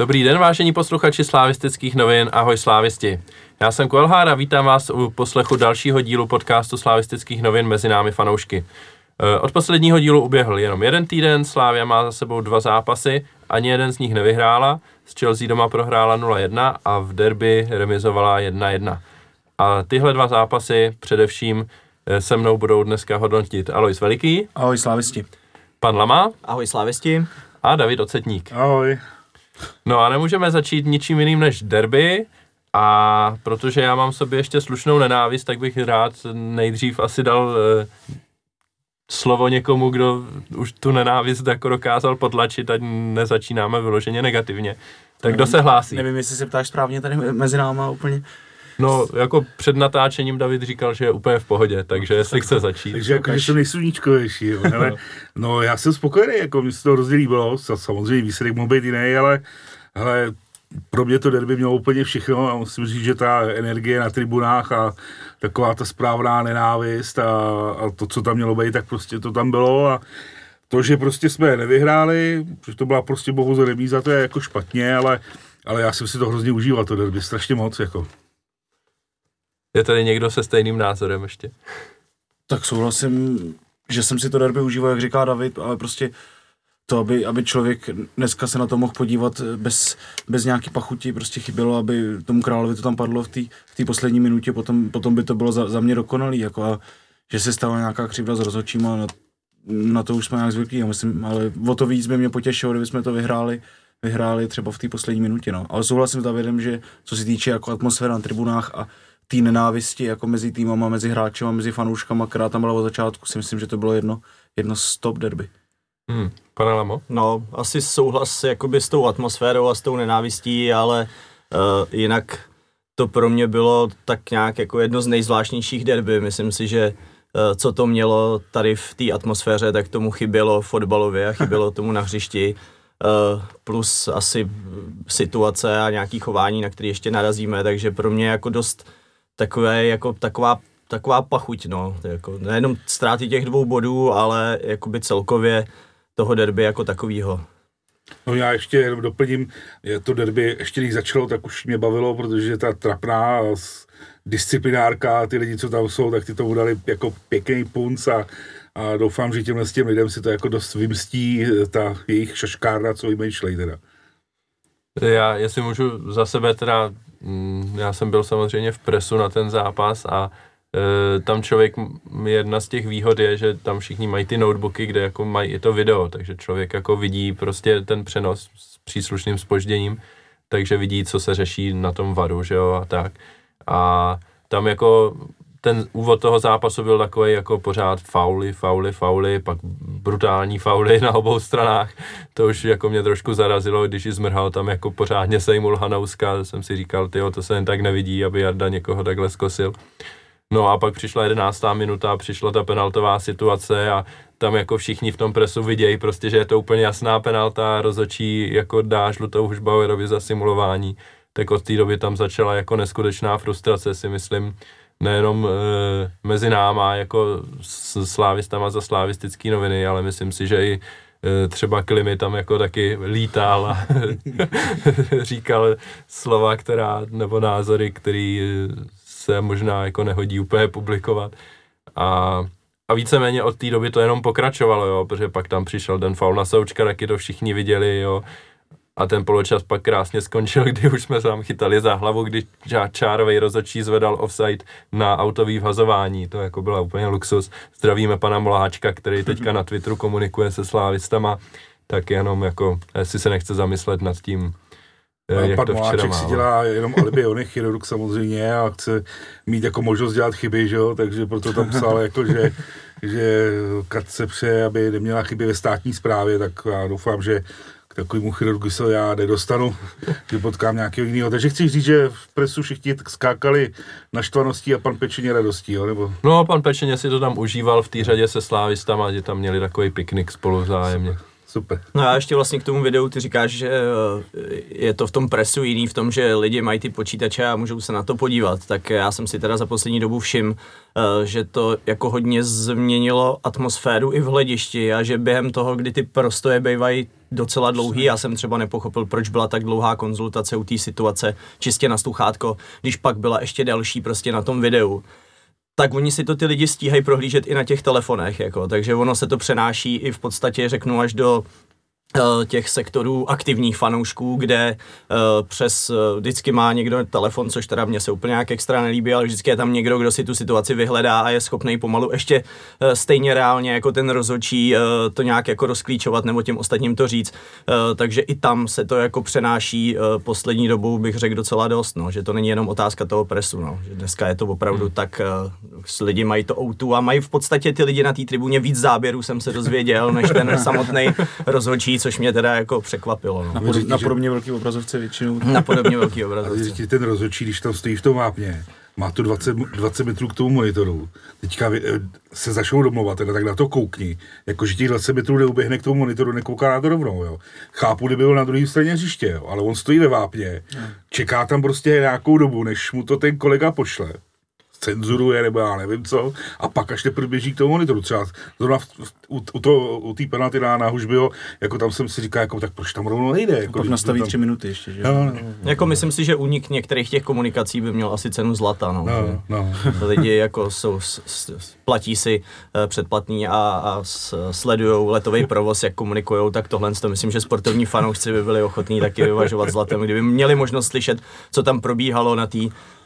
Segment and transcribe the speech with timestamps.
[0.00, 3.20] Dobrý den, vážení posluchači slávistických novin, ahoj slávisti.
[3.60, 8.12] Já jsem Kuelhár a vítám vás u poslechu dalšího dílu podcastu slávistických novin mezi námi
[8.12, 8.64] fanoušky.
[9.22, 13.68] Eh, od posledního dílu uběhl jenom jeden týden, Slávia má za sebou dva zápasy, ani
[13.68, 18.98] jeden z nich nevyhrála, s Chelsea doma prohrála 0-1 a v derby remizovala 1-1.
[19.58, 21.66] A tyhle dva zápasy především
[22.06, 25.24] eh, se mnou budou dneska hodnotit Alois Veliký, Ahoj slávisti.
[25.80, 27.26] pan Lama Ahoj slávisti.
[27.62, 28.52] a David Ocetník.
[28.52, 28.98] Ahoj.
[29.86, 32.26] No a nemůžeme začít ničím jiným než derby,
[32.72, 37.56] a protože já mám v sobě ještě slušnou nenávist, tak bych rád nejdřív asi dal
[37.82, 37.86] eh,
[39.10, 40.24] slovo někomu, kdo
[40.56, 42.80] už tu nenávist jako dokázal potlačit, ať
[43.14, 44.76] nezačínáme vyloženě negativně.
[45.20, 45.96] Tak kdo se hlásí?
[45.96, 48.22] Nevím, jestli se ptáš správně tady mezi náma úplně.
[48.80, 52.92] No, jako před natáčením David říkal, že je úplně v pohodě, takže jestli chce začít.
[52.92, 54.60] Takže jako, že jsem nejsluníčkovější, jo.
[54.76, 54.92] Ale,
[55.36, 58.84] no já jsem spokojený, jako mi se to hrozně líbilo, Sa- samozřejmě výsledek mohl být
[58.84, 59.40] jiný, ale,
[59.94, 60.32] ale
[60.90, 64.72] pro mě to derby mělo úplně všechno a musím říct, že ta energie na tribunách
[64.72, 64.94] a
[65.40, 67.30] taková ta správná nenávist a,
[67.70, 70.00] a to, co tam mělo být, tak prostě to tam bylo a
[70.68, 74.96] to, že prostě jsme nevyhráli, že to byla prostě bohužel remíza, to je jako špatně,
[74.96, 75.20] ale,
[75.66, 78.06] ale já jsem si to hrozně užíval, to derby, strašně moc, jako.
[79.74, 81.50] Je tady někdo se stejným názorem ještě?
[82.46, 83.38] Tak souhlasím,
[83.88, 86.10] že jsem si to derby užíval, jak říká David, ale prostě
[86.86, 89.96] to, aby, aby člověk dneska se na to mohl podívat bez,
[90.28, 93.40] bez nějaký pachuti, prostě chybělo, aby tomu královi to tam padlo v té
[93.78, 96.80] v poslední minutě, potom, potom by to bylo za, za mě dokonalý, jako a
[97.32, 99.06] že se stala nějaká křivda s rozhodčím a na,
[99.66, 102.72] na to už jsme nějak zvyklí, já myslím, ale o to víc by mě potěšilo,
[102.72, 103.62] kdyby jsme to vyhráli,
[104.02, 105.66] vyhráli třeba v té poslední minutě, no.
[105.70, 108.88] Ale souhlasím s Davidem, že co se týče jako atmosféra na tribunách a
[109.30, 113.26] té nenávisti jako mezi týmama, mezi hráči a mezi fanouškama, která tam byla od začátku,
[113.26, 114.20] si myslím, že to bylo jedno,
[114.56, 115.48] jedno z top derby.
[116.10, 116.30] Hmm.
[116.54, 117.02] Pane Lamo?
[117.08, 121.08] No, asi souhlas jakoby s tou atmosférou a s tou nenávistí, ale
[121.54, 122.38] uh, jinak
[122.94, 126.20] to pro mě bylo tak nějak jako jedno z nejzvláštnějších derby.
[126.20, 126.94] Myslím si, že
[127.34, 131.92] uh, co to mělo tady v té atmosféře, tak tomu chybělo fotbalově a chybělo tomu
[131.92, 132.54] na hřišti.
[133.04, 134.50] Uh, plus asi
[135.08, 138.86] situace a nějaký chování, na který ještě narazíme, takže pro mě jako dost
[139.40, 145.64] takové, jako taková taková pachuť, no, jako nejenom ztráty těch dvou bodů, ale jakoby celkově
[146.14, 147.40] toho derby jako takového.
[148.26, 149.48] No já ještě jenom doplním,
[149.82, 153.40] je to derby, ještě když začalo, tak už mě bavilo, protože ta trapná
[154.26, 158.26] disciplinárka, ty lidi, co tam jsou, tak ty to udali jako pěkný punc a,
[158.74, 162.94] a doufám, že těmhle s těm lidem si to jako dost vymstí ta jejich šaškárna,
[162.94, 163.78] co vymýšlej teda.
[165.02, 166.92] Já, jestli můžu za sebe teda,
[167.74, 170.30] já jsem byl samozřejmě v presu na ten zápas a
[171.16, 171.74] e, tam člověk,
[172.24, 175.58] jedna z těch výhod je, že tam všichni mají ty notebooky, kde jako mají i
[175.58, 180.00] to video, takže člověk jako vidí prostě ten přenos s příslušným spožděním,
[180.48, 183.12] takže vidí, co se řeší na tom varu, že jo, a tak.
[183.66, 185.16] A tam jako
[185.60, 191.14] ten úvod toho zápasu byl takový jako pořád fauly, fauly, fauly, pak brutální fauly na
[191.14, 191.92] obou stranách.
[192.34, 196.62] To už jako mě trošku zarazilo, když ji zmrhal tam jako pořádně sejmul Hanouska, jsem
[196.62, 199.72] si říkal, tyjo, to se jen tak nevidí, aby Jarda někoho takhle zkosil.
[200.52, 204.04] No a pak přišla jedenáctá minuta, přišla ta penaltová situace a
[204.38, 208.54] tam jako všichni v tom presu vidějí prostě, že je to úplně jasná penalta, rozočí
[208.54, 210.96] jako dá žlutou Hušbauerovi za simulování,
[211.32, 214.56] tak od té doby tam začala jako neskutečná frustrace, si myslím,
[215.02, 220.80] nejenom e, mezi náma jako s slávistama za slávistický noviny, ale myslím si, že i
[221.44, 223.86] e, třeba Klimy tam jako taky lítal a
[225.22, 225.76] říkal
[226.08, 228.68] slova, která, nebo názory, který e,
[229.04, 231.32] se možná jako nehodí úplně publikovat.
[231.96, 232.40] A,
[232.88, 236.34] a víceméně od té doby to jenom pokračovalo, jo, protože pak tam přišel ten faul
[236.34, 238.22] na Součka, taky to všichni viděli, jo.
[239.00, 242.90] A ten poločas pak krásně skončil, kdy už jsme tam chytali za hlavu, když Čá-
[242.92, 246.28] Čárovej rozočí zvedal offside na autový vhazování.
[246.28, 247.50] To jako byla úplně luxus.
[247.78, 251.38] Zdravíme pana Moláčka, který teďka na Twitteru komunikuje se slávistama,
[251.86, 254.52] tak jenom jako, jestli se nechce zamyslet nad tím,
[255.30, 258.54] eh, A jak pan to včera Moláček si dělá jenom alibi, on je chirurg samozřejmě
[258.54, 259.04] a chce
[259.46, 262.52] mít jako možnost dělat chyby, že jo, takže proto tam psal jako, že,
[263.02, 263.50] že
[263.88, 267.44] Kat se přeje, aby neměla chyby ve státní správě, tak já doufám, že
[267.92, 269.76] k takovému chirurgu se já nedostanu,
[270.30, 271.30] že potkám nějakého jiného.
[271.30, 273.74] Takže chci říct, že v presu všichni tak skákali
[274.12, 277.88] naštvaností a pan Pečeně radostí, jo, nebo No, pan Pečeně si to tam užíval v
[277.88, 281.10] té řadě se slávistama, že tam měli takový piknik spolu vzájemně.
[281.10, 281.29] super.
[281.94, 285.28] No a ještě vlastně k tomu videu, ty říkáš, že eh, je to v tom
[285.28, 288.66] presu jiný, v tom, že lidi mají ty počítače a můžou se na to podívat,
[288.66, 290.56] tak já jsem si teda za poslední dobu všim,
[290.96, 295.92] eh, že to jako hodně změnilo atmosféru i v hledišti a že během toho, kdy
[295.92, 300.64] ty prostoje bývají docela dlouhý, já jsem třeba nepochopil, proč byla tak dlouhá konzultace u
[300.64, 305.02] té situace čistě na sluchátko, když pak byla ještě další prostě na tom videu
[305.80, 309.14] tak oni si to ty lidi stíhají prohlížet i na těch telefonech, jako, takže ono
[309.14, 311.44] se to přenáší i v podstatě, řeknu, až do
[312.46, 314.76] těch sektorů aktivních fanoušků, kde
[315.10, 319.14] uh, přes uh, vždycky má někdo telefon, což teda mě se úplně nějak extra nelíbí,
[319.14, 322.42] ale vždycky je tam někdo, kdo si tu situaci vyhledá a je schopný pomalu ještě
[322.82, 324.80] uh, stejně reálně jako ten rozhodčí uh,
[325.14, 327.32] to nějak jako rozklíčovat nebo těm ostatním to říct.
[327.68, 331.96] Uh, takže i tam se to jako přenáší uh, poslední dobou, bych řekl docela dost,
[331.96, 334.94] no, že to není jenom otázka toho presu, no, že dneska je to opravdu hmm.
[334.94, 335.50] tak, uh,
[336.00, 339.22] lidi mají to outu a mají v podstatě ty lidi na té tribuně víc záběrů,
[339.22, 341.06] jsem se dozvěděl, než ten samotný
[341.46, 343.44] rozhodčí, což mě teda jako překvapilo.
[343.44, 343.52] No.
[343.54, 345.38] Na, pod, na podobně velký obrazovce většinou.
[345.44, 346.82] Na podobně velký obrazovce.
[346.82, 348.64] A ten rozhodčí, když tam stojí v tom vápně,
[348.96, 351.08] má to 20, 20 metrů k tomu monitoru.
[351.40, 351.80] Teďka eh,
[352.32, 355.98] se začnou domluvat, teda tak na to koukni, jakože těch 20 metrů neuběhne k tomu
[355.98, 357.38] monitoru, nekouká na to rovnou, jo.
[357.72, 360.62] Chápu, kdyby byl na druhé straně hřiště, jo, ale on stojí ve vápně,
[361.10, 364.12] čeká tam prostě nějakou dobu, než mu to ten kolega pošle
[364.80, 368.00] cenzuruje, nebo já nevím co, a pak až teprve běží k tomu monitoru.
[368.00, 368.26] Třeba
[368.58, 371.30] zrovna v, v, u, u, to, u té penalty na, na Hužbyho,
[371.60, 373.58] jako tam jsem si říkal, jako, tak proč tam rovnou nejde?
[373.58, 374.28] Jako, pak nastaví tam...
[374.28, 375.02] tři minuty ještě, že?
[375.02, 375.70] No, no, no.
[375.70, 379.04] Jako myslím si, že únik některých těch komunikací by měl asi cenu zlata, no.
[379.04, 379.72] no, no.
[380.06, 384.02] Lidi jako jsou, s, s, platí si uh, předplatný a, a
[384.50, 389.00] sledují letový provoz, jak komunikují, tak tohle to myslím, že sportovní fanoušci by byli ochotní
[389.00, 391.20] taky vyvažovat zlatem, kdyby měli možnost slyšet,
[391.52, 392.58] co tam probíhalo na té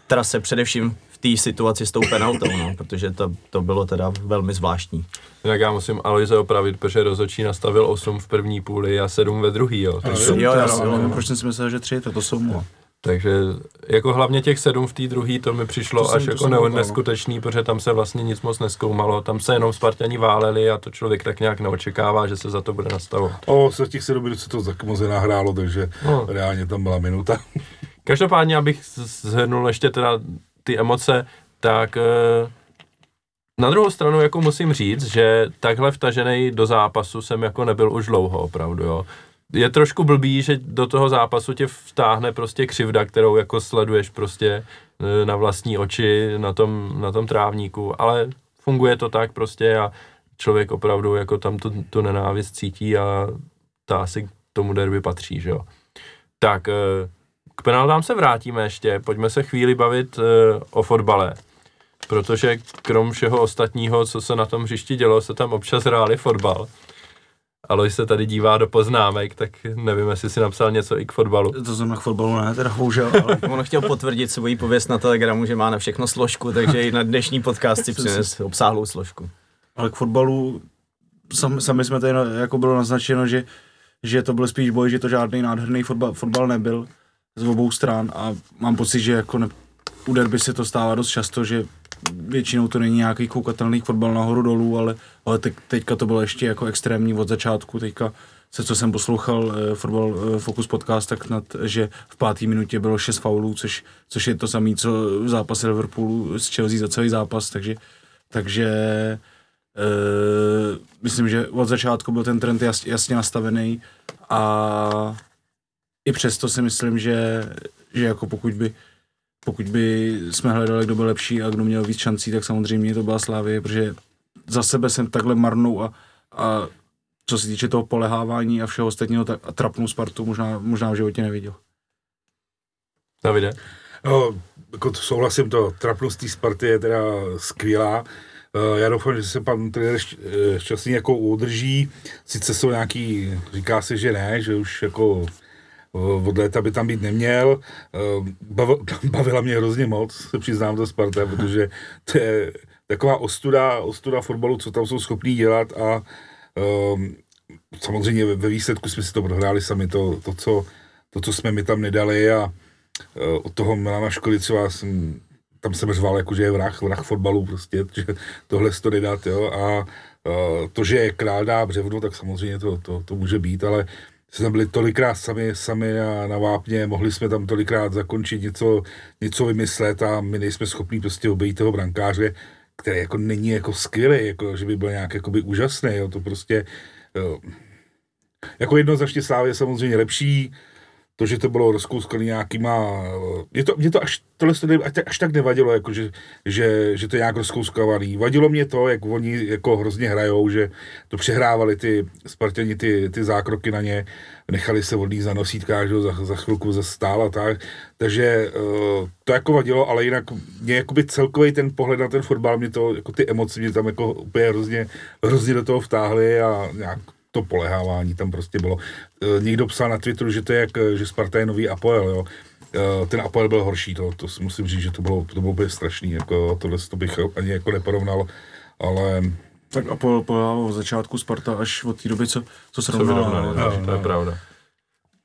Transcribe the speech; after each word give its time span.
trase, 0.06 0.40
především 0.40 0.96
té 1.24 1.36
situaci 1.36 1.86
s 1.86 1.92
tou 1.92 2.00
penaltou, 2.10 2.46
no, 2.58 2.74
protože 2.76 3.10
to, 3.10 3.32
to 3.50 3.62
bylo 3.62 3.86
teda 3.86 4.12
velmi 4.20 4.54
zvláštní. 4.54 5.04
Jinak 5.44 5.60
já 5.60 5.72
musím 5.72 6.00
Aloise 6.04 6.38
opravit, 6.38 6.80
protože 6.80 7.02
rozhodčí 7.02 7.42
nastavil 7.42 7.86
8 7.86 8.18
v 8.18 8.28
první 8.28 8.60
půli 8.60 9.00
a 9.00 9.08
7 9.08 9.40
ve 9.40 9.50
druhý, 9.50 9.82
jo. 9.82 10.00
Takže, 10.00 10.24
jo, 10.24 10.36
jo, 10.36 10.52
jo, 10.84 10.98
jo, 11.02 11.08
proč 11.12 11.26
jsem 11.26 11.36
si 11.36 11.46
myslel, 11.46 11.70
že 11.70 11.80
3, 11.80 12.00
to, 12.00 12.12
to 12.12 12.22
jsou 12.22 12.38
mu. 12.38 12.64
Takže 13.00 13.30
jako 13.88 14.12
hlavně 14.12 14.42
těch 14.42 14.58
sedm 14.58 14.86
v 14.86 14.92
té 14.92 15.06
druhé 15.06 15.38
to 15.38 15.52
mi 15.52 15.66
přišlo 15.66 16.04
to 16.04 16.14
až 16.14 16.24
jsem, 16.24 16.32
jako 16.32 16.48
ne, 16.48 16.76
neskutečný, 16.76 17.40
protože 17.40 17.62
tam 17.62 17.80
se 17.80 17.92
vlastně 17.92 18.22
nic 18.22 18.42
moc 18.42 18.58
neskoumalo, 18.58 19.20
tam 19.20 19.40
se 19.40 19.54
jenom 19.54 19.72
Spartani 19.72 20.18
váleli 20.18 20.70
a 20.70 20.78
to 20.78 20.90
člověk 20.90 21.24
tak 21.24 21.40
nějak 21.40 21.60
neočekává, 21.60 22.26
že 22.26 22.36
se 22.36 22.50
za 22.50 22.60
to 22.60 22.72
bude 22.72 22.88
nastavovat. 22.92 23.40
O, 23.46 23.70
se 23.72 23.86
těch 23.86 24.02
sedm 24.02 24.22
minut 24.22 24.40
se 24.40 24.48
to 24.48 24.62
tak 24.62 24.82
moc 24.82 25.00
nahrálo, 25.00 25.52
takže 25.52 25.90
no. 26.04 26.26
reálně 26.28 26.66
tam 26.66 26.82
byla 26.82 26.98
minuta. 26.98 27.38
Každopádně, 28.04 28.56
abych 28.56 28.84
zhrnul 28.84 29.68
ještě 29.68 29.90
teda 29.90 30.20
ty 30.64 30.78
emoce, 30.78 31.26
tak 31.60 31.96
eh, 31.96 32.50
na 33.60 33.70
druhou 33.70 33.90
stranu 33.90 34.20
jako 34.20 34.40
musím 34.40 34.72
říct, 34.72 35.04
že 35.04 35.46
takhle 35.60 35.92
vtažený 35.92 36.50
do 36.50 36.66
zápasu 36.66 37.22
jsem 37.22 37.42
jako 37.42 37.64
nebyl 37.64 37.92
už 37.92 38.06
dlouho 38.06 38.38
opravdu, 38.38 38.84
jo. 38.84 39.06
Je 39.52 39.70
trošku 39.70 40.04
blbý, 40.04 40.42
že 40.42 40.56
do 40.56 40.86
toho 40.86 41.08
zápasu 41.08 41.54
tě 41.54 41.66
vtáhne 41.66 42.32
prostě 42.32 42.66
křivda, 42.66 43.04
kterou 43.04 43.36
jako 43.36 43.60
sleduješ 43.60 44.10
prostě 44.10 44.64
eh, 45.00 45.26
na 45.26 45.36
vlastní 45.36 45.78
oči 45.78 46.38
na 46.38 46.52
tom, 46.52 47.00
na 47.00 47.12
tom 47.12 47.26
trávníku, 47.26 48.00
ale 48.00 48.30
funguje 48.60 48.96
to 48.96 49.08
tak 49.08 49.32
prostě 49.32 49.76
a 49.76 49.92
člověk 50.36 50.72
opravdu 50.72 51.14
jako 51.14 51.38
tam 51.38 51.58
tu, 51.58 51.84
tu 51.90 52.00
nenávist 52.00 52.56
cítí 52.56 52.96
a 52.96 53.28
ta 53.84 53.96
asi 53.96 54.22
k 54.22 54.28
tomu 54.52 54.72
derby 54.72 55.00
patří, 55.00 55.40
že 55.40 55.50
jo. 55.50 55.60
Tak, 56.38 56.68
eh, 56.68 57.08
k 57.54 57.62
penaltám 57.62 58.02
se 58.02 58.14
vrátíme 58.14 58.62
ještě, 58.62 59.00
pojďme 59.04 59.30
se 59.30 59.42
chvíli 59.42 59.74
bavit 59.74 60.18
uh, 60.18 60.24
o 60.70 60.82
fotbale. 60.82 61.34
Protože 62.08 62.56
krom 62.82 63.12
všeho 63.12 63.42
ostatního, 63.42 64.06
co 64.06 64.20
se 64.20 64.36
na 64.36 64.46
tom 64.46 64.62
hřišti 64.62 64.96
dělo, 64.96 65.20
se 65.20 65.34
tam 65.34 65.52
občas 65.52 65.84
hráli 65.84 66.16
fotbal. 66.16 66.66
Alois 67.68 67.94
se 67.94 68.06
tady 68.06 68.26
dívá 68.26 68.58
do 68.58 68.66
poznámek, 68.66 69.34
tak 69.34 69.50
nevím, 69.74 70.08
jestli 70.08 70.30
si 70.30 70.40
napsal 70.40 70.70
něco 70.70 70.98
i 71.00 71.06
k 71.06 71.12
fotbalu. 71.12 71.52
To 71.52 71.76
jsem 71.76 71.88
na 71.88 71.96
fotbalu 71.96 72.40
ne, 72.40 72.54
teda 72.54 72.70
bohužel. 72.70 73.12
Ale... 73.24 73.36
On 73.50 73.64
chtěl 73.64 73.80
potvrdit 73.80 74.30
svoji 74.30 74.56
pověst 74.56 74.88
na 74.88 74.98
Telegramu, 74.98 75.46
že 75.46 75.56
má 75.56 75.70
na 75.70 75.78
všechno 75.78 76.06
složku, 76.06 76.52
takže 76.52 76.82
i 76.82 76.92
na 76.92 77.02
dnešní 77.02 77.42
podcast 77.42 77.84
si 77.84 77.92
přines 77.92 78.40
obsáhlou 78.40 78.86
složku. 78.86 79.30
Ale 79.76 79.90
k 79.90 79.94
fotbalu 79.94 80.62
sami, 81.32 81.60
sami 81.60 81.84
jsme 81.84 82.00
tady 82.00 82.14
jako 82.40 82.58
bylo 82.58 82.74
naznačeno, 82.74 83.26
že, 83.26 83.44
že 84.02 84.22
to 84.22 84.32
byl 84.34 84.48
spíš 84.48 84.70
boj, 84.70 84.90
že 84.90 84.98
to 84.98 85.08
žádný 85.08 85.42
nádherný 85.42 85.82
fotbal, 85.82 86.12
fotbal 86.12 86.46
nebyl 86.46 86.86
z 87.36 87.46
obou 87.46 87.70
stran 87.70 88.12
a 88.14 88.34
mám 88.60 88.76
pocit, 88.76 89.00
že 89.00 89.12
jako 89.12 89.38
ne, 89.38 89.48
u 90.06 90.14
derby 90.14 90.38
se 90.38 90.52
to 90.52 90.64
stává 90.64 90.94
dost 90.94 91.08
často, 91.08 91.44
že 91.44 91.64
většinou 92.12 92.69
to 92.69 92.78
není 92.78 92.96
nějaký 92.96 93.28
koukatelný 93.28 93.81
fotbal 93.81 94.14
nahoru 94.14 94.42
dolů, 94.42 94.78
ale, 94.78 94.94
ale 95.26 95.38
te, 95.38 95.52
teďka 95.69 95.96
to 95.96 96.06
bylo 96.06 96.20
ještě 96.20 96.46
jako 96.46 96.66
extrémní 96.66 97.14
od 97.14 97.28
začátku, 97.28 97.78
teďka 97.78 98.12
se, 98.50 98.64
co 98.64 98.75
jsem 98.76 98.92
poslouchal 98.92 99.54
eh, 99.56 99.75
fotbal 99.75 100.14
eh, 100.14 100.38
Focus 100.38 100.66
podcast, 100.66 101.08
tak 101.08 101.31
nad, 101.31 101.44
že 101.62 101.88
v 102.08 102.16
páté 102.16 102.46
minutě 102.46 102.81
bylo 102.81 102.98
šest 102.98 103.18
faulů, 103.18 103.54
což, 103.54 103.85
což 104.09 104.26
je 104.26 104.35
to 104.35 104.49
samé, 104.49 104.75
co 104.75 104.92
v 105.20 105.28
zápase 105.28 105.68
Liverpoolu 105.68 106.38
s 106.38 106.54
Chelsea 106.54 106.78
za 106.78 106.88
celý 106.88 107.09
zápas, 107.09 107.50
takže, 107.50 107.75
takže 108.28 108.68
eh, 109.76 110.78
myslím, 111.02 111.28
že 111.28 111.49
od 111.49 111.68
začátku 111.68 112.12
byl 112.12 112.25
ten 112.25 112.40
trend 112.40 112.62
jas, 112.62 112.87
jasně 112.87 113.16
nastavený 113.16 113.82
a 114.30 115.16
i 116.04 116.12
přesto 116.12 116.49
si 116.49 116.62
myslím, 116.62 116.99
že, 116.99 117.49
že 117.94 118.04
jako 118.04 118.26
pokud 118.26 118.54
by, 118.54 118.75
pokud 119.44 119.68
by 119.68 120.18
jsme 120.30 120.52
hledali, 120.52 120.84
kdo 120.84 120.94
byl 120.94 121.06
lepší 121.06 121.42
a 121.42 121.50
kdo 121.50 121.64
měl 121.64 121.84
víc 121.84 121.99
šancí, 121.99 122.32
tak 122.32 122.44
samozřejmě 122.44 122.94
to 122.94 123.02
byla 123.02 123.18
Slávie, 123.18 123.61
protože 123.61 123.94
za 124.46 124.62
sebe 124.62 124.90
jsem 124.90 125.06
takhle 125.06 125.34
marnou 125.34 125.82
a, 125.82 125.94
a 126.32 126.68
co 127.26 127.38
se 127.38 127.46
týče 127.46 127.68
toho 127.68 127.87
polehávání 127.87 128.62
a 128.62 128.66
všeho 128.66 128.88
ostatního, 128.88 129.25
tak 129.25 129.40
a 129.42 129.52
trapnou 129.52 129.88
Spartu 129.88 130.26
možná, 130.26 130.58
možná 130.58 130.90
v 130.90 130.96
životě 130.96 131.23
neviděl. 131.23 131.54
Davide? 133.25 133.52
No, 134.04 134.40
jako 134.73 134.90
to 134.90 135.00
souhlasím, 135.00 135.50
to 135.50 135.70
trapnost 135.70 136.20
té 136.20 136.28
Sparty 136.28 136.66
je 136.66 136.78
teda 136.78 136.99
skvělá. 137.37 138.04
Eh, 138.54 138.80
já 138.80 138.88
doufám, 138.88 139.16
že 139.16 139.23
se 139.23 139.40
pan 139.40 139.70
trenér 139.70 139.96
eh, 139.96 140.61
šťastný 140.61 140.92
jako 140.92 141.16
udrží. 141.16 141.90
Sice 142.25 142.54
jsou 142.54 142.70
nějaký, 142.70 143.30
říká 143.52 143.82
se, 143.82 143.96
že 143.96 144.12
ne, 144.12 144.42
že 144.42 144.54
už 144.54 144.82
jako 144.82 145.26
od 145.94 146.38
léta 146.38 146.62
by 146.62 146.70
tam 146.70 146.86
být 146.86 147.02
neměl. 147.02 147.60
Eh, 147.94 149.06
bavila 149.10 149.40
mě 149.40 149.56
hrozně 149.56 149.86
moc, 149.86 150.14
se 150.14 150.38
přiznám 150.38 150.76
to 150.76 150.86
Sparta, 150.86 151.26
protože 151.26 151.68
to 152.04 152.18
je 152.18 152.52
taková 152.86 153.16
ostuda, 153.16 153.78
ostuda 153.78 154.20
fotbalu, 154.20 154.56
co 154.56 154.70
tam 154.70 154.86
jsou 154.86 154.98
schopní 154.98 155.34
dělat 155.34 155.72
a 155.72 156.02
um, 156.94 157.16
samozřejmě 157.80 158.24
ve 158.24 158.48
výsledku 158.48 158.88
jsme 158.88 159.02
si 159.02 159.12
to 159.12 159.22
prohráli 159.22 159.60
sami, 159.60 159.86
to, 159.88 160.20
to, 160.24 160.34
co, 160.34 160.66
to 161.10 161.20
co 161.20 161.32
jsme 161.32 161.52
mi 161.52 161.62
tam 161.62 161.80
nedali 161.80 162.30
a 162.30 162.44
uh, 162.44 162.52
od 163.42 163.54
toho 163.54 163.76
Milana 163.76 164.10
Školicova 164.10 164.70
jsem, 164.70 165.20
tam 165.60 165.74
jsem 165.74 165.92
řval, 165.92 166.16
jako 166.16 166.34
že 166.34 166.42
je 166.42 166.50
vrah, 166.50 166.82
vrah 166.82 167.02
fotbalu 167.02 167.46
prostě, 167.46 167.84
že 167.92 168.06
tohle 168.46 168.70
to 168.70 168.90
nedat, 168.90 169.26
jo, 169.26 169.50
a 169.50 169.78
uh, 169.78 170.68
to, 170.72 170.84
že 170.84 170.96
je 170.96 171.12
král 171.12 171.44
dá 171.44 171.66
břevno, 171.66 172.00
tak 172.00 172.14
samozřejmě 172.14 172.58
to, 172.58 172.78
to, 172.78 173.02
to 173.04 173.14
může 173.14 173.38
být, 173.38 173.64
ale 173.64 173.86
jsme 174.35 174.50
byli 174.50 174.67
tolikrát 174.67 175.14
sami, 175.14 175.55
sami 175.55 175.93
na, 175.93 176.26
na 176.26 176.38
vápně, 176.38 176.87
mohli 176.87 177.12
jsme 177.12 177.29
tam 177.29 177.47
tolikrát 177.47 177.93
zakončit 177.93 178.43
něco, 178.43 178.83
něco 179.21 179.47
vymyslet 179.47 180.03
a 180.03 180.21
my 180.21 180.38
nejsme 180.38 180.67
schopni 180.67 181.00
prostě 181.00 181.31
obejít 181.31 181.59
toho 181.59 181.73
brankáře, 181.73 182.35
který 182.76 182.99
jako 182.99 183.19
není 183.19 183.49
jako 183.49 183.73
skvělý, 183.73 184.26
jako, 184.26 184.57
že 184.57 184.67
by 184.67 184.76
byl 184.76 184.91
nějak 184.91 185.14
jakoby 185.14 185.43
úžasný, 185.43 185.97
jo, 185.97 186.09
to 186.09 186.21
prostě 186.21 186.64
jo. 187.14 187.38
jako 188.59 188.76
jednoznačně 188.76 189.23
Slávě 189.23 189.50
je 189.50 189.55
samozřejmě 189.55 189.97
lepší, 189.97 190.53
to, 191.16 191.26
že 191.26 191.38
to 191.38 191.49
bylo 191.49 191.73
rozkouskané 191.73 192.25
nějakýma, 192.25 193.04
je 193.54 193.64
to, 193.64 193.75
mě 193.76 193.90
to 193.90 194.02
až, 194.02 194.23
tohle 194.37 194.54
to 194.54 194.66
ne, 194.66 194.78
až 195.06 195.18
tak 195.18 195.33
nevadilo, 195.33 195.73
jako 195.73 195.92
že, 195.92 196.11
že, 196.47 196.97
že 196.97 197.09
to 197.09 197.16
je 197.16 197.21
nějak 197.21 197.37
rozkouskavaný. 197.37 198.16
Vadilo 198.16 198.49
mě 198.49 198.66
to, 198.66 198.88
jak 198.88 199.04
oni 199.06 199.47
jako 199.47 199.76
hrozně 199.76 200.09
hrajou, 200.09 200.49
že 200.49 200.71
to 201.09 201.16
přehrávali 201.16 201.76
ty 201.76 202.06
Spartěni 202.26 202.76
ty, 202.76 203.11
ty 203.11 203.25
zákroky 203.25 203.71
na 203.71 203.80
ně, 203.80 204.04
nechali 204.50 204.83
se 204.83 204.97
odlízt 204.97 205.26
na 205.26 205.35
nosítkách, 205.35 205.88
že 205.88 206.00
za, 206.00 206.25
za 206.25 206.37
chvilku 206.37 206.73
ze 206.73 206.83
stál 206.83 207.23
a 207.23 207.28
tak. 207.28 207.61
Takže 207.97 208.50
uh, 208.50 209.09
to 209.25 209.33
jako 209.33 209.52
vadilo, 209.52 209.88
ale 209.88 210.04
jinak 210.04 210.25
mě 210.62 210.75
jakoby 210.76 211.04
celkový 211.04 211.52
ten 211.52 211.71
pohled 211.75 212.00
na 212.00 212.09
ten 212.09 212.23
fotbal, 212.23 212.59
mě 212.59 212.71
to, 212.71 212.94
jako 212.94 213.12
ty 213.12 213.30
emoce 213.30 213.61
mě 213.61 213.73
tam 213.73 213.87
jako 213.87 214.12
úplně 214.12 214.49
hrozně, 214.49 214.87
hrozně 215.25 215.54
do 215.54 215.64
toho 215.64 215.80
vtáhly 215.80 216.40
a 216.40 216.71
nějak 216.76 216.99
to 217.35 217.43
polehávání 217.43 218.14
tam 218.14 218.31
prostě 218.31 218.59
bylo. 218.59 218.79
E, 218.79 219.41
někdo 219.41 219.67
psal 219.67 219.88
na 219.88 219.99
Twitteru, 219.99 220.31
že 220.31 220.43
to 220.43 220.53
je 220.53 220.61
jak, 220.61 220.71
že 220.95 221.07
Sparta 221.07 221.38
je 221.38 221.47
nový 221.47 221.69
Apoel, 221.69 222.09
jo. 222.09 222.25
E, 222.75 223.07
ten 223.07 223.21
Apoel 223.21 223.49
byl 223.49 223.64
horší, 223.64 223.95
to, 223.95 224.12
to 224.17 224.29
si 224.29 224.43
musím 224.43 224.67
říct, 224.67 224.81
že 224.81 224.91
to 224.91 225.03
bylo, 225.03 225.25
to 225.25 225.41
bylo 225.41 225.53
úplně 225.53 225.69
strašný, 225.69 226.11
jako 226.12 226.59
tohle 226.61 226.79
to 226.79 226.97
bych 226.97 227.19
ani 227.37 227.50
jako 227.50 227.71
neporovnal, 227.71 228.26
ale 228.81 229.23
tak 229.69 229.88
Apoel 229.88 230.23
polehával 230.23 230.69
v 230.69 230.73
začátku 230.73 231.19
Sparta 231.19 231.55
až 231.55 231.85
od 231.85 232.03
té 232.03 232.09
doby, 232.09 232.26
co, 232.26 232.43
co 232.73 232.83
se 232.83 232.93
vyrovnali, 232.93 233.57
no, 233.57 233.87
to 233.87 233.93
je 233.93 234.03
pravda. 234.03 234.38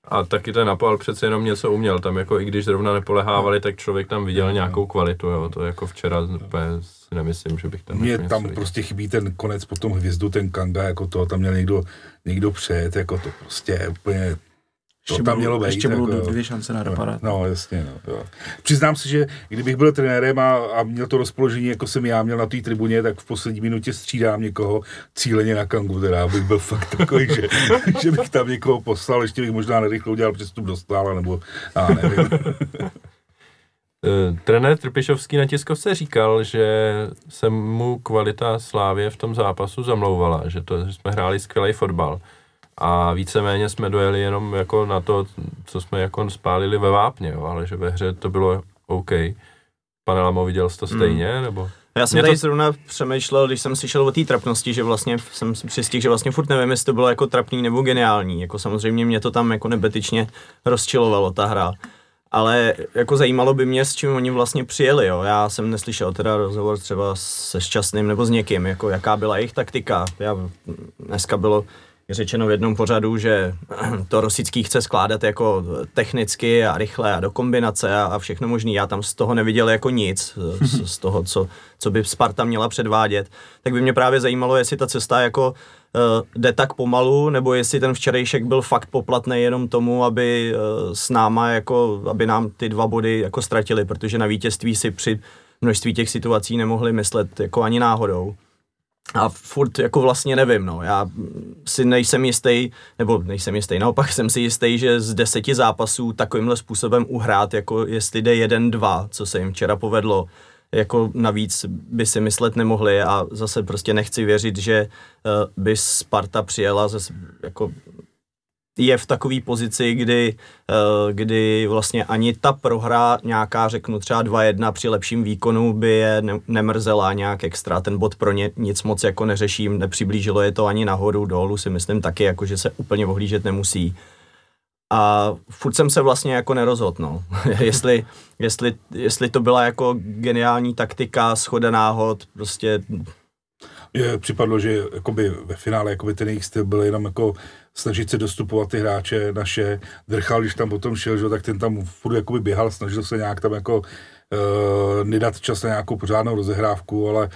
A 0.09 0.23
taky 0.23 0.53
ten 0.53 0.67
Napal 0.67 0.97
přece 0.97 1.25
jenom 1.25 1.43
něco 1.45 1.71
uměl, 1.71 1.99
tam 1.99 2.17
jako 2.17 2.39
i 2.39 2.45
když 2.45 2.65
zrovna 2.65 2.93
nepolehávali, 2.93 3.59
tak 3.59 3.77
člověk 3.77 4.07
tam 4.07 4.25
viděl 4.25 4.51
nějakou 4.51 4.85
kvalitu, 4.85 5.27
jo, 5.27 5.49
to 5.49 5.65
jako 5.65 5.87
včera 5.87 6.21
úplně 6.21 6.65
si 6.81 7.15
nemyslím, 7.15 7.57
že 7.57 7.67
bych 7.67 7.83
tam 7.83 7.97
mně 7.97 8.11
něco 8.11 8.29
tam 8.29 8.43
viděl. 8.43 8.55
prostě 8.55 8.81
chybí 8.81 9.07
ten 9.07 9.33
konec 9.33 9.65
potom 9.65 9.91
hvězdu, 9.91 10.29
ten 10.29 10.49
Kanga, 10.49 10.83
jako 10.83 11.07
to, 11.07 11.25
tam 11.25 11.39
měl 11.39 11.53
někdo, 11.53 11.83
někdo 12.25 12.51
přejet, 12.51 12.95
jako 12.95 13.17
to 13.17 13.29
prostě 13.39 13.87
úplně, 13.87 14.35
to 15.09 15.13
Ještě 15.13 15.23
tam 15.23 15.37
mělo 15.37 15.59
být. 15.59 15.65
Ještě 15.65 15.87
budou 15.87 16.15
jako, 16.15 16.29
dvě 16.29 16.43
šance 16.43 16.73
na 16.73 16.83
reparát. 16.83 17.23
No, 17.23 17.45
jasně, 17.45 17.85
no, 17.85 18.13
jo. 18.13 18.23
Přiznám 18.63 18.95
si, 18.95 19.09
že 19.09 19.27
kdybych 19.49 19.75
byl 19.75 19.91
trenérem 19.91 20.39
a, 20.39 20.55
a 20.55 20.83
měl 20.83 21.07
to 21.07 21.17
rozpoložení, 21.17 21.65
jako 21.65 21.87
jsem 21.87 22.05
já 22.05 22.23
měl 22.23 22.37
na 22.37 22.45
té 22.45 22.61
tribuně, 22.61 23.03
tak 23.03 23.19
v 23.19 23.25
poslední 23.25 23.61
minutě 23.61 23.93
střídám 23.93 24.41
někoho 24.41 24.81
cíleně 25.15 25.55
na 25.55 25.65
kangu, 25.65 26.01
teda 26.01 26.23
abych 26.23 26.43
byl 26.43 26.59
fakt 26.71 26.95
takový, 26.95 27.27
že, 27.27 27.47
že 28.01 28.11
bych 28.11 28.29
tam 28.29 28.47
někoho 28.47 28.81
poslal, 28.81 29.21
ještě 29.21 29.41
bych 29.41 29.51
možná 29.51 29.79
nerychle 29.79 30.11
udělal 30.11 30.33
přestup 30.33 30.65
do 30.65 30.77
stála, 30.77 31.13
nebo 31.13 31.39
já 31.75 31.87
nevím. 31.87 32.29
Eh, 34.05 34.37
Trenér 34.43 34.77
Trpišovský 34.77 35.37
na 35.37 35.45
tiskovce 35.45 35.95
říkal, 35.95 36.43
že 36.43 36.93
se 37.29 37.49
mu 37.49 37.99
kvalita 37.99 38.59
Slávě 38.59 39.09
v 39.09 39.17
tom 39.17 39.35
zápasu 39.35 39.83
zamlouvala, 39.83 40.43
že, 40.47 40.61
to, 40.61 40.85
že 40.85 40.93
jsme 40.93 41.11
hráli 41.11 41.39
skvělý 41.39 41.73
fotbal. 41.73 42.21
A 42.79 43.13
víceméně 43.13 43.69
jsme 43.69 43.89
dojeli 43.89 44.21
jenom 44.21 44.53
jako 44.53 44.85
na 44.85 45.01
to, 45.01 45.25
co 45.65 45.81
jsme 45.81 46.01
jako 46.01 46.29
spálili 46.29 46.77
ve 46.77 46.89
vápně, 46.89 47.29
jo, 47.29 47.43
ale 47.43 47.67
že 47.67 47.75
ve 47.75 47.89
hře 47.89 48.13
to 48.13 48.29
bylo 48.29 48.61
OK. 48.87 49.11
Pane 50.05 50.21
Lamo, 50.21 50.45
viděl 50.45 50.69
jsi 50.69 50.77
to 50.77 50.87
stejně, 50.87 51.33
hmm. 51.33 51.43
nebo? 51.43 51.69
Já 51.97 52.07
jsem 52.07 52.15
Mě 52.15 52.21
tady 52.21 52.33
to- 52.33 52.39
zrovna 52.39 52.71
přemýšlel, 52.87 53.47
když 53.47 53.61
jsem 53.61 53.75
slyšel 53.75 54.07
o 54.07 54.11
té 54.11 54.25
trapnosti, 54.25 54.73
že 54.73 54.83
vlastně 54.83 55.17
jsem 55.31 55.55
si 55.55 55.67
přistihl, 55.67 56.01
že 56.01 56.09
vlastně 56.09 56.31
furt 56.31 56.49
nevím, 56.49 56.71
jestli 56.71 56.85
to 56.85 56.93
bylo 56.93 57.09
jako 57.09 57.27
trapný 57.27 57.61
nebo 57.61 57.81
geniální. 57.81 58.41
Jako 58.41 58.59
samozřejmě 58.59 59.05
mě 59.05 59.19
to 59.19 59.31
tam 59.31 59.51
jako 59.51 59.67
nebetičně 59.67 60.27
rozčilovalo, 60.65 61.31
ta 61.31 61.45
hra. 61.45 61.71
Ale 62.31 62.73
jako 62.95 63.17
zajímalo 63.17 63.53
by 63.53 63.65
mě, 63.65 63.85
s 63.85 63.95
čím 63.95 64.15
oni 64.15 64.31
vlastně 64.31 64.65
přijeli, 64.65 65.07
jo. 65.07 65.21
Já 65.21 65.49
jsem 65.49 65.69
neslyšel 65.69 66.13
teda 66.13 66.37
rozhovor 66.37 66.77
třeba 66.77 67.15
se 67.15 67.61
Šťastným 67.61 68.07
nebo 68.07 68.25
s 68.25 68.29
někým, 68.29 68.65
jako 68.65 68.89
jaká 68.89 69.17
byla 69.17 69.37
jejich 69.37 69.53
taktika. 69.53 70.05
Já, 70.19 70.37
dneska 70.99 71.37
bylo 71.37 71.65
řečeno 72.09 72.47
v 72.47 72.51
jednom 72.51 72.75
pořadu, 72.75 73.17
že 73.17 73.53
to 74.07 74.21
Rosický 74.21 74.63
chce 74.63 74.81
skládat 74.81 75.23
jako 75.23 75.63
technicky 75.93 76.65
a 76.65 76.77
rychle 76.77 77.13
a 77.13 77.19
do 77.19 77.31
kombinace 77.31 77.95
a, 77.95 78.03
a 78.03 78.19
všechno 78.19 78.47
možný. 78.47 78.73
Já 78.73 78.87
tam 78.87 79.03
z 79.03 79.13
toho 79.13 79.33
neviděl 79.33 79.69
jako 79.69 79.89
nic, 79.89 80.37
z, 80.61 80.93
z 80.93 80.97
toho, 80.97 81.23
co, 81.23 81.47
co 81.79 81.91
by 81.91 82.03
Sparta 82.03 82.43
měla 82.43 82.69
předvádět. 82.69 83.29
Tak 83.63 83.73
by 83.73 83.81
mě 83.81 83.93
právě 83.93 84.21
zajímalo, 84.21 84.57
jestli 84.57 84.77
ta 84.77 84.87
cesta 84.87 85.21
jako 85.21 85.49
uh, 85.49 86.01
jde 86.35 86.53
tak 86.53 86.73
pomalu, 86.73 87.29
nebo 87.29 87.53
jestli 87.53 87.79
ten 87.79 87.93
včerejšek 87.93 88.45
byl 88.45 88.61
fakt 88.61 88.89
poplatný 88.91 89.41
jenom 89.41 89.67
tomu, 89.67 90.03
aby 90.03 90.53
uh, 90.53 90.93
s 90.93 91.09
náma 91.09 91.49
jako, 91.49 92.01
aby 92.09 92.25
nám 92.25 92.49
ty 92.49 92.69
dva 92.69 92.87
body 92.87 93.19
jako 93.19 93.41
ztratili, 93.41 93.85
protože 93.85 94.17
na 94.17 94.25
vítězství 94.25 94.75
si 94.75 94.91
při 94.91 95.19
množství 95.61 95.93
těch 95.93 96.09
situací 96.09 96.57
nemohli 96.57 96.93
myslet 96.93 97.39
jako 97.39 97.61
ani 97.61 97.79
náhodou. 97.79 98.35
A 99.13 99.29
furt 99.29 99.79
jako 99.79 100.01
vlastně 100.01 100.35
nevím, 100.35 100.65
no. 100.65 100.81
Já 100.83 101.05
si 101.67 101.85
nejsem 101.85 102.25
jistý, 102.25 102.71
nebo 102.99 103.17
nejsem 103.17 103.55
jistý, 103.55 103.79
naopak 103.79 104.11
jsem 104.11 104.29
si 104.29 104.41
jistý, 104.41 104.77
že 104.77 105.01
z 105.01 105.13
deseti 105.13 105.55
zápasů 105.55 106.13
takovýmhle 106.13 106.57
způsobem 106.57 107.05
uhrát, 107.09 107.53
jako 107.53 107.85
jestli 107.85 108.21
jde 108.21 108.35
jeden, 108.35 108.71
dva, 108.71 109.07
co 109.11 109.25
se 109.25 109.39
jim 109.39 109.53
včera 109.53 109.75
povedlo, 109.75 110.25
jako 110.71 111.11
navíc 111.13 111.65
by 111.69 112.05
si 112.05 112.21
myslet 112.21 112.55
nemohli 112.55 113.01
a 113.01 113.25
zase 113.31 113.63
prostě 113.63 113.93
nechci 113.93 114.25
věřit, 114.25 114.57
že 114.57 114.87
uh, 114.87 115.63
by 115.63 115.77
Sparta 115.77 116.43
přijela 116.43 116.87
ze, 116.87 117.13
jako 117.43 117.71
je 118.79 118.97
v 118.97 119.05
takové 119.05 119.41
pozici, 119.45 119.93
kdy, 119.93 120.35
uh, 120.69 121.11
kdy 121.11 121.67
vlastně 121.67 122.03
ani 122.03 122.33
ta 122.33 122.53
prohra 122.53 123.17
nějaká, 123.23 123.67
řeknu 123.67 123.99
třeba 123.99 124.23
2-1 124.23 124.71
při 124.71 124.89
lepším 124.89 125.23
výkonu 125.23 125.73
by 125.73 125.89
je 125.89 126.21
ne- 126.21 126.39
nemrzela 126.47 127.13
nějak 127.13 127.43
extra. 127.43 127.81
Ten 127.81 127.97
bod 127.97 128.15
pro 128.15 128.31
ně 128.31 128.51
nic 128.57 128.83
moc 128.83 129.03
jako 129.03 129.25
neřeším, 129.25 129.79
nepřiblížilo 129.79 130.41
je 130.41 130.51
to 130.51 130.65
ani 130.65 130.85
nahoru, 130.85 131.25
dolů 131.25 131.57
si 131.57 131.69
myslím 131.69 132.01
taky, 132.01 132.23
jako 132.23 132.45
že 132.45 132.57
se 132.57 132.71
úplně 132.77 133.05
ohlížet 133.05 133.43
nemusí. 133.43 133.95
A 134.93 135.33
furt 135.49 135.75
jsem 135.75 135.89
se 135.89 136.01
vlastně 136.01 136.33
jako 136.33 136.53
nerozhodl, 136.53 137.03
no. 137.03 137.23
jestli, 137.59 138.05
jestli, 138.39 138.73
jestli 138.91 139.29
to 139.29 139.39
byla 139.39 139.63
jako 139.63 139.95
geniální 139.99 140.73
taktika, 140.73 141.35
schoda 141.35 141.71
náhod, 141.71 142.25
prostě 142.33 142.83
Mně 143.93 144.17
připadlo, 144.17 144.59
že 144.59 144.83
jakoby 144.93 145.29
ve 145.29 145.55
finále 145.55 145.91
jakoby 145.91 146.13
ten 146.13 146.27
jejich 146.27 146.45
styl 146.45 146.65
byl 146.65 146.81
jenom 146.81 147.05
jako 147.05 147.33
snažit 147.73 148.09
se 148.09 148.17
dostupovat 148.17 148.69
ty 148.69 148.79
hráče 148.79 149.31
naše. 149.33 149.79
Drchal, 150.07 150.41
když 150.41 150.55
tam 150.55 150.69
potom 150.69 150.95
šel, 150.95 151.17
že, 151.17 151.29
tak 151.29 151.41
ten 151.41 151.59
tam 151.59 151.85
furt 151.85 152.15
jakoby 152.15 152.39
běhal, 152.39 152.71
snažil 152.71 153.03
se 153.03 153.17
nějak 153.17 153.41
tam 153.41 153.53
jako 153.53 153.77
uh, 153.77 155.03
nedat 155.03 155.39
čas 155.39 155.63
na 155.63 155.69
nějakou 155.69 155.95
pořádnou 155.95 156.35
rozehrávku, 156.35 157.09
ale 157.09 157.29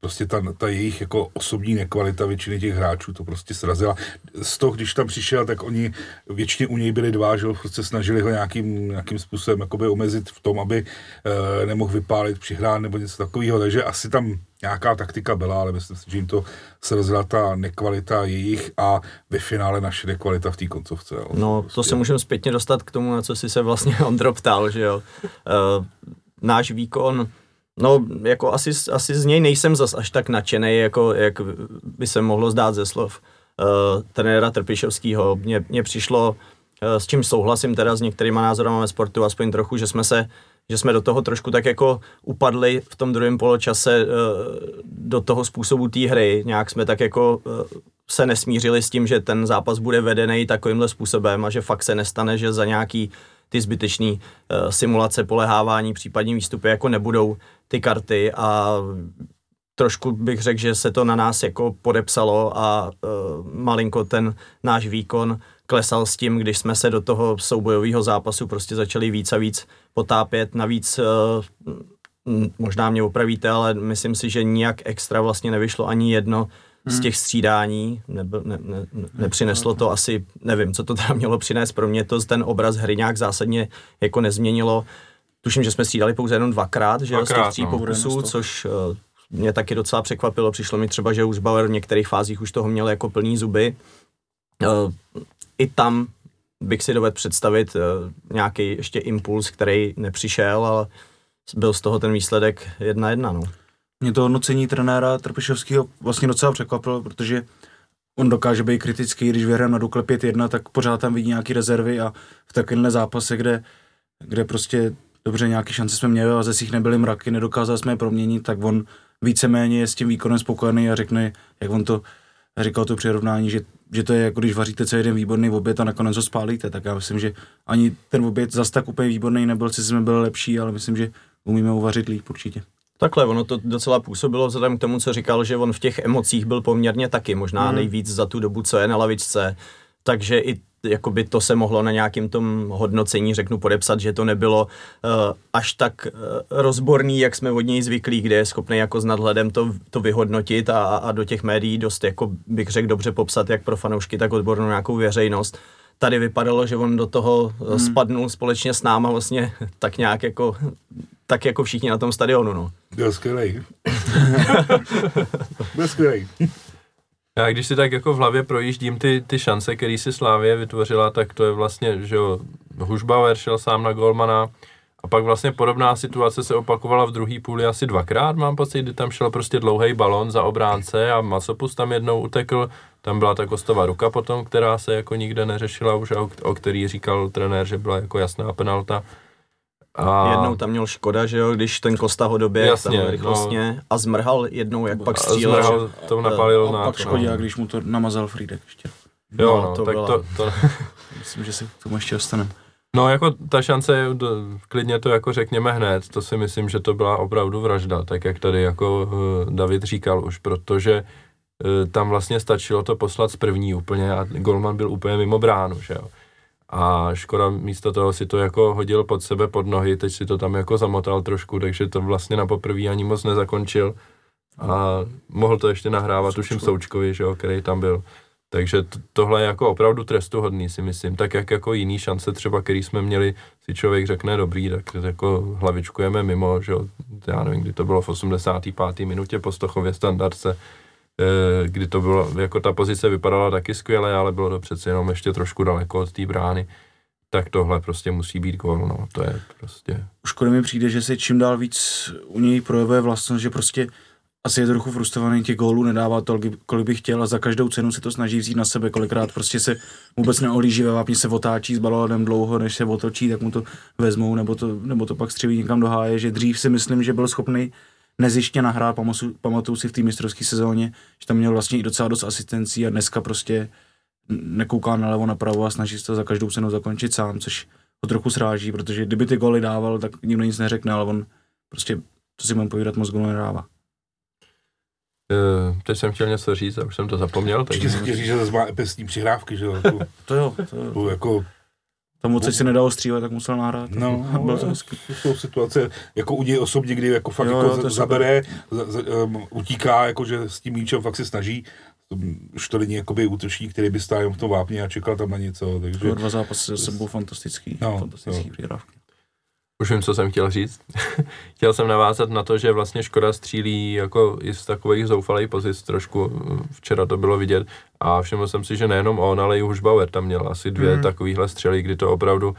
prostě 0.00 0.26
ta, 0.26 0.42
ta 0.58 0.68
jejich 0.68 1.00
jako 1.00 1.28
osobní 1.32 1.74
nekvalita 1.74 2.26
většiny 2.26 2.60
těch 2.60 2.74
hráčů 2.74 3.12
to 3.12 3.24
prostě 3.24 3.54
srazila. 3.54 3.94
Z 4.42 4.58
toho, 4.58 4.72
když 4.72 4.94
tam 4.94 5.06
přišel, 5.06 5.46
tak 5.46 5.62
oni 5.62 5.92
většině 6.30 6.66
u 6.66 6.76
něj 6.76 6.92
byli 6.92 7.12
dva, 7.12 7.36
že 7.36 7.46
prostě 7.60 7.82
snažili 7.82 8.20
ho 8.20 8.28
nějakým, 8.28 8.88
nějakým 8.88 9.18
způsobem 9.18 9.60
jakoby 9.60 9.88
omezit 9.88 10.30
v 10.30 10.40
tom, 10.40 10.60
aby 10.60 10.84
uh, 10.84 11.66
nemohl 11.66 11.92
vypálit, 11.92 12.38
přihrát 12.38 12.80
nebo 12.80 12.98
něco 12.98 13.16
takového, 13.16 13.58
takže 13.58 13.84
asi 13.84 14.08
tam 14.08 14.38
nějaká 14.62 14.94
taktika 14.94 15.36
byla, 15.36 15.60
ale 15.60 15.72
myslím 15.72 15.96
si, 15.96 16.10
že 16.10 16.18
jim 16.18 16.26
to 16.26 16.44
srazila 16.80 17.22
ta 17.22 17.56
nekvalita 17.56 18.24
jejich 18.24 18.72
a 18.76 19.00
ve 19.30 19.38
finále 19.38 19.80
naše 19.80 20.06
nekvalita 20.06 20.50
v 20.50 20.56
té 20.56 20.66
koncovce. 20.66 21.14
Jo. 21.14 21.26
No, 21.34 21.66
to 21.74 21.82
se 21.82 21.94
můžeme 21.94 22.18
zpětně 22.18 22.52
dostat 22.52 22.82
k 22.82 22.90
tomu, 22.90 23.12
na 23.12 23.22
co 23.22 23.36
si 23.36 23.50
se 23.50 23.62
vlastně 23.62 23.96
Ondro 24.06 24.32
ptal, 24.32 24.70
že 24.70 24.80
jo. 24.80 25.02
Uh, 25.78 25.84
náš 26.42 26.70
výkon, 26.70 27.28
no, 27.80 28.06
jako 28.22 28.52
asi, 28.52 28.70
asi 28.92 29.14
z 29.14 29.24
něj 29.24 29.40
nejsem 29.40 29.76
zas 29.76 29.94
až 29.94 30.10
tak 30.10 30.28
nadšený, 30.28 30.78
jako 30.78 31.14
jak 31.14 31.40
by 31.82 32.06
se 32.06 32.22
mohlo 32.22 32.50
zdát 32.50 32.74
ze 32.74 32.86
slov 32.86 33.20
uh, 33.60 34.02
trenéra 34.12 34.50
Trpišovského. 34.50 35.36
Mně, 35.36 35.64
mně 35.68 35.82
přišlo, 35.82 36.30
uh, 36.30 36.88
s 36.98 37.06
čím 37.06 37.24
souhlasím 37.24 37.74
teda 37.74 37.96
s 37.96 38.00
některýma 38.00 38.42
názorama 38.42 38.80
ve 38.80 38.88
sportu, 38.88 39.24
aspoň 39.24 39.50
trochu, 39.50 39.76
že 39.76 39.86
jsme 39.86 40.04
se 40.04 40.28
že 40.70 40.78
jsme 40.78 40.92
do 40.92 41.00
toho 41.00 41.22
trošku 41.22 41.50
tak 41.50 41.64
jako 41.64 42.00
upadli 42.22 42.82
v 42.90 42.96
tom 42.96 43.12
druhém 43.12 43.38
poločase 43.38 44.04
uh, 44.04 44.10
do 44.84 45.20
toho 45.20 45.44
způsobu 45.44 45.88
té 45.88 46.00
hry. 46.00 46.42
Nějak 46.46 46.70
jsme 46.70 46.84
tak 46.86 47.00
jako 47.00 47.40
uh, 47.44 47.52
se 48.10 48.26
nesmířili 48.26 48.82
s 48.82 48.90
tím, 48.90 49.06
že 49.06 49.20
ten 49.20 49.46
zápas 49.46 49.78
bude 49.78 50.00
vedený 50.00 50.46
takovýmhle 50.46 50.88
způsobem 50.88 51.44
a 51.44 51.50
že 51.50 51.60
fakt 51.60 51.82
se 51.82 51.94
nestane, 51.94 52.38
že 52.38 52.52
za 52.52 52.64
nějaký 52.64 53.10
ty 53.48 53.60
zbytečný 53.60 54.12
uh, 54.12 54.70
simulace, 54.70 55.24
polehávání, 55.24 55.94
případně 55.94 56.34
výstupy 56.34 56.68
jako 56.68 56.88
nebudou 56.88 57.36
ty 57.70 57.80
karty 57.80 58.32
a 58.32 58.76
trošku 59.74 60.12
bych 60.12 60.42
řekl, 60.42 60.60
že 60.60 60.74
se 60.74 60.90
to 60.90 61.04
na 61.04 61.16
nás 61.16 61.42
jako 61.42 61.76
podepsalo 61.82 62.58
a 62.58 62.90
uh, 62.90 63.46
malinko 63.52 64.04
ten 64.04 64.34
náš 64.62 64.86
výkon 64.86 65.38
klesal 65.66 66.06
s 66.06 66.16
tím, 66.16 66.38
když 66.38 66.58
jsme 66.58 66.74
se 66.74 66.90
do 66.90 67.00
toho 67.00 67.38
soubojového 67.38 68.02
zápasu 68.02 68.46
prostě 68.46 68.76
začali 68.76 69.10
víc 69.10 69.32
a 69.32 69.36
víc 69.36 69.66
potápět. 69.94 70.54
Navíc 70.54 71.00
uh, 72.26 72.44
možná 72.58 72.90
mě 72.90 73.02
opravíte, 73.02 73.48
ale 73.48 73.74
myslím 73.74 74.14
si, 74.14 74.30
že 74.30 74.44
nijak 74.44 74.82
extra 74.84 75.20
vlastně 75.20 75.50
nevyšlo 75.50 75.88
ani 75.88 76.12
jedno 76.12 76.48
z 76.86 77.00
těch 77.00 77.16
střídání, 77.16 78.02
ne, 78.08 78.24
ne, 78.44 78.58
ne, 78.62 78.86
nepřineslo 79.14 79.74
to 79.74 79.90
asi, 79.90 80.26
nevím, 80.44 80.74
co 80.74 80.84
to 80.84 80.94
teda 80.94 81.14
mělo 81.14 81.38
přinést, 81.38 81.72
pro 81.72 81.88
mě 81.88 82.04
to 82.04 82.20
ten 82.20 82.42
obraz 82.46 82.76
hry 82.76 82.96
nějak 82.96 83.16
zásadně 83.16 83.68
jako 84.00 84.20
nezměnilo. 84.20 84.84
Tuším, 85.40 85.62
že 85.62 85.70
jsme 85.70 85.84
střídali 85.84 86.14
pouze 86.14 86.34
jenom 86.34 86.50
dvakrát, 86.50 87.00
že 87.00 87.14
jo, 87.14 87.26
z 87.26 87.28
těch 87.28 87.36
Dvakrát, 87.36 87.50
tří 87.50 87.62
no. 87.62 87.70
pokusů, 87.70 88.22
což 88.22 88.64
uh, 88.64 88.96
mě 89.30 89.52
taky 89.52 89.74
docela 89.74 90.02
překvapilo. 90.02 90.50
Přišlo 90.50 90.78
mi 90.78 90.88
třeba, 90.88 91.12
že 91.12 91.24
už 91.24 91.38
Bauer 91.38 91.66
v 91.66 91.70
některých 91.70 92.08
fázích 92.08 92.40
už 92.40 92.52
toho 92.52 92.68
měl 92.68 92.88
jako 92.88 93.10
plný 93.10 93.36
zuby. 93.36 93.76
uh, 94.62 94.92
i 95.58 95.66
tam 95.66 96.06
bych 96.62 96.82
si 96.82 96.94
dovedl 96.94 97.14
představit 97.14 97.76
uh, 97.76 97.80
nějaký 98.32 98.76
ještě 98.76 98.98
impuls, 98.98 99.50
který 99.50 99.94
nepřišel, 99.96 100.66
ale 100.66 100.86
byl 101.54 101.72
z 101.72 101.80
toho 101.80 101.98
ten 101.98 102.12
výsledek 102.12 102.68
jedna 102.80 103.10
jedna, 103.10 103.32
no. 103.32 103.42
Mě 104.00 104.12
to 104.12 104.22
hodnocení 104.22 104.66
trenéra 104.66 105.18
Trpišovského 105.18 105.86
vlastně 106.00 106.28
docela 106.28 106.52
překvapilo, 106.52 107.02
protože 107.02 107.46
on 108.18 108.28
dokáže 108.28 108.62
být 108.62 108.78
kritický, 108.78 109.28
když 109.28 109.44
vyhrajeme 109.44 109.72
na 109.72 109.78
Dukle 109.78 110.02
5-1, 110.02 110.48
tak 110.48 110.68
pořád 110.68 111.00
tam 111.00 111.14
vidí 111.14 111.28
nějaké 111.28 111.54
rezervy 111.54 112.00
a 112.00 112.12
v 112.46 112.52
takovémhle 112.52 112.90
zápase, 112.90 113.36
kde, 113.36 113.64
kde 114.24 114.44
prostě 114.44 114.94
dobře 115.24 115.48
nějaké 115.48 115.72
šance 115.72 115.96
jsme 115.96 116.08
měli 116.08 116.32
a 116.32 116.42
ze 116.42 116.54
svých 116.54 116.72
nebyly 116.72 116.98
mraky, 116.98 117.30
nedokázali 117.30 117.78
jsme 117.78 117.92
je 117.92 117.96
proměnit, 117.96 118.42
tak 118.42 118.64
on 118.64 118.84
víceméně 119.22 119.78
je 119.80 119.86
s 119.86 119.94
tím 119.94 120.08
výkonem 120.08 120.38
spokojený 120.38 120.90
a 120.90 120.94
řekne, 120.94 121.32
jak 121.60 121.70
on 121.70 121.84
to 121.84 122.02
říkal 122.60 122.84
to 122.84 122.96
přirovnání, 122.96 123.50
že, 123.50 123.60
že 123.92 124.02
to 124.02 124.12
je 124.12 124.22
jako 124.24 124.40
když 124.40 124.54
vaříte 124.54 124.86
celý 124.86 125.02
den 125.02 125.14
výborný 125.14 125.50
oběd 125.50 125.80
a 125.80 125.84
nakonec 125.84 126.16
ho 126.16 126.22
spálíte, 126.22 126.70
tak 126.70 126.84
já 126.84 126.94
myslím, 126.94 127.18
že 127.18 127.32
ani 127.66 127.96
ten 128.08 128.24
oběd 128.24 128.52
zas 128.52 128.70
tak 128.70 128.88
úplně 128.88 129.08
výborný 129.08 129.46
nebyl, 129.46 129.70
si 129.70 129.84
jsme 129.84 130.00
byli 130.00 130.20
lepší, 130.20 130.60
ale 130.60 130.72
myslím, 130.72 130.96
že 130.96 131.10
umíme 131.44 131.72
uvařit 131.72 132.08
líp 132.08 132.30
určitě. 132.30 132.62
Takhle, 132.98 133.24
ono 133.26 133.44
to 133.44 133.58
docela 133.64 134.00
působilo 134.00 134.46
vzhledem 134.46 134.78
k 134.78 134.80
tomu, 134.80 135.00
co 135.00 135.12
říkal, 135.12 135.44
že 135.44 135.56
on 135.56 135.72
v 135.72 135.78
těch 135.78 135.98
emocích 135.98 136.44
byl 136.44 136.60
poměrně 136.60 137.08
taky, 137.08 137.34
možná 137.34 137.66
Mhm. 137.66 137.74
nejvíc 137.74 138.06
za 138.06 138.26
tu 138.26 138.40
dobu, 138.40 138.62
co 138.62 138.78
je 138.78 138.88
na 138.88 138.96
lavičce, 138.96 139.56
takže 140.02 140.38
i 140.38 140.60
jakoby 140.84 141.24
to 141.24 141.40
se 141.40 141.54
mohlo 141.54 141.82
na 141.82 141.90
nějakým 141.90 142.28
tom 142.28 142.68
hodnocení, 142.68 143.34
řeknu, 143.34 143.58
podepsat, 143.58 144.00
že 144.00 144.12
to 144.12 144.24
nebylo 144.24 144.64
uh, 144.64 145.10
až 145.52 145.72
tak 145.72 146.06
uh, 146.06 146.12
rozborný, 146.50 147.18
jak 147.18 147.36
jsme 147.36 147.50
od 147.50 147.60
něj 147.60 147.82
zvyklí, 147.82 148.20
kde 148.20 148.36
je 148.36 148.46
schopný 148.46 148.76
jako 148.76 149.00
s 149.00 149.04
nadhledem 149.04 149.50
to, 149.50 149.72
to 149.90 150.00
vyhodnotit 150.00 150.70
a, 150.70 150.96
a 150.96 151.12
do 151.12 151.24
těch 151.24 151.42
médií 151.42 151.78
dost, 151.78 152.04
jako 152.04 152.30
bych 152.46 152.68
řekl, 152.68 152.88
dobře 152.88 153.12
popsat, 153.12 153.50
jak 153.50 153.62
pro 153.62 153.76
fanoušky, 153.76 154.18
tak 154.18 154.32
odbornou 154.32 154.66
nějakou 154.66 154.96
veřejnost. 154.96 155.58
Tady 155.98 156.18
vypadalo, 156.18 156.66
že 156.66 156.76
on 156.76 156.96
do 156.96 157.06
toho 157.06 157.54
hmm. 157.68 157.78
spadnul 157.78 158.28
společně 158.28 158.74
s 158.74 158.82
náma 158.82 159.10
vlastně 159.10 159.52
tak 159.78 159.98
nějak 159.98 160.22
jako, 160.22 160.56
tak 161.26 161.44
jako 161.44 161.64
všichni 161.64 161.90
na 161.90 161.98
tom 161.98 162.12
stadionu, 162.12 162.52
no. 162.52 162.70
Byl 162.96 163.12
skvělej. 163.12 163.62
Byl 165.74 165.88
skvělej. 165.88 166.26
Já 167.38 167.50
když 167.50 167.66
si 167.66 167.76
tak 167.76 167.92
jako 167.92 168.12
v 168.12 168.16
hlavě 168.16 168.42
projíždím 168.42 168.98
ty, 168.98 169.24
ty 169.26 169.38
šance, 169.38 169.76
které 169.76 169.98
si 169.98 170.12
Slávě 170.12 170.56
vytvořila, 170.56 171.10
tak 171.10 171.34
to 171.34 171.44
je 171.44 171.52
vlastně, 171.52 171.98
že 172.02 172.16
jo, 172.16 172.38
Hušbauer 172.78 173.36
šel 173.36 173.58
sám 173.58 173.82
na 173.82 173.92
golmana 173.92 174.48
a 175.02 175.08
pak 175.08 175.24
vlastně 175.24 175.52
podobná 175.52 175.96
situace 175.96 176.44
se 176.44 176.54
opakovala 176.54 177.04
v 177.04 177.10
druhé 177.10 177.40
půli 177.40 177.66
asi 177.66 177.86
dvakrát, 177.86 178.36
mám 178.36 178.56
pocit, 178.56 178.82
kdy 178.82 178.92
tam 178.92 179.10
šel 179.10 179.30
prostě 179.30 179.60
dlouhý 179.60 179.94
balon 179.94 180.30
za 180.30 180.42
obránce 180.42 181.12
a 181.12 181.20
Masopus 181.20 181.74
tam 181.74 181.92
jednou 181.92 182.20
utekl, 182.20 182.70
tam 183.02 183.18
byla 183.18 183.34
ta 183.34 183.46
kostová 183.46 183.86
ruka 183.86 184.10
potom, 184.10 184.44
která 184.44 184.78
se 184.78 184.94
jako 184.94 185.14
nikde 185.14 185.46
neřešila 185.46 185.94
už 185.94 186.10
a 186.10 186.20
o, 186.20 186.30
o 186.42 186.54
který 186.54 186.88
říkal 186.88 187.30
trenér, 187.30 187.66
že 187.66 187.78
byla 187.78 187.96
jako 187.96 188.18
jasná 188.18 188.52
penalta. 188.52 189.02
A 189.94 190.30
Jednou 190.30 190.56
tam 190.56 190.70
měl 190.70 190.86
Škoda, 190.86 191.26
že 191.26 191.38
jo, 191.38 191.52
když 191.54 191.80
ten 191.80 191.96
Kosta 191.96 192.26
ho 192.26 192.38
doběh 192.38 192.66
Jasně, 192.68 192.98
tam 193.00 193.10
rychlostně 193.10 193.80
a 193.90 193.98
zmrhal 193.98 194.46
jednou, 194.50 194.86
jak 194.86 195.02
pak 195.02 195.18
a 195.18 195.20
střílel. 195.20 195.62
Zmrhal 195.62 195.90
to 196.08 196.20
napálil 196.20 196.68
A 196.68 196.72
na 196.72 196.84
pak 196.84 196.96
to, 196.96 197.02
škodí, 197.02 197.26
no. 197.26 197.36
když 197.36 197.56
mu 197.56 197.66
to 197.66 197.80
namazal 197.84 198.26
Friedek 198.26 198.60
ještě. 198.66 198.88
Jo, 199.38 199.56
No, 199.56 199.62
no, 199.62 199.76
to 199.76 199.84
tak 199.84 199.94
byla- 199.94 200.06
to, 200.06 200.24
to, 200.36 200.50
Myslím, 201.18 201.44
že 201.44 201.52
se 201.52 201.64
k 201.64 201.82
tomu 201.82 201.94
ještě 201.96 202.14
dostaneme. 202.14 202.50
No 202.96 203.08
jako 203.08 203.30
ta 203.30 203.62
šance, 203.62 203.96
je 203.96 204.06
klidně 204.68 204.98
to 204.98 205.08
jako 205.08 205.32
řekněme 205.32 205.72
hned, 205.72 206.08
to 206.08 206.22
si 206.22 206.36
myslím, 206.36 206.68
že 206.68 206.80
to 206.80 206.94
byla 206.94 207.16
opravdu 207.16 207.60
vražda, 207.60 208.02
tak 208.02 208.24
jak 208.24 208.38
tady 208.38 208.62
jako 208.62 209.02
uh, 209.46 209.54
David 209.54 209.82
říkal 209.82 210.24
už, 210.24 210.38
protože 210.38 211.04
uh, 211.64 211.90
tam 211.90 212.08
vlastně 212.08 212.40
stačilo 212.40 212.82
to 212.82 212.96
poslat 212.96 213.30
z 213.30 213.36
první 213.36 213.74
úplně 213.74 214.12
a 214.14 214.24
Golman 214.24 214.76
byl 214.76 214.90
úplně 214.90 215.16
mimo 215.16 215.38
bránu, 215.38 215.80
že 215.80 215.94
jo. 215.94 216.08
A 216.70 217.14
Škoda 217.14 217.50
místo 217.50 217.92
toho 217.92 218.12
si 218.12 218.26
to 218.26 218.38
jako 218.38 218.74
hodil 218.74 219.04
pod 219.04 219.22
sebe, 219.22 219.48
pod 219.48 219.66
nohy, 219.66 219.96
teď 219.96 220.12
si 220.12 220.26
to 220.26 220.38
tam 220.38 220.54
jako 220.54 220.78
zamotal 220.78 221.22
trošku, 221.22 221.58
takže 221.60 221.88
to 221.88 222.00
vlastně 222.00 222.36
na 222.36 222.46
poprvé 222.46 222.88
ani 222.88 223.04
moc 223.04 223.24
nezakončil. 223.24 223.94
A 224.58 224.98
mohl 225.28 225.58
to 225.58 225.68
ještě 225.68 225.90
nahrávat, 225.90 226.34
tuším 226.34 226.60
Součkovi, 226.60 227.14
že 227.14 227.24
jo, 227.24 227.34
který 227.34 227.62
tam 227.62 227.80
byl. 227.80 228.02
Takže 228.50 228.82
t- 228.82 229.00
tohle 229.12 229.40
je 229.40 229.46
jako 229.46 229.68
opravdu 229.70 230.04
trestuhodný, 230.04 230.68
si 230.68 230.82
myslím. 230.82 231.16
Tak 231.16 231.34
jak 231.34 231.50
jako 231.50 231.74
jiný 231.74 231.98
šance 231.98 232.32
třeba, 232.32 232.62
který 232.62 232.82
jsme 232.82 233.02
měli, 233.02 233.34
si 233.64 233.74
člověk 233.74 234.06
řekne 234.06 234.36
dobrý, 234.36 234.70
tak 234.70 234.94
jako 235.02 235.56
hlavičkujeme 235.60 236.22
mimo, 236.22 236.62
že 236.62 236.72
jo. 236.72 236.86
Já 237.26 237.44
nevím, 237.44 237.60
kdy 237.60 237.72
to 237.72 237.84
bylo 237.84 238.02
v 238.02 238.08
85. 238.08 239.06
minutě 239.06 239.38
po 239.38 239.52
Stochově 239.52 239.94
standardce, 239.94 240.58
kdy 241.66 241.86
to 241.86 242.00
bylo, 242.00 242.32
jako 242.40 242.60
ta 242.60 242.72
pozice 242.72 243.08
vypadala 243.08 243.50
taky 243.50 243.74
skvěle, 243.74 244.14
ale 244.14 244.32
bylo 244.32 244.50
to 244.50 244.60
přece 244.60 244.90
jenom 244.90 245.08
ještě 245.08 245.32
trošku 245.32 245.64
daleko 245.64 246.00
od 246.00 246.12
té 246.12 246.26
brány. 246.26 246.68
Tak 247.30 247.50
tohle 247.50 247.80
prostě 247.80 248.10
musí 248.10 248.40
být 248.40 248.56
gol, 248.56 248.78
no, 248.78 249.06
to 249.12 249.22
je 249.22 249.40
prostě... 249.60 250.06
U 250.24 250.26
Škody 250.26 250.50
mi 250.50 250.62
přijde, 250.62 250.88
že 250.88 251.02
se 251.02 251.16
čím 251.16 251.38
dál 251.38 251.58
víc 251.58 252.10
u 252.26 252.40
něj 252.40 252.60
projevuje 252.60 253.00
vlastnost, 253.00 253.42
že 253.42 253.50
prostě 253.50 253.86
asi 254.44 254.60
je 254.60 254.66
trochu 254.66 254.90
frustrovaný, 254.90 255.42
těch 255.42 255.56
gólů 255.56 255.82
nedává 255.82 256.20
tolik, 256.20 256.58
kolik 256.66 256.86
by 256.86 256.94
chtěl 256.94 257.22
a 257.22 257.26
za 257.26 257.38
každou 257.38 257.68
cenu 257.68 257.92
se 257.92 258.00
to 258.00 258.10
snaží 258.10 258.38
vzít 258.38 258.56
na 258.56 258.64
sebe, 258.64 258.90
kolikrát 258.90 259.32
prostě 259.32 259.60
se 259.60 259.76
vůbec 260.16 260.40
neohlíží 260.40 260.82
ve 260.82 260.92
vápni, 260.92 261.14
se 261.14 261.28
otáčí 261.28 261.74
s 261.74 261.78
balonem 261.78 262.24
dlouho, 262.24 262.58
než 262.58 262.76
se 262.76 262.84
otočí, 262.84 263.28
tak 263.28 263.40
mu 263.40 263.50
to 263.50 263.62
vezmou, 263.98 264.34
nebo 264.34 264.54
to, 264.54 264.78
nebo 264.82 265.06
to 265.06 265.14
pak 265.14 265.30
střelí 265.30 265.58
někam 265.58 265.80
do 265.80 265.86
háje, 265.86 266.18
že 266.18 266.30
dřív 266.30 266.60
si 266.60 266.68
myslím, 266.68 267.02
že 267.02 267.12
byl 267.12 267.28
schopný 267.28 267.72
nezištně 268.18 268.62
nahrát, 268.62 268.96
pamatuju, 268.96 269.34
pamatuju 269.40 269.76
si 269.76 269.88
v 269.88 269.92
té 269.92 270.02
mistrovské 270.02 270.44
sezóně, 270.44 270.92
že 271.20 271.26
tam 271.26 271.36
měl 271.36 271.52
vlastně 271.52 271.78
i 271.78 271.82
docela 271.82 272.08
dost 272.08 272.24
asistencí 272.24 272.86
a 272.86 272.90
dneska 272.90 273.20
prostě 273.20 273.68
nekouká 274.28 274.96
nalevo 274.96 275.26
napravo 275.26 275.64
a 275.64 275.70
snaží 275.70 275.98
se 275.98 276.06
to 276.06 276.14
za 276.14 276.24
každou 276.24 276.50
cenu 276.50 276.70
zakončit 276.70 277.14
sám, 277.14 277.40
což 277.40 277.68
ho 278.02 278.08
trochu 278.08 278.30
sráží, 278.30 278.72
protože 278.72 279.06
kdyby 279.06 279.26
ty 279.26 279.36
góly 279.36 279.60
dával, 279.60 279.98
tak 279.98 280.22
nikdo 280.22 280.44
nic 280.44 280.58
neřekne, 280.58 280.92
ale 280.92 281.04
on 281.04 281.26
prostě, 281.68 281.96
to 282.36 282.46
si 282.46 282.54
mám 282.54 282.68
povídat, 282.68 282.96
moc 282.96 283.10
gólů 283.10 283.26
nedává. 283.26 283.66
Eh, 285.32 285.80
teď 285.82 285.98
jsem 285.98 286.12
chtěl 286.12 286.28
něco 286.28 286.54
říct 286.54 286.78
a 286.78 286.84
už 286.84 286.96
jsem 286.96 287.08
to 287.08 287.18
zapomněl, 287.18 287.60
Určitě 287.60 287.82
takže... 287.82 287.98
si 287.98 288.02
chtěl 288.02 288.16
říct, 288.16 288.26
že 288.26 288.36
zase 288.36 288.52
má 288.52 288.68
epesní 288.68 289.04
přihrávky, 289.04 289.56
že 289.56 289.64
jo. 289.64 289.82
To 290.24 290.34
jo, 290.34 290.54
to 290.70 290.76
jo. 290.76 291.08
jako, 291.08 291.44
Tam 292.22 292.32
moc 292.32 292.56
si 292.56 292.64
nedalo 292.64 292.90
střílet, 292.90 293.20
tak 293.20 293.30
musel 293.30 293.56
nahrát. 293.56 293.90
no, 293.90 294.26
byl 294.44 294.58
to 294.58 294.64
no, 294.64 294.68
hezký. 294.70 294.96
to 295.06 295.12
jsou 295.14 295.34
situace, 295.34 295.90
jako 296.14 296.34
u 296.34 296.42
něj 296.42 296.58
osobně, 296.58 296.94
kdy 296.94 297.08
jako 297.08 297.30
fakt 297.30 297.46
Jo, 297.48 297.62
jako 297.62 297.80
jo, 297.82 297.90
zabere, 297.90 298.42
za, 298.70 298.92
za, 298.92 299.00
um, 299.24 299.46
utíká, 299.50 300.06
jako 300.06 300.24
že 300.24 300.38
s 300.48 300.60
tím 300.60 300.74
míčem 300.74 301.02
fakt 301.02 301.16
se 301.16 301.24
snaží. 301.24 301.64
Už 302.54 302.68
to 302.68 302.78
není 302.78 302.94
jakoby 302.94 303.26
útočník, 303.26 303.72
který 303.72 303.90
by 303.90 304.00
stál 304.00 304.18
jenom 304.18 304.34
v 304.34 304.36
tom 304.36 304.50
vápně 304.50 304.82
a 304.82 304.88
čekal 304.88 305.16
tam 305.16 305.30
na 305.30 305.38
něco, 305.38 305.80
takže 305.80 306.14
dva 306.14 306.28
zápasy 306.28 306.70
za 306.70 306.76
sebou 306.76 307.06
fantastický, 307.06 307.78
No, 307.80 307.98
fantastický 307.98 308.50
přihrávky. 308.50 308.99
Už 309.80 309.90
vím, 309.90 310.02
co 310.02 310.14
jsem 310.14 310.30
chtěl 310.30 310.50
říct. 310.50 310.80
chtěl 311.56 311.72
jsem 311.72 311.88
navázat 311.88 312.30
na 312.30 312.42
to, 312.42 312.58
že 312.58 312.72
vlastně 312.72 313.02
Škoda 313.02 313.32
střílí 313.32 313.92
jako 313.92 314.38
i 314.42 314.54
z 314.54 314.66
takových 314.66 315.06
zoufalých 315.06 315.48
pozic 315.48 315.82
trošku. 315.82 316.42
Včera 316.72 317.06
to 317.06 317.16
bylo 317.16 317.38
vidět 317.38 317.66
a 318.00 318.22
všiml 318.22 318.48
jsem 318.48 318.64
si, 318.64 318.76
že 318.76 318.88
nejenom 318.88 319.18
on, 319.18 319.40
ale 319.40 319.58
i 319.58 319.60
Hušbauer 319.60 320.10
tam 320.10 320.24
měl 320.24 320.48
asi 320.48 320.70
dvě 320.70 320.96
mm. 320.96 321.02
takovýhle 321.02 321.48
střely, 321.48 321.82
kdy 321.82 321.96
to 321.96 322.10
opravdu 322.10 322.54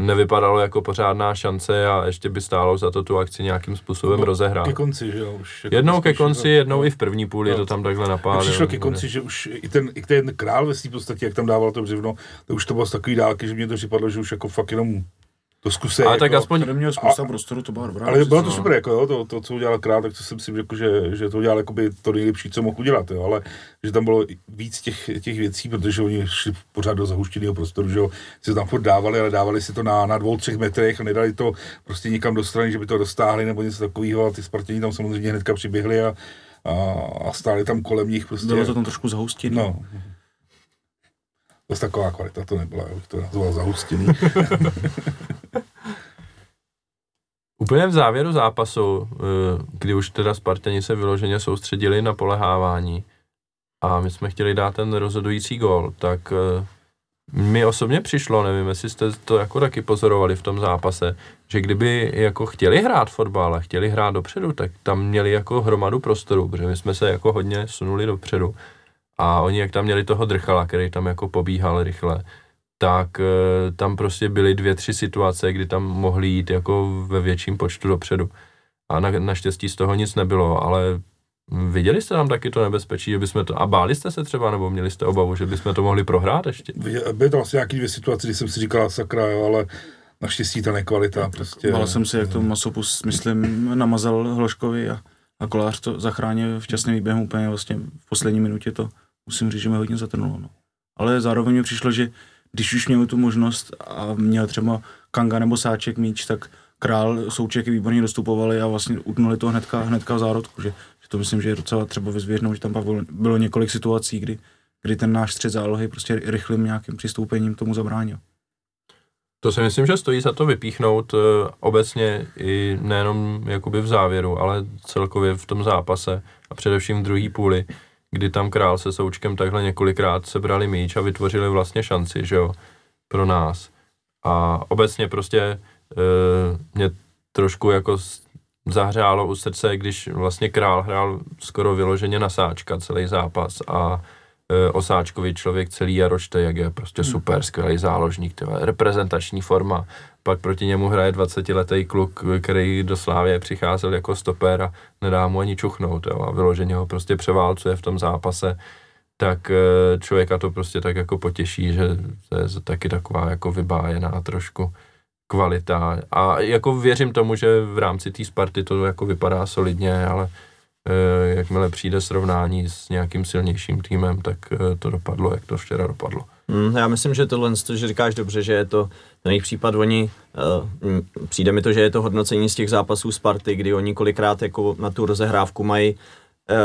nevypadalo 0.00 0.58
jako 0.60 0.82
pořádná 0.82 1.34
šance 1.34 1.86
a 1.86 2.06
ještě 2.06 2.28
by 2.28 2.40
stálo 2.40 2.78
za 2.78 2.90
to 2.90 3.02
tu 3.02 3.18
akci 3.18 3.42
nějakým 3.42 3.76
způsobem 3.76 4.18
No, 4.20 4.24
rozehrát. 4.26 4.66
ke 4.66 4.72
konci, 4.72 5.12
že 5.12 5.18
jo. 5.18 5.32
Už 5.40 5.64
jako 5.64 5.76
Jednou 5.76 6.00
ke 6.00 6.08
spíš, 6.10 6.18
konci, 6.18 6.48
no, 6.48 6.54
jednou 6.54 6.76
no. 6.78 6.84
i 6.84 6.90
v 6.90 6.96
první 6.96 7.26
půli 7.26 7.50
No. 7.50 7.56
to 7.56 7.66
tam 7.66 7.82
takhle 7.82 8.04
Mně 8.04 8.10
napálil. 8.10 8.40
přišlo 8.40 8.66
ke 8.66 8.78
konci, 8.78 9.08
že 9.08 9.20
už 9.20 9.48
i 9.52 9.68
ten, 9.68 9.90
i 9.94 10.02
ten 10.02 10.34
král 10.36 10.66
ve 10.66 10.74
svým 10.74 10.92
podstatě, 10.92 11.26
jak 11.26 11.34
tam 11.34 11.46
dával 11.46 11.72
to 11.72 11.82
břivno, 11.82 12.14
to 12.46 12.54
už 12.54 12.66
to 12.66 12.74
bylo 12.74 12.86
z 12.86 12.90
takový 12.90 13.16
dálky, 13.16 13.48
že 13.48 13.54
mě 13.54 13.66
to 13.66 13.74
připadlo, 13.74 14.10
že 14.10 14.20
už 14.20 14.32
jako 14.32 14.48
fakt 14.48 14.70
jenom 14.70 15.04
to 15.64 15.70
zkusej. 15.70 16.06
Ale 16.06 16.14
jako, 16.14 16.24
tak 16.24 16.32
aspoň 16.34 16.60
Tady 16.60 16.74
měl 16.74 16.92
spousta 16.92 17.24
prostoru, 17.24 17.62
to 17.62 17.72
byla 17.72 17.86
dobrá. 17.86 18.06
ale 18.06 18.24
bylo 18.24 18.42
to 18.42 18.48
no. 18.48 18.54
super, 18.54 18.72
jako 18.72 18.90
jo, 18.90 19.06
to, 19.06 19.24
to, 19.24 19.40
co 19.40 19.54
udělal 19.54 19.78
král, 19.78 20.02
tak 20.02 20.12
to 20.16 20.24
si 20.24 20.34
myslím, 20.34 20.56
jako, 20.56 20.76
že, 20.76 21.16
že 21.16 21.28
to 21.28 21.38
udělal 21.38 21.58
jakoby 21.58 21.90
to 22.02 22.12
nejlepší, 22.12 22.50
co 22.50 22.62
mohl 22.62 22.76
udělat, 22.80 23.10
jo, 23.10 23.22
ale 23.22 23.42
že 23.84 23.92
tam 23.92 24.04
bylo 24.04 24.26
víc 24.48 24.80
těch, 24.80 25.10
těch 25.20 25.38
věcí, 25.38 25.68
protože 25.68 26.02
oni 26.02 26.22
šli 26.26 26.52
pořád 26.72 26.94
do 26.94 27.06
zahuštěného 27.06 27.54
prostoru, 27.54 27.88
že 27.88 27.98
jo, 27.98 28.10
si 28.42 28.54
tam 28.54 28.66
furt 28.66 28.80
dávali, 28.80 29.20
ale 29.20 29.30
dávali 29.30 29.62
si 29.62 29.72
to 29.72 29.82
na, 29.82 30.06
na 30.06 30.18
dvou, 30.18 30.36
třech 30.36 30.56
metrech 30.56 31.00
a 31.00 31.04
nedali 31.04 31.32
to 31.32 31.52
prostě 31.84 32.10
někam 32.10 32.34
do 32.34 32.44
strany, 32.44 32.72
že 32.72 32.78
by 32.78 32.86
to 32.86 32.98
dostáhli 32.98 33.44
nebo 33.44 33.62
něco 33.62 33.78
takového 33.78 34.26
a 34.26 34.30
ty 34.30 34.42
Spartěni 34.42 34.80
tam 34.80 34.92
samozřejmě 34.92 35.30
hnedka 35.30 35.54
přiběhli 35.54 36.02
a, 36.02 36.14
a, 36.64 36.72
a 37.28 37.32
stáli 37.32 37.64
tam 37.64 37.82
kolem 37.82 38.08
nich 38.08 38.26
prostě. 38.26 38.46
Bylo 38.46 38.66
to 38.66 38.74
tam 38.74 38.84
trošku 38.84 39.08
zahustit. 39.08 39.52
No. 39.52 39.76
Dost 41.70 41.80
taková 41.80 42.10
kvalita 42.10 42.44
to 42.44 42.58
nebyla, 42.58 42.84
bych 42.94 43.06
to 43.06 43.20
nazval 43.20 43.52
zahustěný. 43.52 44.06
Úplně 47.60 47.86
v 47.86 47.92
závěru 47.92 48.32
zápasu, 48.32 49.08
eh, 49.12 49.16
kdy 49.72 49.94
už 49.94 50.10
teda 50.10 50.34
Spartani 50.34 50.82
se 50.82 50.94
vyloženě 50.94 51.40
soustředili 51.40 52.02
na 52.02 52.14
polehávání 52.14 53.04
a 53.84 54.00
my 54.00 54.10
jsme 54.10 54.30
chtěli 54.30 54.54
dát 54.54 54.74
ten 54.74 54.92
rozhodující 54.92 55.58
gól, 55.58 55.94
tak 55.98 56.32
eh, 56.32 56.66
mi 57.32 57.64
osobně 57.64 58.00
přišlo, 58.00 58.42
nevím, 58.42 58.68
jestli 58.68 58.90
jste 58.90 59.12
to 59.12 59.38
jako 59.38 59.60
taky 59.60 59.82
pozorovali 59.82 60.36
v 60.36 60.42
tom 60.42 60.60
zápase, 60.60 61.16
že 61.48 61.60
kdyby 61.60 62.10
jako 62.14 62.46
chtěli 62.46 62.82
hrát 62.82 63.10
fotbal 63.10 63.54
a 63.54 63.60
chtěli 63.60 63.90
hrát 63.90 64.10
dopředu, 64.10 64.52
tak 64.52 64.70
tam 64.82 65.06
měli 65.06 65.32
jako 65.32 65.62
hromadu 65.62 66.00
prostoru, 66.00 66.48
protože 66.48 66.66
my 66.66 66.76
jsme 66.76 66.94
se 66.94 67.10
jako 67.10 67.32
hodně 67.32 67.68
sunuli 67.68 68.06
dopředu 68.06 68.54
A 69.18 69.40
oni, 69.40 69.58
jak 69.58 69.70
tam 69.70 69.84
měli 69.84 70.04
toho 70.04 70.24
drchala, 70.24 70.66
který 70.66 70.90
tam 70.90 71.06
jako 71.06 71.28
pobíhal 71.28 71.82
rychle, 71.82 72.24
tak 72.78 73.20
eh, 73.20 73.72
tam 73.76 73.96
prostě 73.96 74.28
byly 74.28 74.54
dvě, 74.54 74.74
tři 74.74 74.94
situace, 74.94 75.52
kdy 75.52 75.66
tam 75.66 75.82
mohli 75.82 76.28
jít 76.28 76.50
jako 76.50 77.04
ve 77.06 77.20
větším 77.20 77.56
počtu 77.56 77.88
dopředu. 77.88 78.30
A 78.88 79.00
na, 79.00 79.10
naštěstí 79.10 79.68
z 79.68 79.76
toho 79.76 79.94
nic 79.94 80.14
nebylo, 80.14 80.62
ale 80.62 81.00
viděli 81.70 82.02
jste 82.02 82.14
tam 82.14 82.28
taky 82.28 82.50
to 82.50 82.62
nebezpečí, 82.62 83.10
že 83.10 83.18
bychom 83.18 83.44
to, 83.44 83.62
a 83.62 83.66
báli 83.66 83.94
jste 83.94 84.10
se 84.10 84.24
třeba, 84.24 84.50
nebo 84.50 84.70
měli 84.70 84.90
jste 84.90 85.06
obavu, 85.06 85.36
že 85.36 85.46
bychom 85.46 85.74
to 85.74 85.82
mohli 85.82 86.04
prohrát 86.04 86.46
ještě? 86.46 86.72
Byly 87.12 87.30
to 87.30 87.40
asi 87.40 87.56
nějaký 87.56 87.76
dvě 87.76 87.88
situace, 87.88 88.26
kdy 88.26 88.34
jsem 88.34 88.48
si 88.48 88.60
říkal 88.60 88.90
sakra, 88.90 89.30
jo, 89.30 89.44
ale 89.44 89.66
naštěstí 90.20 90.62
ta 90.62 90.72
nekvalita 90.72 91.28
prostě. 91.30 91.72
Bál 91.72 91.86
jsem 91.86 92.04
si, 92.04 92.16
jak 92.16 92.28
to 92.28 92.42
masopus, 92.42 93.02
myslím, 93.02 93.70
namazal 93.78 94.34
Hloškovi 94.34 94.90
a, 94.90 95.00
a 95.40 95.46
kolář 95.46 95.80
to 95.80 96.00
zachránil 96.00 96.60
včasným 96.60 96.94
výběhem 96.94 97.22
úplně 97.22 97.48
vlastně 97.48 97.76
v 97.76 98.08
poslední 98.08 98.40
minutě 98.40 98.72
to 98.72 98.88
musím 99.26 99.50
říct, 99.50 99.60
že 99.60 99.68
mi 99.68 99.76
hodně 99.76 99.96
zatrnulo. 99.96 100.38
No. 100.38 100.50
Ale 100.96 101.20
zároveň 101.20 101.54
mi 101.54 101.62
přišlo, 101.62 101.90
že 101.90 102.10
když 102.52 102.74
už 102.74 102.88
měl 102.88 103.06
tu 103.06 103.16
možnost 103.16 103.76
a 103.86 104.14
měl 104.14 104.46
třeba 104.46 104.82
Kanga 105.10 105.38
nebo 105.38 105.56
Sáček 105.56 105.98
míč, 105.98 106.24
tak 106.24 106.50
Král, 106.78 107.30
Souček 107.30 107.68
výborně 107.68 108.00
dostupovali 108.00 108.60
a 108.60 108.66
vlastně 108.66 108.98
utnuli 108.98 109.36
to 109.36 109.48
hnedka, 109.48 109.80
hnedka 109.80 110.14
v 110.14 110.18
zárodku, 110.18 110.62
že, 110.62 110.68
že 111.02 111.08
to 111.08 111.18
myslím, 111.18 111.42
že 111.42 111.48
je 111.48 111.56
docela 111.56 111.84
třeba 111.84 112.10
vyzvěřnou, 112.10 112.54
že 112.54 112.60
tam 112.60 112.72
pak 112.72 112.84
bylo, 113.10 113.36
několik 113.36 113.70
situací, 113.70 114.20
kdy, 114.20 114.38
kdy 114.82 114.96
ten 114.96 115.12
náš 115.12 115.32
střed 115.32 115.50
zálohy 115.50 115.88
prostě 115.88 116.20
rychlým 116.24 116.64
nějakým 116.64 116.96
přistoupením 116.96 117.54
tomu 117.54 117.74
zabránil. 117.74 118.18
To 119.40 119.52
si 119.52 119.60
myslím, 119.60 119.86
že 119.86 119.96
stojí 119.96 120.20
za 120.20 120.32
to 120.32 120.46
vypíchnout 120.46 121.14
uh, 121.14 121.20
obecně 121.60 122.26
i 122.36 122.78
nejenom 122.80 123.44
jakoby 123.46 123.80
v 123.80 123.86
závěru, 123.86 124.38
ale 124.38 124.66
celkově 124.84 125.34
v 125.34 125.46
tom 125.46 125.64
zápase 125.64 126.22
a 126.50 126.54
především 126.54 127.00
v 127.00 127.02
druhé 127.02 127.28
půli, 127.28 127.64
kdy 128.14 128.30
tam 128.30 128.50
král 128.50 128.78
se 128.78 128.92
Součkem 128.92 129.36
takhle 129.36 129.62
několikrát 129.62 130.26
sebrali 130.26 130.66
míč 130.66 130.96
a 130.96 131.00
vytvořili 131.00 131.48
vlastně 131.48 131.82
šanci, 131.82 132.26
že 132.26 132.36
jo, 132.36 132.52
pro 133.08 133.26
nás. 133.26 133.70
A 134.24 134.62
obecně 134.68 135.08
prostě 135.08 135.60
uh, 135.96 136.58
mě 136.74 136.90
trošku 137.32 137.70
jako 137.70 137.98
zahřálo 138.66 139.26
u 139.26 139.34
srdce, 139.34 139.76
když 139.76 140.08
vlastně 140.08 140.48
král 140.48 140.82
hrál 140.82 141.20
skoro 141.38 141.74
vyloženě 141.74 142.18
na 142.18 142.28
sáčka 142.28 142.78
celý 142.78 143.06
zápas 143.06 143.62
a 143.68 144.02
e, 144.52 144.70
Osáčkovi 144.70 145.34
člověk 145.34 145.68
celý 145.68 145.94
Jaročte, 145.94 146.40
jak 146.40 146.56
je 146.56 146.70
prostě 146.70 147.02
hmm. 147.02 147.10
super, 147.10 147.42
skvělý 147.42 147.78
záložník, 147.78 148.34
tyhle, 148.34 148.66
reprezentační 148.66 149.40
forma. 149.40 149.86
Pak 150.22 150.40
proti 150.40 150.66
němu 150.66 150.88
hraje 150.88 151.12
20-letý 151.12 151.84
kluk, 151.84 152.24
který 152.40 152.82
do 152.82 152.96
Slávě 152.96 153.38
přicházel 153.40 153.94
jako 153.94 154.16
stoper 154.16 154.62
a 154.62 154.72
nedá 155.02 155.28
mu 155.28 155.40
ani 155.40 155.56
čuchnout 155.56 156.06
jo, 156.06 156.22
a 156.22 156.30
vyloženě 156.30 156.74
ho 156.74 156.86
prostě 156.86 157.16
převálcuje 157.16 157.76
v 157.76 157.82
tom 157.82 157.98
zápase 157.98 158.56
tak 159.16 159.50
e, 159.50 159.54
člověka 160.00 160.38
to 160.38 160.50
prostě 160.50 160.80
tak 160.80 160.96
jako 160.96 161.18
potěší, 161.18 161.72
že 161.72 161.88
to 162.28 162.38
je 162.38 162.48
taky 162.64 162.88
taková 162.88 163.30
jako 163.30 163.52
vybájená 163.52 164.20
trošku 164.20 164.72
kvalita 165.26 166.00
a 166.10 166.40
jako 166.40 166.76
věřím 166.76 167.12
tomu, 167.12 167.34
že 167.34 167.60
v 167.60 167.78
rámci 167.78 168.10
té 168.10 168.24
Sparty 168.24 168.64
to 168.64 168.84
jako 168.84 169.06
vypadá 169.06 169.46
solidně, 169.46 170.06
ale 170.06 170.28
jakmile 171.24 171.70
přijde 171.70 172.00
srovnání 172.00 172.68
s 172.68 172.88
nějakým 172.88 173.24
silnějším 173.24 173.80
týmem, 173.80 174.22
tak 174.22 174.38
e, 174.52 174.76
to 174.78 174.90
dopadlo, 174.90 175.34
jak 175.34 175.46
to 175.46 175.56
včera 175.56 175.86
dopadlo. 175.86 176.20
Hmm, 176.48 176.76
já 176.76 176.88
myslím, 176.88 177.14
že 177.14 177.26
tohle, 177.26 177.52
že 177.74 177.88
říkáš 177.88 178.14
dobře, 178.14 178.42
že 178.42 178.52
je 178.52 178.64
to 178.64 178.88
na 179.24 179.30
jejich 179.30 179.42
případ 179.42 179.74
oni, 179.74 180.10
uh, 180.82 181.00
přijde 181.28 181.52
mi 181.52 181.62
to, 181.62 181.72
že 181.72 181.80
je 181.80 181.90
to 181.90 182.02
hodnocení 182.02 182.48
z 182.48 182.54
těch 182.54 182.70
zápasů 182.70 183.12
Sparty, 183.12 183.56
kdy 183.56 183.74
oni 183.74 183.94
kolikrát 183.94 184.42
jako 184.42 184.76
na 184.78 184.90
tu 184.90 185.06
rozehrávku 185.06 185.64
mají 185.64 185.94
Eh, 185.94 185.98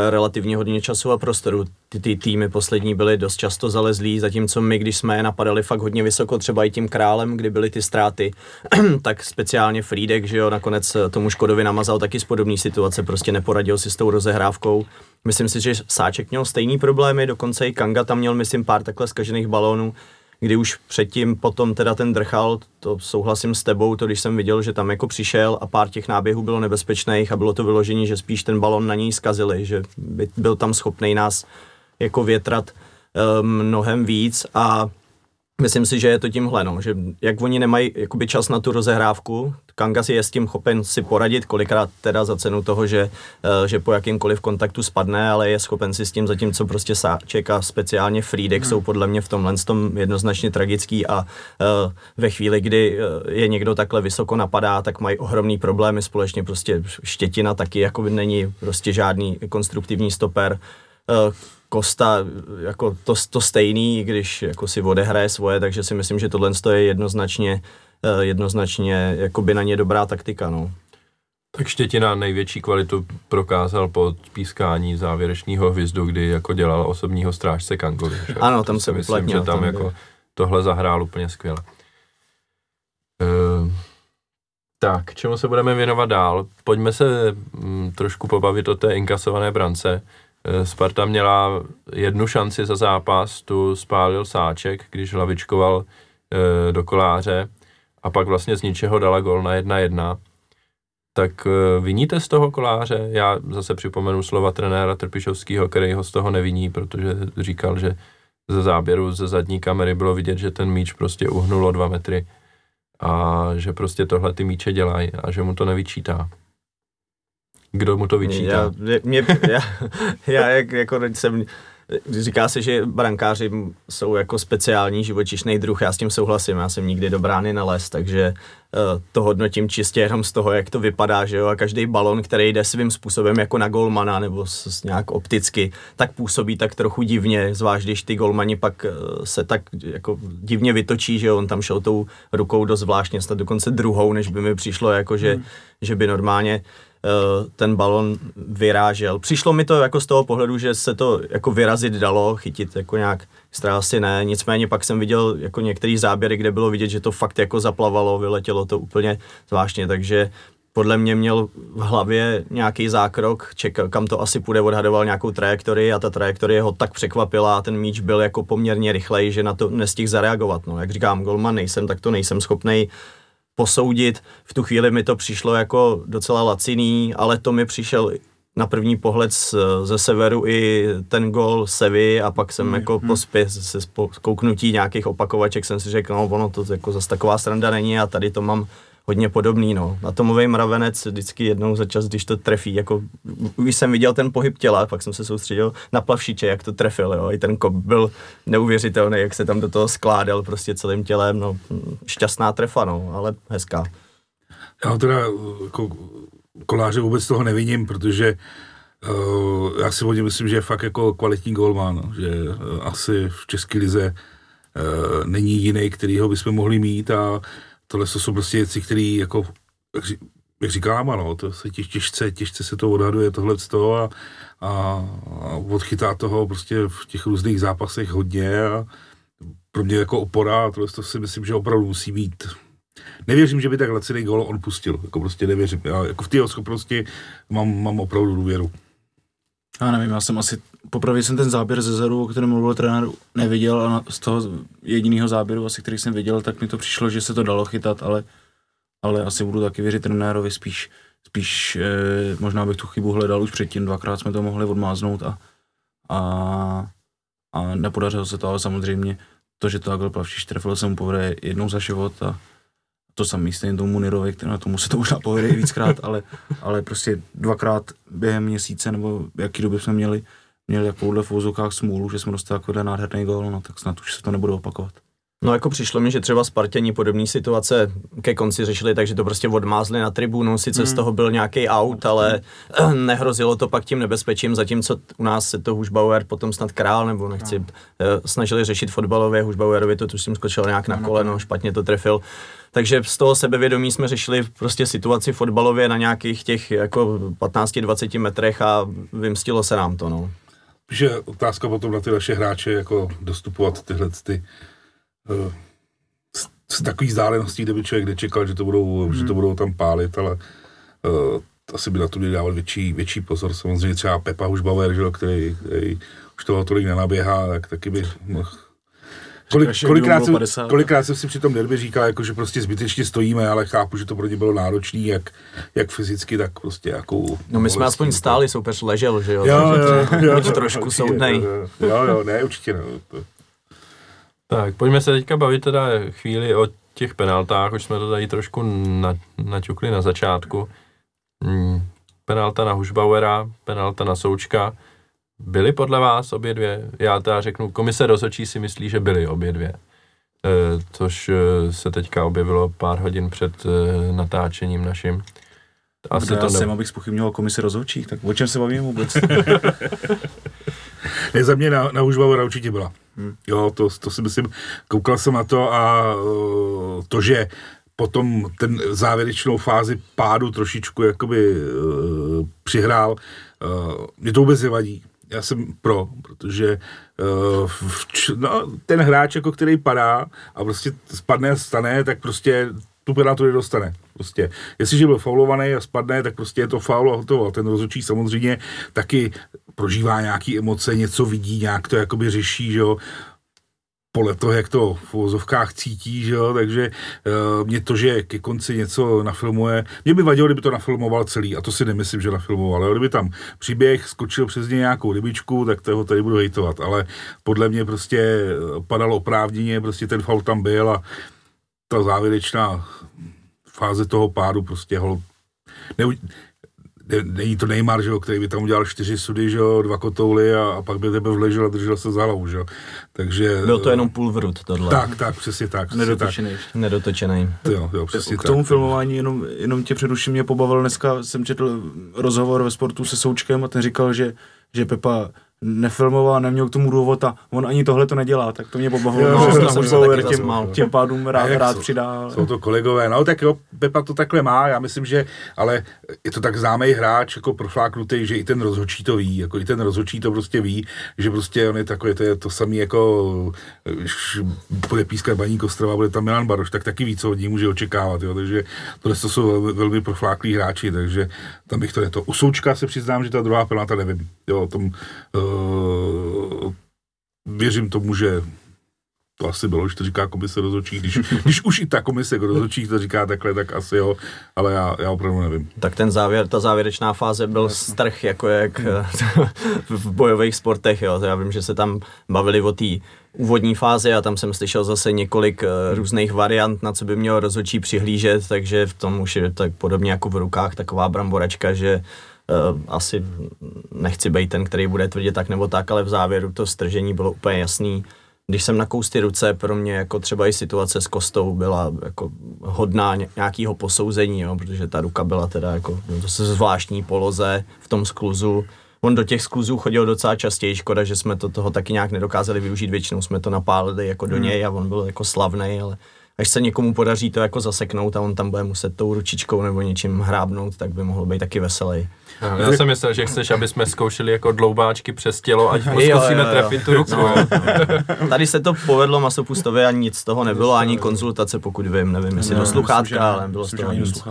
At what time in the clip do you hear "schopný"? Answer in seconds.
30.74-31.16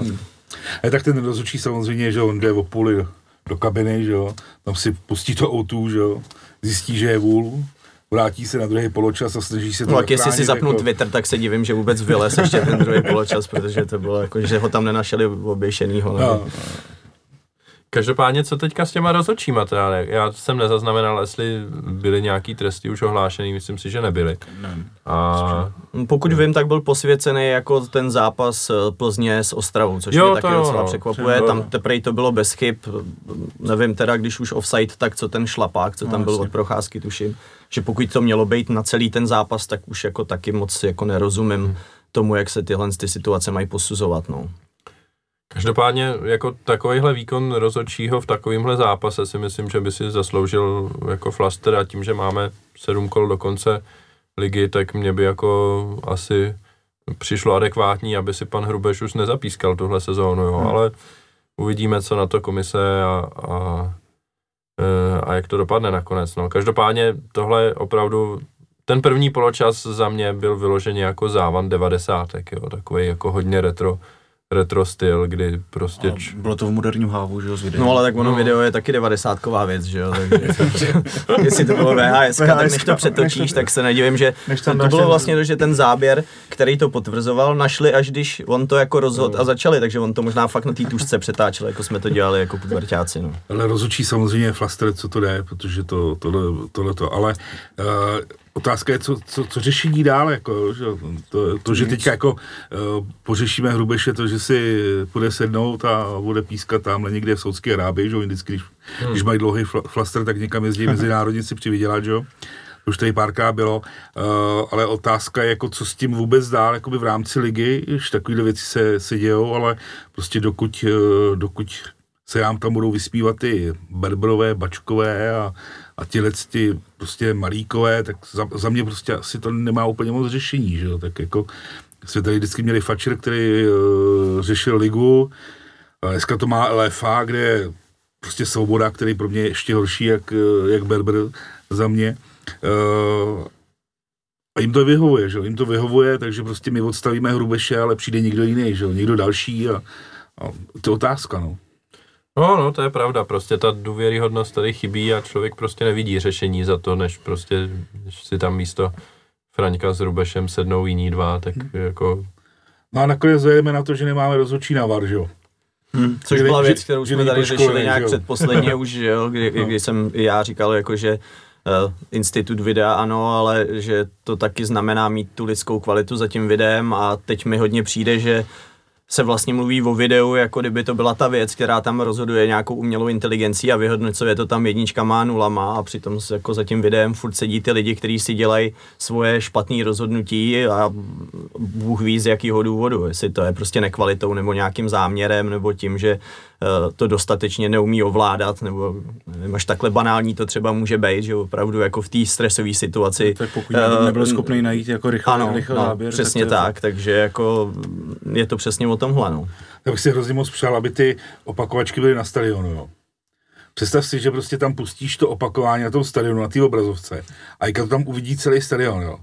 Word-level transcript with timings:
A 0.83 0.90
tak 0.90 1.03
ten 1.03 1.25
rozhodčí 1.25 1.59
samozřejmě, 1.59 2.12
že 2.12 2.23
on 2.23 2.40
jde 2.40 2.53
o 2.53 2.62
půli 2.62 2.97
do, 2.97 3.07
do 3.49 3.57
kabiny, 3.57 4.05
že 4.05 4.12
jo, 4.12 4.35
tam 4.64 4.75
si 4.75 4.92
pustí 4.92 5.35
to 5.35 5.55
outu, 5.55 5.90
že 5.90 5.99
jo, 5.99 6.23
zjistí, 6.62 6.99
že 6.99 7.07
je 7.07 7.18
vůl, 7.18 7.64
vrátí 8.11 8.47
se 8.47 8.59
na 8.59 8.66
druhý 8.66 8.88
poločas 8.88 9.37
a 9.37 9.40
snaží 9.40 9.75
se 9.75 9.87
to 9.87 9.92
No 9.92 9.99
tak 9.99 10.11
jestli 10.11 10.33
si 10.33 10.44
zapnu 10.44 10.71
jako... 10.71 10.83
Twitter, 10.83 11.11
tak 11.11 11.27
se 11.27 11.38
divím, 11.38 11.64
že 11.64 11.75
vůbec 11.75 12.03
vylez 12.03 12.38
ještě 12.38 12.61
ten 12.61 12.79
druhý 12.79 13.03
poločas, 13.03 13.47
protože 13.47 13.85
to 13.85 13.99
bylo 13.99 14.23
jako, 14.23 14.40
že 14.40 14.59
ho 14.59 14.68
tam 14.68 14.85
nenašeli 14.85 15.27
oběšenýho. 15.27 16.12
No, 16.12 16.18
no. 16.18 16.47
Každopádně, 17.90 18.44
co 18.44 18.57
teďka 18.57 18.87
s 18.87 18.92
těma 18.92 19.12
rozhodčíma 19.12 19.64
teda? 19.64 19.96
Já 19.96 20.33
jsem 20.33 20.59
nezaznamenal, 20.59 21.20
jestli 21.20 21.61
byly 21.81 22.22
nějaký 22.22 22.55
tresty 22.55 22.90
už 22.90 23.03
ohlášený, 23.03 23.53
myslím 23.53 23.79
si, 23.79 23.90
že 23.90 24.03
nebyly. 24.03 24.37
Ne. 24.61 24.77
A... 25.07 25.72
Pokud 26.09 26.33
vím, 26.33 26.53
tak 26.53 26.66
byl 26.66 26.81
posvěcený 26.81 27.48
jako 27.48 27.81
ten 27.81 28.11
zápas 28.11 28.70
eh, 28.70 28.74
Plzně 28.96 29.38
s 29.38 29.53
Ostravou, 29.53 30.01
což 30.01 30.14
jo, 30.14 30.33
mě 30.33 30.42
taky 30.42 30.55
docela 30.55 30.81
no. 30.81 30.87
překvapuje. 30.87 31.42
Tam 31.42 31.62
teprve 31.62 32.01
to 32.01 32.12
bylo 32.12 32.33
bez 32.33 32.53
chyb. 32.53 32.77
Nevím 33.61 33.94
teda, 33.94 34.16
když 34.16 34.40
už 34.40 34.53
offside, 34.53 34.94
tak 34.98 35.16
co 35.16 35.29
ten 35.29 35.46
šlapák, 35.46 35.96
co 35.96 36.07
tam 36.07 36.20
no, 36.20 36.24
byl 36.24 36.35
od 36.35 36.51
procházky, 36.51 37.01
tuším. 37.01 37.37
Že 37.70 37.81
pokud 37.83 38.12
to 38.12 38.20
mělo 38.20 38.46
být 38.46 38.70
na 38.70 38.83
celý 38.83 39.11
ten 39.11 39.27
zápas, 39.27 39.66
tak 39.66 39.81
už 39.87 40.05
jako 40.05 40.24
taky 40.24 40.53
moc 40.53 40.83
jako 40.83 41.05
nerozumím 41.05 41.64
hmm. 41.64 41.77
tomu, 42.12 42.35
jak 42.35 42.51
se 42.51 42.62
tyhle 42.62 42.88
ty 42.96 43.09
situace 43.09 43.51
mají 43.51 43.66
posuzovat. 43.66 44.29
No. 44.29 44.48
Každopádně 45.59 46.14
jako 46.25 46.53
takovýhle 46.64 47.12
výkon 47.12 47.53
rozhodčího 47.53 48.21
v 48.21 48.27
takovémhle 48.27 48.77
zápase 48.77 49.27
si 49.27 49.38
myslím, 49.38 49.68
že 49.68 49.81
by 49.81 49.92
si 49.92 50.11
zasloužil 50.11 50.90
jako 51.11 51.31
flaster 51.31 51.75
a 51.75 51.85
tím, 51.85 52.05
že 52.05 52.14
máme 52.14 52.51
sedm 52.77 53.09
kol 53.09 53.29
do 53.29 53.38
konce 53.38 53.83
ligy, 54.37 54.68
tak 54.68 54.94
mě 54.94 55.12
by 55.12 55.25
jako 55.25 55.99
asi 56.07 56.57
přišlo 57.18 57.55
adekvátní, 57.55 58.16
aby 58.16 58.35
si 58.35 58.44
pan 58.44 58.64
Hrubeš 58.64 59.03
už 59.03 59.14
nezapískal 59.14 59.77
tuhle 59.77 60.01
sezónu, 60.01 60.42
jo, 60.42 60.59
hmm. 60.59 60.66
ale 60.66 60.90
uvidíme, 61.57 62.03
co 62.03 62.16
na 62.16 62.27
to 62.27 62.40
komise 62.40 63.03
a, 63.03 63.27
a, 63.49 63.94
e, 64.81 65.21
a 65.21 65.35
jak 65.35 65.49
to 65.49 65.57
dopadne 65.57 65.90
nakonec. 65.90 66.37
No. 66.37 66.49
Každopádně 66.49 67.14
tohle 67.33 67.75
opravdu, 67.75 68.40
ten 68.85 69.03
první 69.03 69.31
poločas 69.31 69.83
za 69.83 70.09
mě 70.09 70.33
byl 70.33 70.57
vyloženě 70.57 71.05
jako 71.05 71.29
závan 71.29 71.68
devadesátek, 71.68 72.53
jo, 72.53 72.71
takový 72.71 73.07
jako 73.07 73.33
hodně 73.33 73.61
retro, 73.61 73.99
retro 74.55 74.85
styl, 74.85 75.27
kdy 75.27 75.61
prostě... 75.71 76.11
Č... 76.11 76.35
Bylo 76.37 76.57
to 76.57 76.67
v 76.67 76.71
moderním 76.71 77.09
hávu, 77.09 77.41
že 77.41 77.49
jo, 77.49 77.57
z 77.57 77.63
videa. 77.63 77.81
No 77.81 77.91
ale 77.91 78.03
tak 78.03 78.17
ono 78.17 78.31
no. 78.31 78.37
video 78.37 78.61
je 78.61 78.73
taky 78.73 78.93
devadesátková 78.93 79.65
věc, 79.65 79.85
že 79.85 79.99
jo, 79.99 80.13
takže 80.59 80.93
jestli 81.43 81.65
to 81.65 81.75
bylo 81.75 81.95
VHS, 81.95 82.37
tak 82.37 82.63
než 82.63 82.85
to 82.85 82.97
přetočíš, 82.97 83.53
tak 83.53 83.71
se 83.71 83.83
nedivím, 83.83 84.17
že 84.17 84.35
než 84.49 84.61
to, 84.61 84.79
to 84.79 84.89
bylo 84.89 85.07
vlastně 85.07 85.37
to, 85.37 85.45
že 85.45 85.57
ten 85.57 85.75
záběr, 85.75 86.25
který 86.49 86.79
to 86.79 86.91
potvrzoval, 86.91 87.55
našli 87.55 87.95
až 87.95 88.11
když 88.11 88.43
on 88.47 88.67
to 88.67 88.77
jako 88.77 89.01
rozhod 89.01 89.33
no. 89.33 89.41
a 89.41 89.45
začali, 89.45 89.81
takže 89.81 90.01
on 90.01 90.15
to 90.15 90.23
možná 90.23 90.49
fakt 90.49 90.65
na 90.65 90.73
té 90.73 90.85
tušce 90.85 91.19
přetáčel, 91.19 91.67
jako 91.67 91.83
jsme 91.83 92.01
to 92.01 92.09
dělali 92.09 92.41
jako 92.41 92.59
pubertáci, 92.59 93.23
no. 93.23 93.33
Ale 93.49 93.67
rozhodčí 93.67 94.05
samozřejmě 94.05 94.53
flaster, 94.53 94.93
co 94.93 95.09
to 95.09 95.21
jde, 95.21 95.43
protože 95.43 95.85
to, 95.85 96.15
tohle, 96.15 96.43
tohle 96.73 96.95
to, 96.95 97.13
ale 97.13 97.35
uh, 97.79 97.87
Otázka 98.59 98.92
je, 98.92 98.99
co, 98.99 99.16
co, 99.27 99.44
co 99.44 99.61
řešení 99.61 100.05
dál, 100.05 100.31
jako, 100.31 100.75
že, 100.75 100.85
to, 101.29 101.59
to, 101.59 101.75
že 101.75 101.87
teďka 101.87 102.11
jako 102.11 102.33
uh, 102.33 103.07
pořešíme 103.23 103.71
hrubeše 103.71 104.12
to, 104.12 104.27
že 104.27 104.38
si 104.38 104.83
bude 105.12 105.31
sednout 105.31 105.85
a 105.85 106.07
bude 106.21 106.42
pískat 106.42 106.83
tamhle 106.83 107.11
někde 107.11 107.35
v 107.35 107.40
Saudské 107.40 107.75
Arábii, 107.75 108.11
že 108.11 108.16
vždycky, 108.16 108.53
když, 108.53 108.62
hmm. 109.01 109.11
když 109.11 109.23
mají 109.23 109.38
dlouhý 109.38 109.64
flaster, 109.88 110.25
tak 110.25 110.37
někam 110.37 110.64
jezdí 110.64 110.87
mezinárodně 110.97 111.42
si 111.42 111.55
přivydělat, 111.55 112.05
že 112.05 112.11
jo. 112.11 112.25
Už 112.87 112.97
tady 112.97 113.12
párkrát 113.12 113.53
bylo, 113.53 113.79
uh, 113.79 114.23
ale 114.73 114.87
otázka 114.87 115.42
je, 115.42 115.49
jako 115.49 115.68
co 115.68 115.85
s 115.85 115.94
tím 115.94 116.12
vůbec 116.12 116.49
dál, 116.49 116.75
jakoby 116.75 116.99
v 116.99 117.03
rámci 117.03 117.40
ligy, 117.40 117.85
že 117.88 118.11
takovéhle 118.11 118.44
věci 118.44 118.64
se, 118.64 119.01
se 119.01 119.18
dějou, 119.18 119.55
ale 119.55 119.77
prostě 120.12 120.40
dokud, 120.40 120.85
uh, 120.85 121.37
dokud 121.37 121.71
se 122.27 122.40
nám 122.40 122.59
tam 122.59 122.73
budou 122.73 122.92
vyspívat 122.92 123.37
ty 123.37 123.73
berberové, 123.90 124.55
bačkové 124.55 125.37
a, 125.37 125.53
a 125.99 126.05
tyhle 126.05 126.31
ty 126.51 126.81
prostě 126.97 127.35
malíkové, 127.35 128.03
tak 128.03 128.17
za, 128.33 128.49
za 128.55 128.69
mě 128.69 128.85
prostě 128.85 129.15
asi 129.15 129.39
to 129.39 129.51
nemá 129.51 129.87
úplně 129.87 130.13
moc 130.13 130.31
řešení, 130.33 130.77
že 130.77 130.87
jo, 130.87 130.99
tak 130.99 131.19
jako 131.19 131.47
jsme 132.07 132.23
tady 132.23 132.37
vždycky 132.37 132.63
měli 132.63 132.81
Fatscher, 132.81 133.17
který 133.17 133.69
uh, 133.69 134.41
řešil 134.41 134.77
ligu, 134.77 135.31
a 136.03 136.11
dneska 136.11 136.37
to 136.37 136.47
má 136.47 136.69
LFA, 136.69 137.25
kde 137.25 137.39
je 137.39 137.73
prostě 138.21 138.47
svoboda, 138.47 138.91
který 138.91 139.15
pro 139.15 139.29
mě 139.29 139.41
je 139.41 139.49
ještě 139.49 139.75
horší, 139.75 140.05
jak, 140.05 140.33
eh, 140.33 140.71
jak 140.71 140.87
Berber 140.87 141.15
za 141.71 141.89
mě. 141.89 142.17
Uh, 142.63 143.47
a 144.57 144.61
jim 144.61 144.73
to 144.73 144.85
vyhovuje, 144.85 145.29
že 145.29 145.39
jo, 145.39 145.45
jim 145.45 145.57
to 145.57 145.67
vyhovuje, 145.67 146.19
takže 146.19 146.43
prostě 146.43 146.71
my 146.71 146.81
odstavíme 146.81 147.33
Hrubeše, 147.33 147.81
ale 147.81 147.97
přijde 147.97 148.21
někdo 148.21 148.45
jiný, 148.45 148.75
že 148.75 148.85
jo, 148.85 148.93
někdo 148.93 149.17
další 149.17 149.69
a, 149.69 149.83
a 150.41 150.49
to 150.81 150.91
je 150.91 150.95
otázka, 150.95 151.41
no. 151.41 151.59
No, 152.38 152.57
no, 152.57 152.72
to 152.72 152.83
je 152.83 152.90
pravda, 152.90 153.24
prostě 153.24 153.59
ta 153.59 153.70
důvěryhodnost 153.70 154.55
tady 154.55 154.72
chybí 154.72 155.14
a 155.14 155.20
člověk 155.20 155.55
prostě 155.55 155.85
nevidí 155.85 156.20
řešení 156.20 156.64
za 156.64 156.79
to, 156.79 156.96
než 156.96 157.18
prostě, 157.18 157.68
než 158.05 158.24
si 158.24 158.38
tam 158.38 158.57
místo 158.57 158.92
Fraňka 159.53 159.92
s 159.92 160.01
Rubešem 160.01 160.48
sednou 160.48 160.87
jiní 160.87 161.11
dva, 161.11 161.38
tak 161.38 161.57
hmm. 161.57 161.70
jako... 161.72 162.24
No 162.92 163.03
a 163.03 163.07
nakonec 163.07 163.42
zajdeme 163.42 163.72
na 163.72 163.83
to, 163.83 163.94
že 163.94 164.05
nemáme 164.05 164.37
rozhodčí 164.37 164.74
návar, 164.74 165.07
že 165.07 165.14
jo? 165.14 165.29
Hmm, 165.92 166.18
což 166.24 166.42
byla 166.42 166.62
věc, 166.62 166.85
kterou 166.85 167.07
jsme 167.07 167.24
tady 167.24 167.44
řešili 167.44 167.83
nějak 167.83 168.05
předposledně 168.05 168.74
už, 168.85 168.88
že 168.88 169.07
jo, 169.07 169.29
kdy, 169.29 169.53
no. 169.57 169.64
kdy 169.64 169.81
jsem 169.81 170.11
já 170.14 170.42
říkal, 170.42 170.72
jako, 170.72 170.96
že 170.96 171.18
uh, 171.85 171.92
institut 172.11 172.61
videa 172.61 172.92
ano, 172.92 173.37
ale 173.37 173.66
že 173.70 174.07
to 174.24 174.37
taky 174.37 174.64
znamená 174.64 175.09
mít 175.09 175.29
tu 175.35 175.44
lidskou 175.44 175.81
kvalitu 175.81 176.16
za 176.16 176.29
tím 176.29 176.48
videem 176.48 176.94
a 176.94 177.16
teď 177.16 177.44
mi 177.44 177.57
hodně 177.57 177.83
přijde, 177.83 178.18
že 178.18 178.44
se 179.11 179.23
vlastně 179.23 179.55
mluví 179.55 179.83
o 179.83 179.94
videu, 179.94 180.35
jako 180.35 180.61
kdyby 180.61 180.85
to 180.85 180.94
byla 180.94 181.14
ta 181.14 181.29
věc, 181.29 181.55
která 181.55 181.81
tam 181.81 182.01
rozhoduje 182.01 182.47
nějakou 182.47 182.75
umělou 182.75 183.09
inteligencí 183.09 183.73
a 183.73 183.77
vyhodnocuje 183.77 184.35
to 184.35 184.47
tam 184.47 184.66
jedničkama 184.66 185.21
a 185.21 185.25
nulama 185.25 185.75
a 185.75 185.83
přitom 185.83 186.18
jako 186.33 186.55
za 186.55 186.64
tím 186.64 186.83
videem 186.83 187.14
furt 187.14 187.33
sedí 187.33 187.61
ty 187.61 187.73
lidi, 187.73 187.94
kteří 187.94 188.18
si 188.18 188.35
dělají 188.35 188.75
svoje 188.99 189.40
špatné 189.40 189.85
rozhodnutí 189.85 190.66
a 190.66 190.92
Bůh 191.59 192.01
ví 192.01 192.21
z 192.21 192.27
jakého 192.27 192.62
důvodu, 192.62 193.07
jestli 193.07 193.31
to 193.31 193.42
je 193.42 193.53
prostě 193.53 193.81
nekvalitou 193.81 194.35
nebo 194.35 194.53
nějakým 194.53 194.88
záměrem 194.88 195.51
nebo 195.51 195.73
tím, 195.73 195.99
že 195.99 196.21
to 196.97 197.07
dostatečně 197.07 197.68
neumí 197.68 198.03
ovládat, 198.03 198.62
nebo 198.62 198.94
nevím, 199.27 199.55
až 199.55 199.64
takhle 199.64 199.90
banální 199.90 200.35
to 200.35 200.47
třeba 200.47 200.73
může 200.73 200.99
být, 200.99 201.25
že 201.25 201.35
opravdu 201.35 201.81
jako 201.81 202.03
v 202.03 202.09
té 202.09 202.27
stresové 202.27 202.75
situaci. 202.75 203.29
No, 203.29 203.35
tak 203.35 203.54
pokud 203.54 203.77
uh, 203.77 204.04
nebyl 204.04 204.27
schopný 204.27 204.63
najít 204.63 204.88
jako 204.88 205.11
rychle, 205.11 205.35
ano, 205.35 205.52
rychle 205.54 205.77
no, 205.77 205.83
záběr. 205.83 206.13
přesně 206.13 206.46
tak, 206.46 206.75
tak, 206.75 206.81
takže 206.81 207.11
jako 207.11 207.73
je 208.33 208.46
to 208.46 208.56
přesně 208.56 208.88
o 208.88 208.96
tomhle, 208.96 209.31
no. 209.31 209.48
Já 209.85 209.92
bych 209.92 210.00
si 210.00 210.11
hrozně 210.11 210.35
moc 210.35 210.50
přál, 210.50 210.77
aby 210.77 210.90
ty 210.90 211.17
opakovačky 211.44 212.00
byly 212.00 212.15
na 212.15 212.25
stadionu, 212.25 212.69
jo. 212.69 212.88
Představ 213.75 214.06
si, 214.06 214.21
že 214.21 214.31
prostě 214.31 214.59
tam 214.59 214.75
pustíš 214.75 215.17
to 215.17 215.29
opakování 215.29 215.85
na 215.85 215.90
tom 215.90 216.04
stadionu, 216.04 216.40
na 216.40 216.48
té 216.48 216.63
obrazovce 216.63 217.25
a 217.61 217.67
jak 217.67 217.77
to 217.77 217.87
tam 217.87 218.02
uvidí 218.06 218.37
celý 218.37 218.61
stadion, 218.61 219.02
jo 219.02 219.19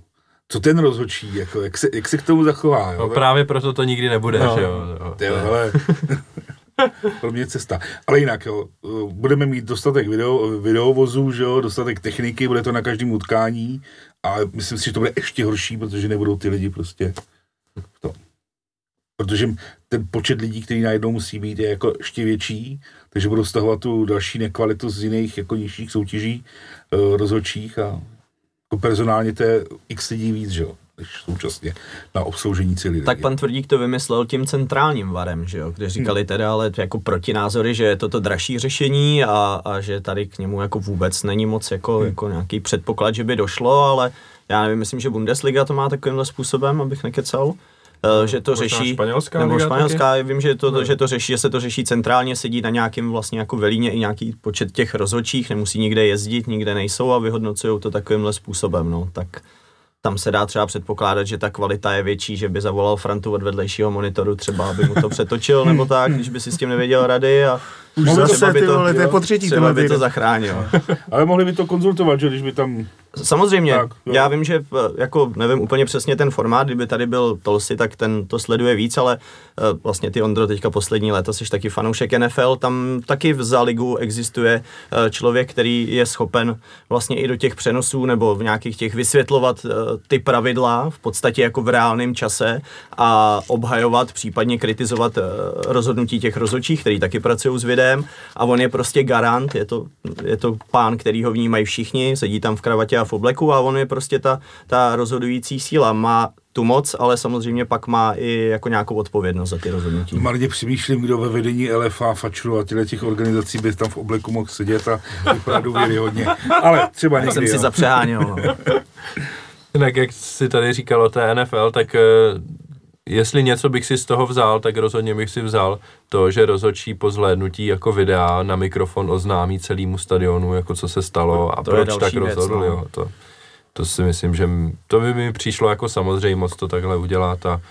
co 0.48 0.60
ten 0.60 0.80
rozhodčí, 0.80 1.36
jako, 1.36 1.62
jak, 1.62 1.78
se, 1.78 1.88
jak 1.94 2.08
se 2.08 2.18
k 2.18 2.22
tomu 2.22 2.44
zachová. 2.44 2.92
Jo? 2.92 3.00
No 3.00 3.10
právě 3.10 3.46
proto 3.46 3.74
to 3.74 3.84
nikdy 3.84 4.10
nebude, 4.10 4.40
no, 4.40 4.56
že 4.56 4.62
jo. 4.62 4.82
jo 5.20 5.36
ale, 5.48 5.72
pro 7.22 7.32
mě 7.32 7.48
cesta. 7.48 7.80
Ale 8.08 8.20
jinak, 8.20 8.46
jo, 8.46 8.70
budeme 9.12 9.46
mít 9.46 9.66
dostatek 9.66 10.08
video, 10.08 10.60
videovozů, 10.60 11.32
že 11.32 11.44
jo, 11.44 11.62
dostatek 11.62 12.00
techniky, 12.00 12.48
bude 12.48 12.62
to 12.62 12.72
na 12.72 12.82
každém 12.82 13.12
utkání 13.12 13.82
a 14.24 14.36
myslím 14.54 14.78
si, 14.78 14.86
že 14.86 14.94
to 14.94 15.00
bude 15.00 15.14
ještě 15.16 15.46
horší, 15.46 15.78
protože 15.78 16.08
nebudou 16.08 16.38
ty 16.38 16.50
lidi 16.50 16.70
prostě 16.70 17.14
v 17.94 18.00
tom. 18.00 18.14
Protože 19.18 19.50
ten 19.88 20.08
počet 20.12 20.42
lidí, 20.42 20.62
který 20.62 20.82
najednou 20.82 21.12
musí 21.12 21.40
být, 21.40 21.60
je 21.60 21.70
jako 21.70 21.94
ještě 21.98 22.26
větší, 22.26 22.82
takže 23.10 23.30
budou 23.30 23.46
stahovat 23.46 23.80
tu 23.80 24.06
další 24.06 24.40
nekvalitu 24.40 24.90
z 24.90 25.04
jiných 25.04 25.38
jako 25.38 25.56
nižších 25.56 25.92
soutěží 25.92 26.46
uh, 26.92 27.18
rozhodčích 27.18 27.80
a 27.80 28.02
jako 28.66 28.82
personálně 28.82 29.34
to 29.34 29.44
je 29.44 29.66
x 29.90 30.10
lidí 30.10 30.32
víc, 30.32 30.50
že 30.50 30.64
jo, 30.64 30.78
než 30.98 31.08
současně 31.26 31.74
na 32.16 32.24
obsloužení 32.24 32.76
celý 32.76 33.02
Tak 33.02 33.20
pan 33.22 33.36
Tvrdík 33.36 33.68
to 33.68 33.78
vymyslel 33.78 34.26
tím 34.26 34.46
centrálním 34.46 35.10
varem, 35.10 35.48
že 35.48 35.58
jo, 35.58 35.72
kde 35.72 35.90
říkali 35.90 36.22
Hmm. 36.22 36.28
teda 36.28 36.52
ale 36.52 36.72
jako 36.78 37.00
protinázory, 37.00 37.76
že 37.76 37.84
je 37.84 37.96
to 37.96 38.10
to 38.10 38.20
dražší 38.20 38.60
řešení 38.60 39.24
a, 39.24 39.62
a 39.66 39.82
že 39.82 40.02
tady 40.02 40.26
k 40.26 40.40
němu 40.40 40.62
jako 40.62 40.80
vůbec 40.80 41.24
není 41.24 41.46
moc 41.46 41.72
jako, 41.72 41.98
Hmm. 41.98 42.08
jako 42.08 42.30
nějaký 42.30 42.60
předpoklad, 42.60 43.16
že 43.16 43.24
by 43.24 43.36
došlo, 43.36 43.84
ale 43.84 44.12
já 44.50 44.64
nevím, 44.64 44.80
myslím, 44.80 45.00
že 45.00 45.10
Bundesliga 45.10 45.66
to 45.66 45.74
má 45.74 45.90
takovýmhle 45.90 46.26
způsobem, 46.26 46.82
abych 46.82 47.04
nekecal, 47.04 47.54
eh, 48.24 48.28
že 48.28 48.42
to 48.42 48.52
možná 48.52 48.68
řeší, 48.68 48.94
španělská 48.94 49.40
nebo 49.40 49.60
španělská, 49.60 50.16
vím, 50.22 50.42
že 50.42 50.56
to, 50.56 50.72
No. 50.72 50.84
že 50.84 50.96
to 50.96 51.08
řeší, 51.08 51.34
že 51.34 51.38
se 51.38 51.50
to 51.50 51.60
řeší 51.60 51.84
centrálně, 51.84 52.36
sedí 52.36 52.62
na 52.62 52.70
nějakým 52.70 53.12
vlastně 53.12 53.40
jako 53.40 53.58
velíně 53.58 53.92
i 53.92 54.00
nějaký 54.00 54.36
počet 54.42 54.72
těch 54.72 54.96
rozhodčích, 54.96 55.50
nemusí 55.50 55.80
nikde 55.80 56.06
jezdit, 56.08 56.48
nikde 56.48 56.74
nejsou 56.74 57.12
a 57.12 57.20
vyhodnocují 57.20 57.80
to 57.80 57.92
takovýmhle 57.92 58.34
způsobem, 58.34 58.90
no, 58.92 59.10
tak 59.14 59.28
tam 60.06 60.18
se 60.18 60.32
dá 60.32 60.46
třeba 60.46 60.66
předpokládat, 60.66 61.28
že 61.28 61.38
ta 61.38 61.50
kvalita 61.50 61.94
je 61.94 62.04
větší, 62.04 62.38
že 62.38 62.50
by 62.50 62.62
zavolal 62.62 62.96
Frantu 62.96 63.32
od 63.32 63.44
vedlejšího 63.44 63.92
monitoru 63.92 64.36
třeba, 64.36 64.70
aby 64.70 64.86
mu 64.86 64.94
to 64.94 65.10
přetočil, 65.10 65.66
nebo 65.66 65.86
tak, 65.86 66.14
když 66.14 66.30
by 66.30 66.40
si 66.40 66.52
s 66.52 66.58
tím 66.58 66.70
nevěděl 66.70 67.08
rady 67.08 67.46
a 67.46 67.62
Už 67.96 68.10
třeba 68.10 68.28
zase, 68.28 68.54
ty 68.54 68.66
vole, 68.66 68.94
to 68.94 69.02
je 69.02 69.08
po 69.08 69.20
třetí 69.20 69.50
třeba 69.50 69.74
by 69.74 69.88
to 69.88 69.98
zachránil. 69.98 70.66
Ale 71.12 71.26
mohli 71.26 71.46
by 71.46 71.54
to 71.54 71.66
konzultovat, 71.66 72.20
že 72.20 72.28
když 72.28 72.42
by 72.42 72.52
tam 72.52 72.86
Samozřejmě, 73.24 73.74
Tak, 73.74 73.90
jo. 74.06 74.14
já 74.14 74.28
vím, 74.28 74.44
že 74.44 74.56
eh, 74.56 74.78
jako 74.98 75.32
nevím 75.36 75.62
úplně 75.62 75.86
přesně 75.86 76.16
ten 76.16 76.32
formát, 76.32 76.68
kdyby 76.68 76.88
tady 76.88 77.08
byl 77.08 77.40
Tolsi, 77.44 77.76
tak 77.76 77.96
ten 77.96 78.28
to 78.28 78.40
sleduje 78.40 78.76
víc, 78.76 78.98
ale 78.98 79.18
eh, 79.18 79.62
vlastně 79.84 80.12
ty 80.12 80.22
Ondro 80.22 80.48
teďka 80.48 80.70
poslední 80.70 81.12
léta 81.12 81.34
jsi 81.34 81.46
taky 81.46 81.70
fanoušek 81.70 82.14
NFL, 82.14 82.56
tam 82.56 83.02
taky 83.06 83.34
v 83.34 83.44
za 83.44 83.62
ligu 83.62 83.98
existuje 83.98 84.64
eh, 84.92 85.10
člověk, 85.10 85.50
který 85.50 85.88
je 85.90 86.06
schopen 86.06 86.60
vlastně 86.90 87.22
i 87.22 87.28
do 87.28 87.36
těch 87.36 87.56
přenosů 87.56 88.06
nebo 88.06 88.36
v 88.36 88.44
nějakých 88.44 88.78
těch 88.78 88.96
vysvětlovat 88.96 89.66
ty 90.08 90.20
pravidla 90.20 90.90
v 90.90 91.00
podstatě 91.00 91.42
jako 91.42 91.62
v 91.62 91.70
reálném 91.70 92.16
čase 92.16 92.62
a 92.98 93.40
obhajovat, 93.48 94.14
případně 94.14 94.58
kritizovat 94.58 95.18
rozhodnutí 95.68 96.20
těch 96.20 96.38
rozhodčích, 96.38 96.82
který 96.82 97.00
taky 97.00 97.20
pracují 97.20 97.60
s 97.60 97.64
videem 97.64 97.85
a 98.36 98.46
on 98.46 98.62
je 98.62 98.70
prostě 98.70 99.04
garant, 99.04 99.56
je 99.56 99.66
to, 99.66 99.86
je 100.24 100.38
to 100.38 100.58
pán, 100.72 100.98
který 100.98 101.24
ho 101.24 101.32
vnímají 101.32 101.66
všichni, 101.66 102.18
sedí 102.18 102.40
tam 102.40 102.56
v 102.56 102.62
kravatě 102.62 102.98
a 102.98 103.06
v 103.06 103.14
obleku 103.14 103.54
a 103.54 103.60
on 103.60 103.78
je 103.78 103.86
prostě 103.86 104.20
ta, 104.20 104.40
ta 104.68 104.96
rozhodující 104.96 105.60
síla. 105.60 105.94
Má 105.94 106.30
tu 106.54 106.64
moc, 106.64 106.96
ale 107.00 107.18
samozřejmě 107.18 107.66
pak 107.66 107.88
má 107.88 108.14
i 108.18 108.48
jako 108.52 108.70
nějakou 108.70 108.96
odpovědnost 108.96 109.50
za 109.50 109.58
ty 109.58 109.70
rozhodnutí. 109.70 110.20
marně 110.20 110.48
přemýšlím, 110.48 111.02
kdo 111.02 111.18
ve 111.18 111.30
vedení 111.30 111.72
LFA, 111.72 112.14
Fačru 112.14 112.60
a 112.60 112.64
těchto 112.64 112.86
těch 112.86 113.04
organizací 113.04 113.58
by 113.58 113.76
tam 113.76 113.90
v 113.90 113.98
obleku 113.98 114.32
mohl 114.32 114.48
sedět 114.48 114.88
a 114.88 115.00
vypadat 115.34 115.64
důvěryhodně. 115.64 116.26
Ale 116.62 116.90
třeba 116.92 117.20
Tak 117.22 117.34
jsem 117.34 117.42
někdy, 117.42 117.50
si 117.50 117.56
jo. 117.56 117.62
zapřeháněl. 117.62 118.22
No. 118.22 118.36
Jinak, 119.74 119.96
jak 119.96 120.12
si 120.14 120.50
tady 120.50 120.74
říkal 120.74 121.02
o 121.02 121.10
té 121.10 121.36
NFL, 121.36 121.72
tak 121.72 121.96
eh, 121.96 122.00
jestli 123.10 123.44
něco 123.44 123.70
bych 123.70 123.86
si 123.86 123.98
z 123.98 124.06
toho 124.06 124.26
vzal, 124.28 124.60
tak 124.60 124.78
rozhodně 124.78 125.16
bych 125.16 125.30
si 125.30 125.42
vzal 125.42 125.80
to, 126.10 126.32
že 126.32 126.46
rozhodčí 126.46 126.94
po 126.94 127.12
zhlédnutí 127.12 127.66
jako 127.66 127.92
videa 127.92 128.44
na 128.44 128.56
mikrofon 128.56 129.12
oznámí 129.12 129.60
celému 129.60 129.98
stadionu, 129.98 130.54
jako 130.54 130.76
co 130.76 130.88
se 130.88 131.02
stalo 131.02 131.60
a 131.60 131.64
To 131.64 131.72
proč 131.72 131.90
tak 131.90 132.00
další 132.00 132.20
věc, 132.20 132.36
rozhodl. 132.36 132.60
no. 132.60 132.66
Jo, 132.66 132.86
to, 132.92 133.12
to 133.74 133.86
si 133.86 134.04
myslím, 134.04 134.36
že 134.36 134.50
to 134.88 135.00
by 135.00 135.14
mi 135.14 135.34
přišlo 135.34 135.70
jako 135.70 135.90
samozřejmost 135.90 136.56
to 136.56 136.68
takhle 136.68 136.98
udělat 136.98 137.46
a 137.46 137.62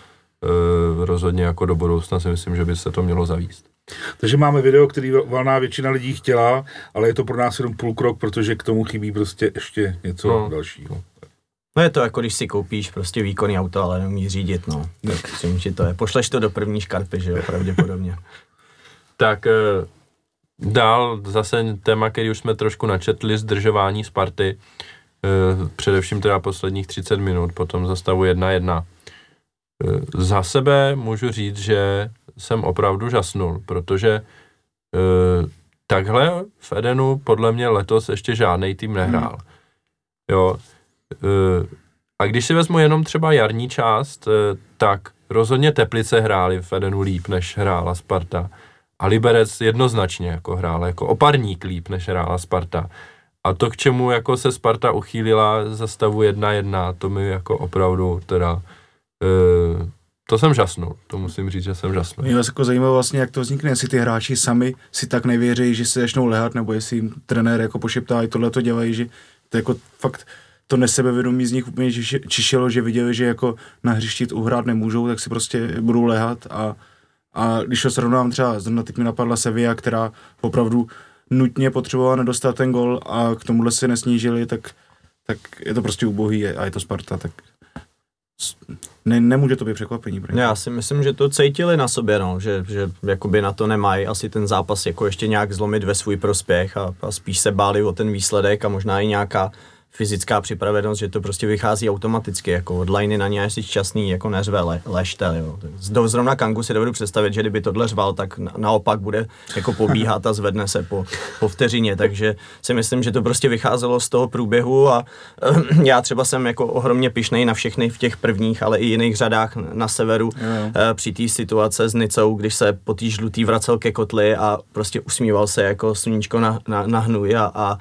eh, 0.43 1.05
rozhodně 1.05 1.45
jako 1.45 1.67
do 1.67 1.75
budoucna 1.75 2.21
si 2.21 2.29
myslím, 2.29 2.57
že 2.57 2.65
by 2.65 2.77
se 2.77 2.91
to 2.91 3.03
mělo 3.03 3.27
zavíst. 3.27 3.67
Takže 4.21 4.37
máme 4.37 4.63
video, 4.63 4.87
který 4.87 5.11
valná 5.27 5.59
většina 5.59 5.91
lidí 5.91 6.15
chtěla, 6.15 6.65
ale 6.95 7.09
je 7.09 7.15
to 7.15 7.25
pro 7.25 7.37
nás 7.37 7.59
jenom 7.59 7.75
půl 7.77 7.95
krok, 7.95 8.19
protože 8.19 8.55
k 8.55 8.63
tomu 8.63 8.85
chybí 8.85 9.13
prostě 9.13 9.51
ještě 9.55 9.99
něco 10.05 10.29
no. 10.29 10.49
dalšího. 10.49 11.03
No 11.77 11.83
je 11.83 11.91
to 11.91 12.01
jako 12.01 12.21
když 12.21 12.35
si 12.35 12.47
koupíš 12.47 12.91
prostě 12.91 13.23
výkonný 13.23 13.59
auto, 13.59 13.83
ale 13.83 13.99
neumíš 14.01 14.29
řídit, 14.29 14.69
no. 14.69 14.91
Tak 15.07 15.41
čím 15.41 15.59
ti 15.59 15.73
to 15.73 15.85
je? 15.85 15.95
Pošleš 15.95 16.29
to 16.31 16.41
do 16.41 16.51
první 16.51 16.81
škarpy, 16.81 17.21
že 17.21 17.31
jo, 17.31 17.43
pravděpodobně. 17.47 18.17
Tak 19.17 19.47
eh, 19.47 19.53
dál 20.59 21.21
zase 21.25 21.79
téma, 21.83 22.11
který 22.11 22.31
už 22.31 22.39
jsme 22.39 22.55
trošku 22.55 22.87
načetli, 22.87 23.39
zdržování 23.39 24.05
Sparty, 24.05 24.59
eh, 24.59 25.69
především 25.77 26.21
teda 26.21 26.41
posledních 26.41 26.87
30 26.87 27.17
minut, 27.17 27.53
potom 27.53 27.87
za 27.87 27.97
stavu 27.97 28.25
1-1. 28.25 28.85
Eh, 29.85 30.01
Za 30.15 30.43
sebe 30.43 30.97
můžu 30.97 31.31
říct, 31.31 31.59
že 31.59 32.11
jsem 32.39 32.65
opravdu 32.65 33.09
žasnul, 33.09 33.63
protože 33.67 34.21
takhle 35.87 36.45
v 36.59 36.73
Edenu 36.73 37.21
podle 37.25 37.53
mě 37.53 37.69
letos 37.69 38.09
ještě 38.09 38.35
žádný 38.37 38.75
tým 38.75 38.95
nehrál. 38.95 39.39
Jo. 40.31 40.57
Eh, 41.13 41.67
A 42.19 42.27
když 42.27 42.47
si 42.47 42.55
vezmu 42.55 42.79
jenom 42.79 43.05
třeba 43.05 43.33
jarní 43.33 43.69
část, 43.69 44.29
eh, 44.29 44.59
tak 44.77 45.01
rozhodně 45.31 45.73
Teplice 45.73 46.21
hráli 46.21 46.63
v 46.63 46.73
Edenu 46.73 47.01
líp, 47.01 47.29
než 47.29 47.59
hrála 47.59 47.95
Sparta. 47.95 48.51
A 48.99 49.07
Liberec 49.07 49.61
jednoznačně 49.61 50.29
jako 50.29 50.57
hrál, 50.57 50.85
jako 50.85 51.07
oparník 51.07 51.65
líp, 51.65 51.89
než 51.89 52.09
hrála 52.09 52.39
Sparta. 52.39 52.91
A 53.45 53.55
to, 53.55 53.71
k 53.71 53.77
čemu 53.77 54.11
jako 54.11 54.37
se 54.37 54.53
Sparta 54.53 54.93
uchýlila 54.93 55.75
za 55.75 55.87
stavu 55.87 56.23
1-1, 56.23 56.95
to 56.99 57.11
mi 57.11 57.29
jako 57.29 57.59
opravdu 57.59 58.21
teda, 58.27 58.63
e, 59.23 59.91
to 60.29 60.39
jsem 60.39 60.55
žasnul, 60.55 60.97
to 61.07 61.19
musím 61.19 61.51
říct, 61.51 61.65
že 61.65 61.75
jsem 61.75 61.95
žasnul. 61.95 62.25
Mě 62.25 62.37
vás 62.37 62.47
jako 62.47 62.65
zajímá 62.65 62.91
vlastně, 62.91 63.21
jak 63.21 63.31
to 63.31 63.41
vznikne, 63.41 63.71
jestli 63.71 63.89
ty 63.89 63.99
hráči 63.99 64.37
sami 64.37 64.75
si 64.93 65.07
tak 65.07 65.25
nevěří, 65.25 65.75
že 65.75 65.85
se 65.85 66.01
začnou 66.01 66.27
lehat, 66.27 66.55
nebo 66.55 66.73
jestli 66.73 66.97
jim 66.97 67.15
trenér 67.27 67.61
jako 67.61 67.79
pošeptá, 67.79 68.23
i 68.23 68.29
tohle 68.29 68.51
to 68.51 68.61
dělají, 68.61 68.95
že 68.95 69.07
to 69.49 69.57
jako 69.57 69.75
fakt 69.99 70.27
to 70.67 70.77
nesebevědomí 70.77 71.47
z 71.47 71.53
nich 71.53 71.69
úplně 71.69 71.93
čišelo, 72.29 72.71
že 72.71 72.83
viděli, 72.83 73.15
že 73.15 73.25
jako 73.25 73.55
na 73.85 73.93
hřišti 73.93 74.27
uhrát 74.27 74.67
nemůžou, 74.67 75.07
tak 75.07 75.21
si 75.21 75.31
prostě 75.31 75.81
budou 75.81 76.05
lehat 76.05 76.47
a, 76.51 76.77
a 77.35 77.63
když 77.63 77.83
to 77.83 77.91
srovnám 77.91 78.31
třeba, 78.31 78.61
zrovna 78.61 78.83
teď 78.83 78.97
mi 78.97 79.05
napadla 79.05 79.37
Sevilla, 79.37 79.75
která 79.75 80.13
opravdu 80.41 80.87
nutně 81.31 81.71
potřebovala 81.71 82.17
nedostat 82.17 82.57
ten 82.57 82.73
gol 82.73 83.01
a 83.07 83.35
k 83.35 83.45
tomuhle 83.45 83.73
se 83.73 83.89
nesnížili, 83.89 84.47
tak, 84.47 84.71
tak 85.27 85.39
je 85.67 85.75
to 85.75 85.83
prostě 85.83 86.07
ubohý 86.07 86.47
a 86.47 86.65
je 86.65 86.71
to 86.71 86.81
Sparta, 86.81 87.17
tak 87.17 87.31
ne, 89.05 89.21
nemůže 89.21 89.57
to 89.57 89.65
být 89.65 89.75
překvapení. 89.75 90.21
pro. 90.21 90.39
Já 90.39 90.55
si 90.55 90.71
myslím, 90.71 91.03
že 91.03 91.13
to 91.13 91.29
cítili 91.29 91.77
na 91.77 91.89
sobě, 91.89 92.19
no, 92.19 92.41
že, 92.41 92.65
že 92.69 92.91
jakoby 93.03 93.43
na 93.43 93.53
to 93.53 93.67
nemají 93.67 94.07
asi 94.07 94.29
ten 94.29 94.47
zápas 94.47 94.87
jako 94.87 95.07
ještě 95.07 95.27
nějak 95.27 95.53
zlomit 95.53 95.85
ve 95.85 95.95
svůj 95.95 96.17
prospěch 96.17 96.77
a, 96.77 96.95
a 97.01 97.11
spíš 97.11 97.39
se 97.39 97.53
báli 97.53 97.83
o 97.83 97.93
ten 97.93 98.13
výsledek 98.13 98.65
a 98.65 98.69
možná 98.69 99.01
i 99.01 99.07
nějaká 99.07 99.53
fyzická 99.97 100.41
připravenost, 100.41 100.99
že 101.01 101.09
to 101.09 101.21
prostě 101.21 101.47
vychází 101.47 101.91
automaticky, 101.91 102.51
jako 102.51 102.79
od 102.79 102.91
liney 102.91 103.19
na 103.19 103.29
ně 103.29 103.51
jsi 103.51 103.63
šťastný, 103.63 104.11
jako 104.11 104.31
neřve 104.31 104.61
le, 104.61 104.83
lešte, 104.87 105.25
jo. 105.39 105.59
Z- 105.79 106.09
Zrovna 106.11 106.37
Kangu 106.37 106.63
si 106.63 106.75
dovedu 106.75 106.93
představit, 106.93 107.35
že 107.35 107.41
kdyby 107.41 107.61
tohle 107.61 107.89
řval, 107.89 108.13
tak 108.13 108.39
na, 108.39 108.53
naopak 108.57 109.01
bude 109.01 109.27
jako 109.57 109.73
pobíhat 109.73 110.27
a 110.27 110.33
zvedne 110.33 110.69
se 110.69 110.83
po, 110.83 111.05
po 111.41 111.49
vteřině, 111.49 111.97
takže 111.97 112.37
si 112.63 112.75
myslím, 112.75 113.03
že 113.03 113.13
to 113.13 113.23
prostě 113.23 113.49
vycházelo 113.49 114.01
z 114.01 114.09
toho 114.09 114.29
průběhu 114.29 114.89
a 114.89 115.05
já 115.85 116.03
třeba 116.03 116.25
jsem 116.25 116.47
jako 116.47 116.67
ohromně 116.67 117.11
pišnej 117.11 117.45
na 117.45 117.55
všechny 117.55 117.89
v 117.91 117.99
těch 117.99 118.17
prvních, 118.17 118.63
ale 118.63 118.79
i 118.79 118.87
jiných 118.87 119.17
řadách 119.17 119.57
na 119.57 119.89
severu, 119.89 120.31
eh, 120.41 120.95
při 120.95 121.13
té 121.13 121.29
situace 121.29 121.89
s 121.89 121.95
Nicou, 121.95 122.35
když 122.35 122.55
se 122.55 122.79
po 122.85 122.95
té 122.95 123.07
žlutý 123.11 123.45
vracel 123.45 123.79
ke 123.79 123.93
kotli 123.93 124.37
a 124.37 124.59
prostě 124.73 125.01
usmíval 125.01 125.47
se 125.47 125.63
jako 125.63 125.95
sluníčko 125.95 126.41
na, 126.41 126.59
na, 126.69 126.87
na 126.87 126.99
hnůj 126.99 127.37
a, 127.37 127.53
a 127.55 127.79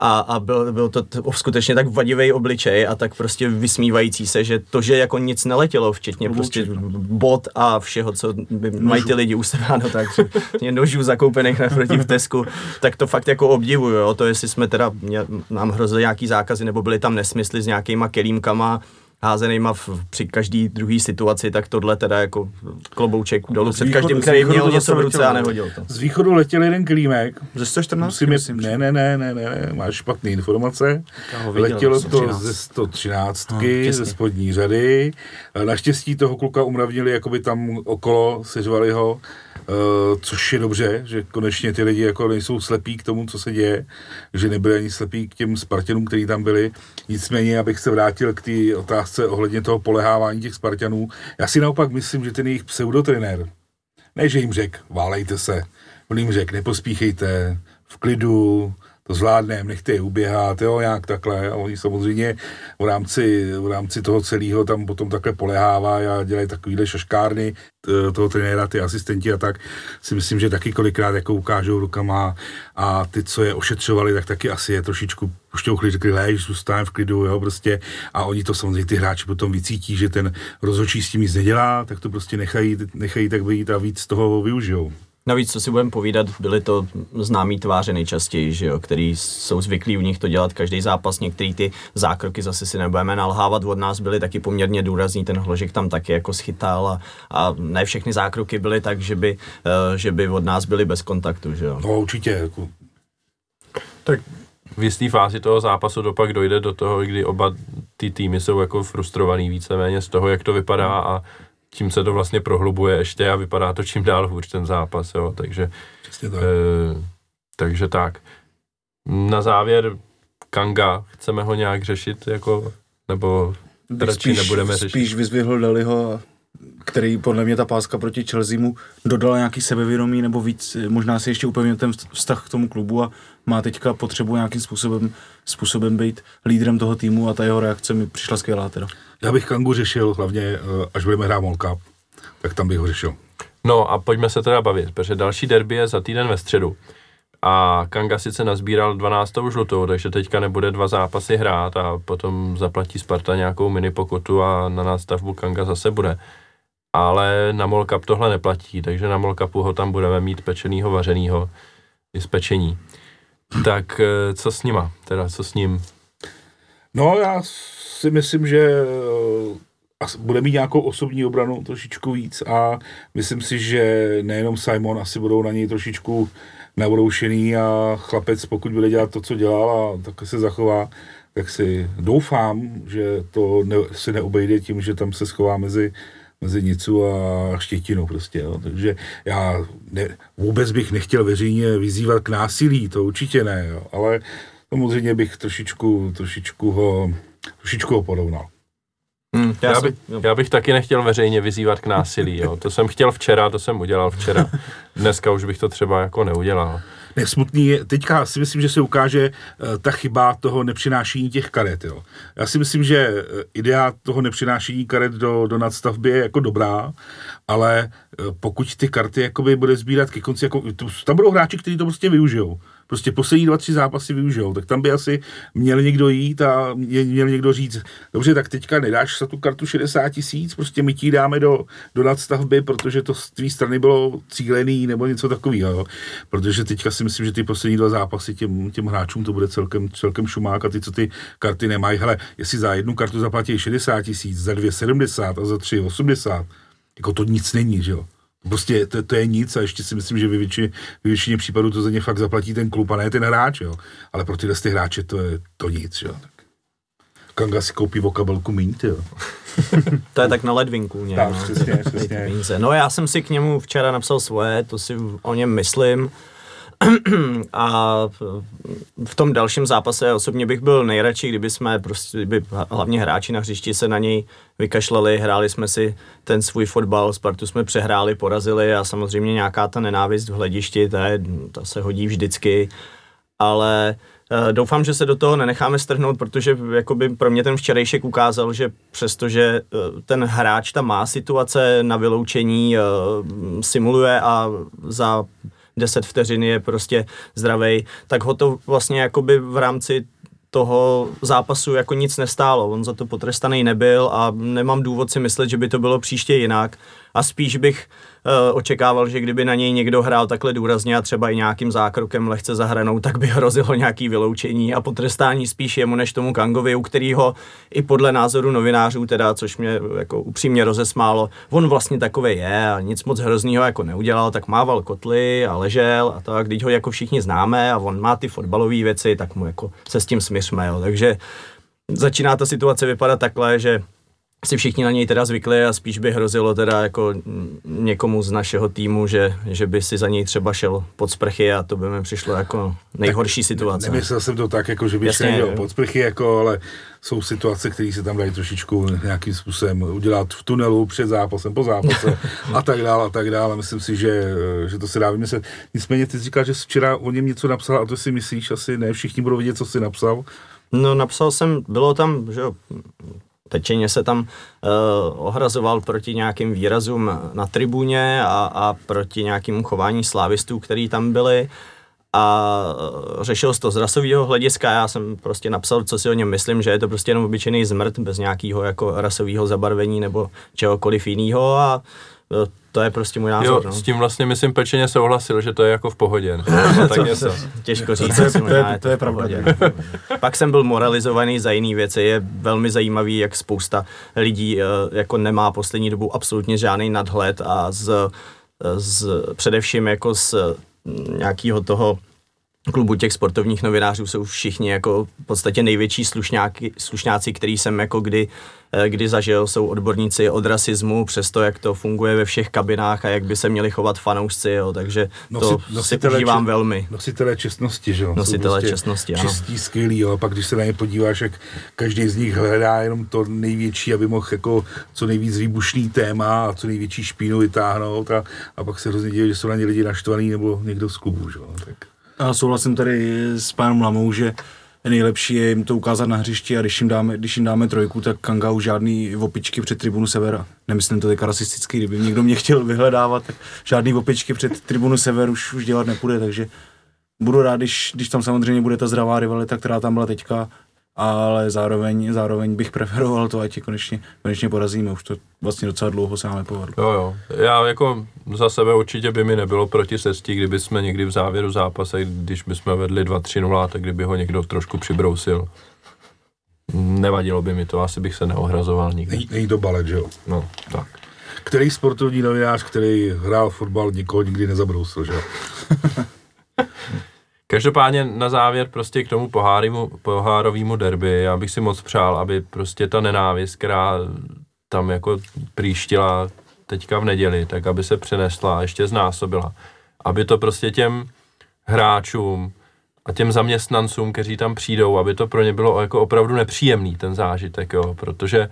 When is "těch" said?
50.40-50.54, 211.30-211.50, 402.94-403.12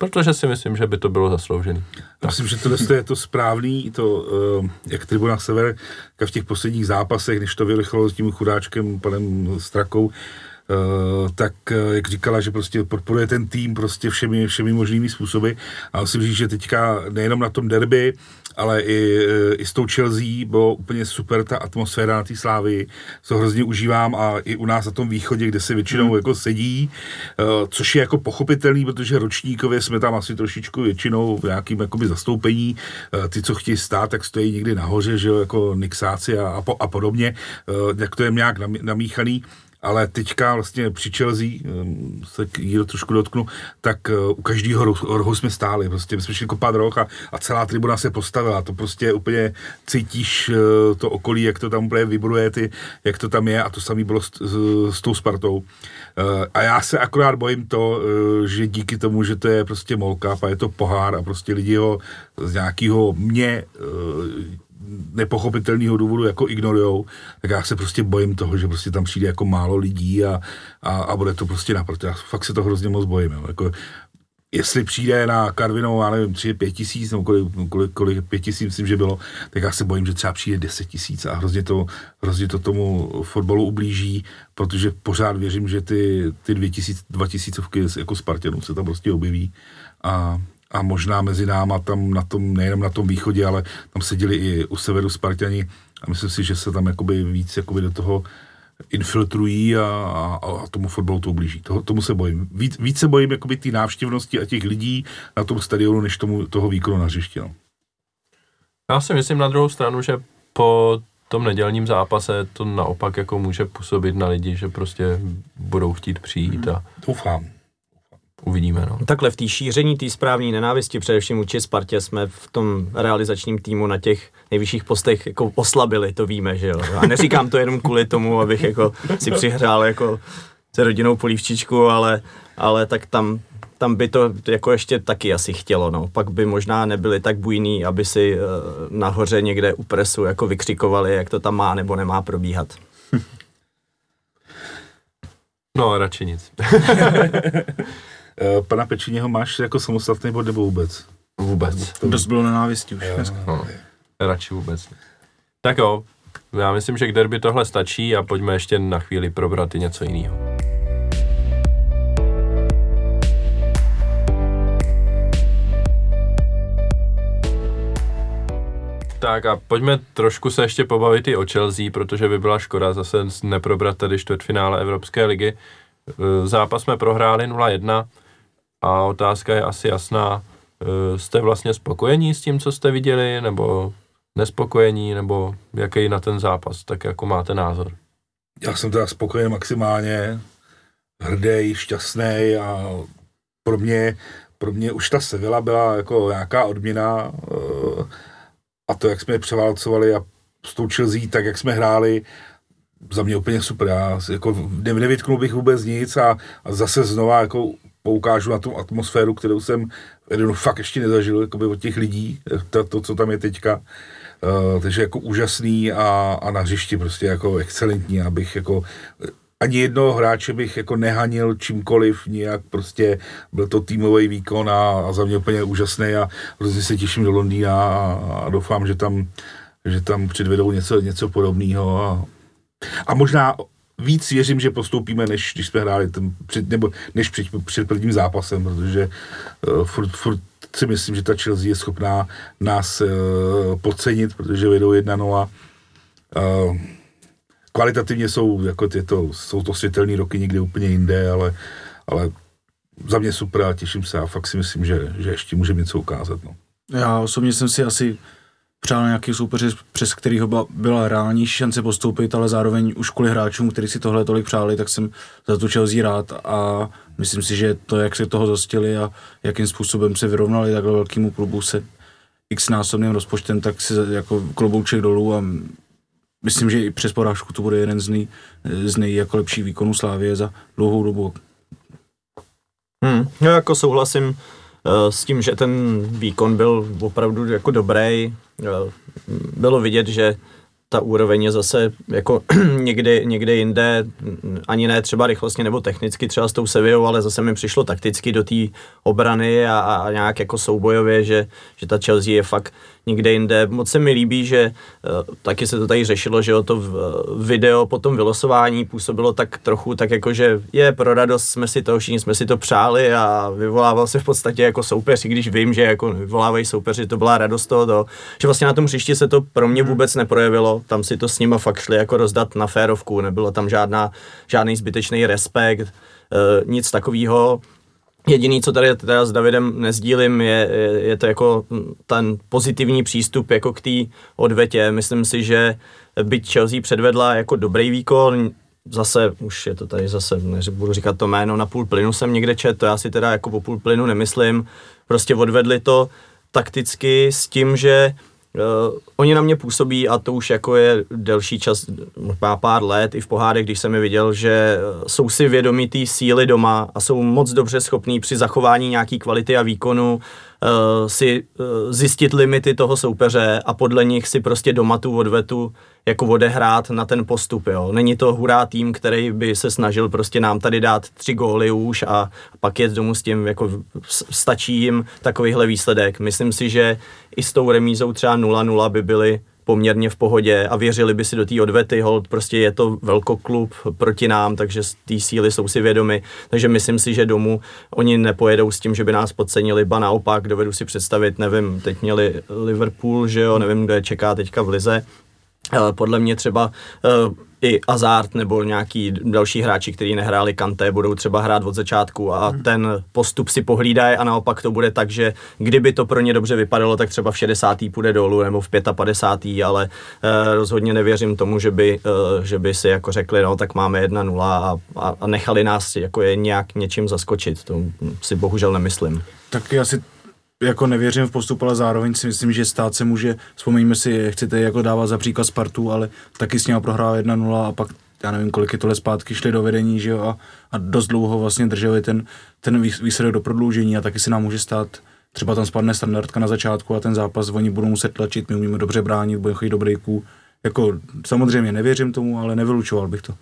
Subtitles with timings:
[0.00, 1.84] protože si myslím, že by to bylo zasloužený.
[2.26, 5.76] Myslím, že tohle je to správný, to, uh, jak Tribuna Sever
[6.26, 10.10] v těch posledních zápasech, než to vyrychlo s tím chudáčkem panem Strakou,
[11.34, 15.50] tak uh, jak říkala, že prostě podporuje ten tým prostě všemi, všemi možnými způsoby.
[15.92, 18.12] A musím říct, že teďka nejenom na tom derby,
[18.56, 19.26] ale i,
[19.58, 22.86] i s tou Chelsea bylo úplně super ta atmosféra na té slávy,
[23.22, 26.14] co hrozně užívám a i u nás na tom východě, kde se většinou hmm.
[26.14, 26.90] jako sedí,
[27.68, 32.76] což je jako pochopitelný, protože ročníkově jsme tam asi trošičku většinou v nějakým jakoby zastoupení,
[33.28, 36.76] ty, co chtějí stát, tak stojí někdy nahoře, že jo, jako Nixáci a, a, po,
[36.80, 37.34] a podobně,
[37.98, 39.42] jak to je nějak namíchaný,
[39.82, 43.46] ale teďka vlastně při Chelsea, ehm, se jí trošku dotknu,
[43.80, 47.38] tak eh, u každého rohu jsme stáli, prostě my jsme šli kopat roh a, a
[47.38, 49.52] celá tribuna se postavila, to prostě úplně
[49.86, 52.70] cítíš eh, to okolí, jak to tam úplně vybruje, ty,
[53.04, 54.56] jak to tam je a to samé bylo s, s,
[54.94, 55.62] s tou Spartou.
[56.18, 58.00] Eh, a já se akorát bojím to,
[58.44, 61.76] že díky tomu, že to je prostě molka a je to pohár a prostě lidi
[61.76, 61.98] ho
[62.36, 63.64] z nějakého mě
[65.12, 67.06] nepochopitelného důvodu jako ignorujou,
[67.42, 70.40] tak já se prostě bojím toho, že prostě tam přijde jako málo lidí a,
[70.82, 72.06] a, a bude to prostě naprosto.
[72.06, 73.32] Já fakt se to hrozně moc bojím.
[73.32, 73.44] Jo.
[73.48, 73.70] Jako,
[74.52, 78.66] jestli přijde na Karvinou, já nevím, tři, pět tisíc, nebo kolik, kolik, kolik pět tisíc,
[78.66, 79.18] myslím, že bylo,
[79.50, 81.86] tak já se bojím, že třeba přijde deset tisíc a hrozně to,
[82.22, 84.24] hrozně to tomu fotbalu ublíží,
[84.54, 89.12] protože pořád věřím, že ty, ty dvě tisíc, dva tisícovky jako Spartanů se tam prostě
[89.12, 89.52] objeví
[90.02, 90.40] a,
[90.70, 93.62] a možná mezi náma tam na tom, nejenom na tom východě, ale
[93.92, 95.68] tam seděli i u severu Spartani
[96.02, 98.24] a myslím si, že se tam jakoby víc jakoby do toho
[98.90, 101.60] infiltrují a, a, a tomu fotbalu to ublíží.
[101.60, 102.48] Toho, tomu se bojím.
[102.52, 105.04] Víc, víc se bojím jakoby té návštěvnosti a těch lidí
[105.36, 107.40] na tom stadionu, než tomu, toho výkonu na hřišti.
[107.40, 107.54] No.
[108.90, 113.64] Já si myslím na druhou stranu, že po tom nedělním zápase to naopak jako může
[113.64, 115.20] působit na lidi, že prostě
[115.56, 116.68] budou chtít přijít.
[116.68, 116.84] A...
[117.06, 117.59] Doufám
[118.44, 118.86] uvidíme.
[118.90, 118.98] No.
[119.06, 123.86] Takhle v té šíření té správné nenávisti, především vůči Spartě, jsme v tom realizačním týmu
[123.86, 126.80] na těch nejvyšších postech jako oslabili, to víme, že jo.
[126.96, 130.20] A neříkám to jenom kvůli tomu, abych jako si přihrál jako
[130.74, 132.22] se rodinou polívčičku, ale,
[132.56, 133.40] ale tak tam
[133.78, 136.08] tam by to jako ještě taky asi chtělo, no.
[136.12, 138.40] Pak by možná nebyli tak bujní, aby si uh,
[138.90, 142.74] nahoře někde u presu jako vykřikovali, jak to tam má nebo nemá probíhat.
[145.76, 146.52] No, radši nic.
[148.40, 151.06] Eh, Pana Pečíněho máš jako samostatný bod nebo vůbec?
[151.40, 151.92] Vůbec.
[152.02, 153.36] Dost bylo nenávistí už dneska.
[153.46, 153.66] No,
[154.20, 154.88] radši vůbec.
[155.60, 156.04] Tak jo,
[156.58, 160.04] já myslím, že k derby tohle stačí a pojďme ještě na chvíli probrat i něco
[160.04, 160.36] jiného.
[169.18, 173.18] Tak a pojďme trošku se ještě pobavit i o Chelsea, protože by byla škoda zase
[173.42, 175.48] neprobrat tady čtvrtfinále Evropské ligy.
[175.48, 178.06] E, Zápas jsme prohráli 0-1
[178.82, 180.42] a otázka je asi jasná.
[181.14, 183.92] E, Jste vlastně spokojení s tím, co jste viděli, nebo
[184.38, 187.92] nespokojení, nebo jaký na ten zápas, tak jako máte názor?
[188.62, 190.40] Já jsem teda spokojený maximálně,
[191.22, 192.90] hrdý, šťastný a
[193.62, 194.16] pro mě,
[194.58, 198.04] pro mě už ta Sevilla byla jako nějaká odměna eh,
[198.90, 200.24] a to, jak jsme je převálcovali a
[200.66, 202.22] s tou Chelsea, tak jak jsme hráli,
[203.12, 203.88] za mě úplně super.
[203.88, 207.72] Já jako ne- nevytknul bych vůbec nic a, a zase znova jako
[208.02, 209.88] poukážu na tu atmosféru, kterou jsem
[210.26, 212.40] v Edenu fakt ještě nezažil jakoby od těch lidí,
[212.70, 213.80] to, to co tam je teďka.
[214.42, 218.82] Uh, takže jako úžasný a, a na hřišti prostě jako excelentní, abych jako
[219.60, 223.18] ani jednoho hráče bych jako nehanil čímkoliv, nějak prostě
[223.52, 226.28] byl to týmový výkon a, a za mě úplně úžasný a
[226.60, 228.12] hrozně se těším do Londýna a,
[228.44, 229.28] a doufám, že tam,
[229.84, 232.24] že tam předvedou něco, něco podobného a,
[233.06, 233.56] a možná
[234.00, 238.12] víc věřím, že postoupíme, než když jsme hráli ten před, nebo než před, před prvním
[238.12, 239.08] zápasem, protože
[239.68, 240.40] uh, furt, furt
[240.76, 242.28] si myslím, že ta Chelsea je schopná
[242.60, 243.08] nás uh,
[243.80, 245.48] podcenit, protože vedou 1-0.
[246.36, 246.76] Uh,
[247.72, 251.54] kvalitativně jsou, jako tyto, jsou to světelné roky někde úplně jinde, ale,
[252.06, 252.30] ale
[253.06, 255.98] za mě super a těším se a fakt si myslím, že, že ještě můžeme něco
[255.98, 256.40] ukázat.
[256.44, 256.54] No.
[257.00, 258.18] Já osobně jsem si asi
[258.80, 263.70] přál nějaký soupeře, přes kterýho byla, byla reální šance postoupit, ale zároveň už kvůli hráčům,
[263.70, 265.10] kteří si tohle tolik přáli, tak jsem
[265.46, 269.10] za tu Chelsea rád a myslím si, že to, jak se toho zastili a
[269.42, 271.84] jakým způsobem se vyrovnali takhle velkému klubu se
[272.50, 275.44] x násobným rozpočtem, tak si jako klobouček dolů a
[276.44, 278.28] myslím, že i přes porážku to bude jeden z nej,
[278.84, 281.34] z nej jako lepších výkonů Slávie za dlouhou dobu.
[283.04, 284.34] Hmm, no jako souhlasím uh,
[285.10, 288.34] s tím, že ten výkon byl opravdu jako dobrý.
[288.62, 288.68] Uh,
[289.56, 290.36] bylo vidět, že
[290.92, 292.42] ta úroveň je zase jako
[292.76, 294.04] někde, někde jinde,
[294.68, 298.32] ani ne třeba rychlostně nebo technicky třeba s tou Sevillou, ale zase mi přišlo takticky
[298.32, 298.54] do té
[299.02, 302.74] obrany a, a nějak jako soubojově, že, že ta Chelsea je fakt
[303.06, 303.66] někde jinde.
[303.66, 304.72] Moc se mi líbí, že
[305.28, 309.32] uh, taky se to tady řešilo, že o to v, video po tom vylosování působilo
[309.32, 312.56] tak trochu tak jako, že je pro radost, jsme si to, všichni jsme si to
[312.56, 317.06] přáli a vyvolával se v podstatě jako soupeř, i když vím, že jako vyvolávají soupeři,
[317.06, 318.06] to byla radost toho, to,
[318.40, 321.38] že vlastně na tom hřišti se to pro mě vůbec neprojevilo, tam si to s
[321.38, 324.10] nima fakt šli jako rozdat na férovku, nebylo tam žádná,
[324.46, 327.60] žádný zbytečný respekt, uh, nic takového.
[328.28, 331.64] Jediný, co tady teda s Davidem nezdílím, je, je, je to jako
[332.06, 333.90] ten pozitivní přístup jako k té
[334.36, 334.92] odvetě.
[334.92, 335.74] Myslím si, že
[336.22, 338.50] byť Chelsea předvedla jako dobrý výkon,
[338.90, 342.56] zase, už je to tady zase, nebudu říkat to jméno, na půl plynu jsem někde
[342.56, 344.66] čet, to já si teda jako po půl plynu nemyslím,
[345.08, 346.08] prostě odvedli to
[346.50, 348.14] takticky s tím, že
[348.54, 351.86] Uh, oni na mě působí a to už jako je delší čas,
[352.40, 356.06] má pár let i v pohádech, když jsem je viděl, že jsou si vědomí té
[356.06, 360.14] síly doma a jsou moc dobře schopní při zachování nějaký kvality a výkonu.
[360.14, 360.20] uh,
[361.06, 365.72] si uh, zjistit limity toho soupeře a podle nich si prostě doma tu odvetu
[366.06, 367.92] jako odehrát na ten postup, jo.
[367.92, 372.02] Není to hurá tým, který by se snažil prostě nám tady dát tři góly už
[372.02, 372.30] a
[372.60, 373.70] pak jet domů s tím, jako
[374.30, 376.20] stačí jim takovýhle výsledek.
[376.20, 376.98] Myslím si, že
[377.36, 381.36] i s tou remízou třeba 0-0 by byli poměrně v pohodě a věřili by si
[381.36, 385.80] do té odvety, hold, prostě je to velkoklub proti nám, takže ty síly jsou si
[385.80, 389.98] vědomi, takže myslím si, že domů oni nepojedou s tím, že by nás podcenili, ba
[389.98, 394.62] naopak, dovedu si představit, nevím, teď měli Liverpool, že jo, nevím, kdo je čeká teďka
[394.62, 395.06] v Lize,
[395.94, 396.72] podle mě třeba
[397.26, 402.34] uh, i Azart nebo nějaký další hráči, kteří nehráli Kanté, budou třeba hrát od začátku
[402.34, 402.62] a hmm.
[402.62, 406.56] ten postup si pohlídají a naopak to bude tak, že kdyby to pro ně dobře
[406.56, 407.78] vypadalo, tak třeba v 60.
[407.92, 409.62] půjde dolů nebo v 55.
[409.62, 412.00] ale uh, rozhodně nevěřím tomu, že by,
[412.38, 415.96] uh, že by si jako řekli, no tak máme 1-0 a, a, a nechali nás
[415.96, 417.64] jako je nějak něčím zaskočit.
[417.64, 417.82] To
[418.22, 419.22] si bohužel nemyslím.
[419.50, 420.02] Tak já si
[420.62, 424.60] jako nevěřím v postup, ale zároveň si myslím, že stát se může, vzpomeňme si, chcete
[424.60, 427.88] jako dávat za příklad Spartu, ale taky s ním prohrál 1-0 a pak
[428.22, 430.38] já nevím, kolik je tohle zpátky, šli do vedení, že jo, a,
[430.72, 432.24] a dost dlouho vlastně drželi ten,
[432.60, 434.88] ten výsledek do prodloužení a taky se nám může stát,
[435.32, 438.78] třeba tam spadne standardka na začátku a ten zápas oni budou muset tlačit, my umíme
[438.78, 440.24] dobře bránit, budeme chodit do breaků.
[440.64, 443.34] Jako samozřejmě nevěřím tomu, ale nevylučoval bych to.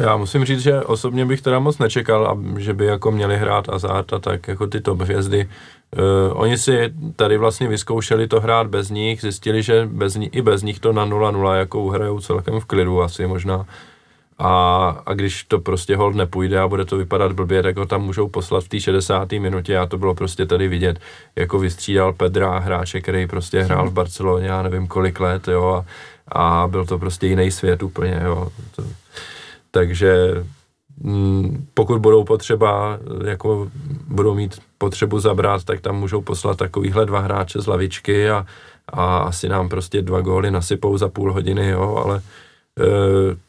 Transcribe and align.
Já 0.00 0.16
musím 0.16 0.44
říct, 0.44 0.60
že 0.60 0.82
osobně 0.82 1.26
bych 1.26 1.42
teda 1.42 1.58
moc 1.58 1.78
nečekal, 1.78 2.42
že 2.58 2.74
by 2.74 2.86
jako 2.86 3.10
měli 3.10 3.36
hrát 3.36 3.68
Azart 3.68 4.12
tak 4.20 4.48
jako 4.48 4.66
ty 4.66 4.80
top 4.80 5.00
hvězdy. 5.00 5.48
Uh, 5.96 6.40
oni 6.40 6.58
si 6.58 6.94
tady 7.16 7.38
vlastně 7.38 7.68
vyzkoušeli 7.68 8.28
to 8.28 8.40
hrát 8.40 8.66
bez 8.66 8.90
nich, 8.90 9.20
zjistili, 9.20 9.62
že 9.62 9.88
bez 9.92 10.14
ní, 10.14 10.28
i 10.28 10.42
bez 10.42 10.62
nich 10.62 10.80
to 10.80 10.92
na 10.92 11.06
0-0 11.06 11.54
jako 11.54 11.82
uhrajou 11.82 12.20
celkem 12.20 12.60
v 12.60 12.64
klidu 12.64 13.02
asi 13.02 13.26
možná. 13.26 13.66
A, 14.38 14.88
a 15.06 15.14
když 15.14 15.44
to 15.44 15.58
prostě 15.58 15.96
hold 15.96 16.14
nepůjde 16.14 16.60
a 16.60 16.68
bude 16.68 16.84
to 16.84 16.96
vypadat 16.96 17.32
blbě, 17.32 17.62
tak 17.62 17.76
ho 17.76 17.86
tam 17.86 18.02
můžou 18.02 18.28
poslat 18.28 18.64
v 18.64 18.68
té 18.68 18.80
60. 18.80 19.32
minutě 19.32 19.78
a 19.78 19.86
to 19.86 19.98
bylo 19.98 20.14
prostě 20.14 20.46
tady 20.46 20.68
vidět, 20.68 20.98
jako 21.36 21.58
vystřídal 21.58 22.12
Pedra, 22.12 22.58
hráče, 22.58 23.00
který 23.00 23.26
prostě 23.26 23.62
hrál 23.62 23.90
v 23.90 23.92
Barceloně, 23.92 24.46
já 24.46 24.62
nevím 24.62 24.86
kolik 24.86 25.20
let, 25.20 25.48
jo, 25.48 25.66
a, 25.66 25.84
a 26.62 26.68
byl 26.68 26.86
to 26.86 26.98
prostě 26.98 27.26
jiný 27.26 27.50
svět 27.50 27.82
úplně, 27.82 28.20
jo. 28.24 28.48
To, 28.76 28.82
takže 29.70 30.44
mm, 31.00 31.66
pokud 31.74 31.98
budou 31.98 32.24
potřeba, 32.24 32.98
jako 33.24 33.68
budou 34.08 34.34
mít 34.34 34.60
potřebu 34.78 35.20
zabrat, 35.20 35.64
tak 35.64 35.80
tam 35.80 35.96
můžou 35.96 36.22
poslat 36.22 36.58
takovýhle 36.58 37.06
dva 37.06 37.20
hráče 37.20 37.60
z 37.60 37.66
lavičky 37.66 38.30
a, 38.30 38.46
a 38.88 39.18
asi 39.18 39.48
nám 39.48 39.68
prostě 39.68 40.02
dva 40.02 40.20
góly 40.20 40.50
nasypou 40.50 40.98
za 40.98 41.08
půl 41.08 41.32
hodiny, 41.32 41.68
jo, 41.68 42.02
ale 42.04 42.16
e, 42.16 42.22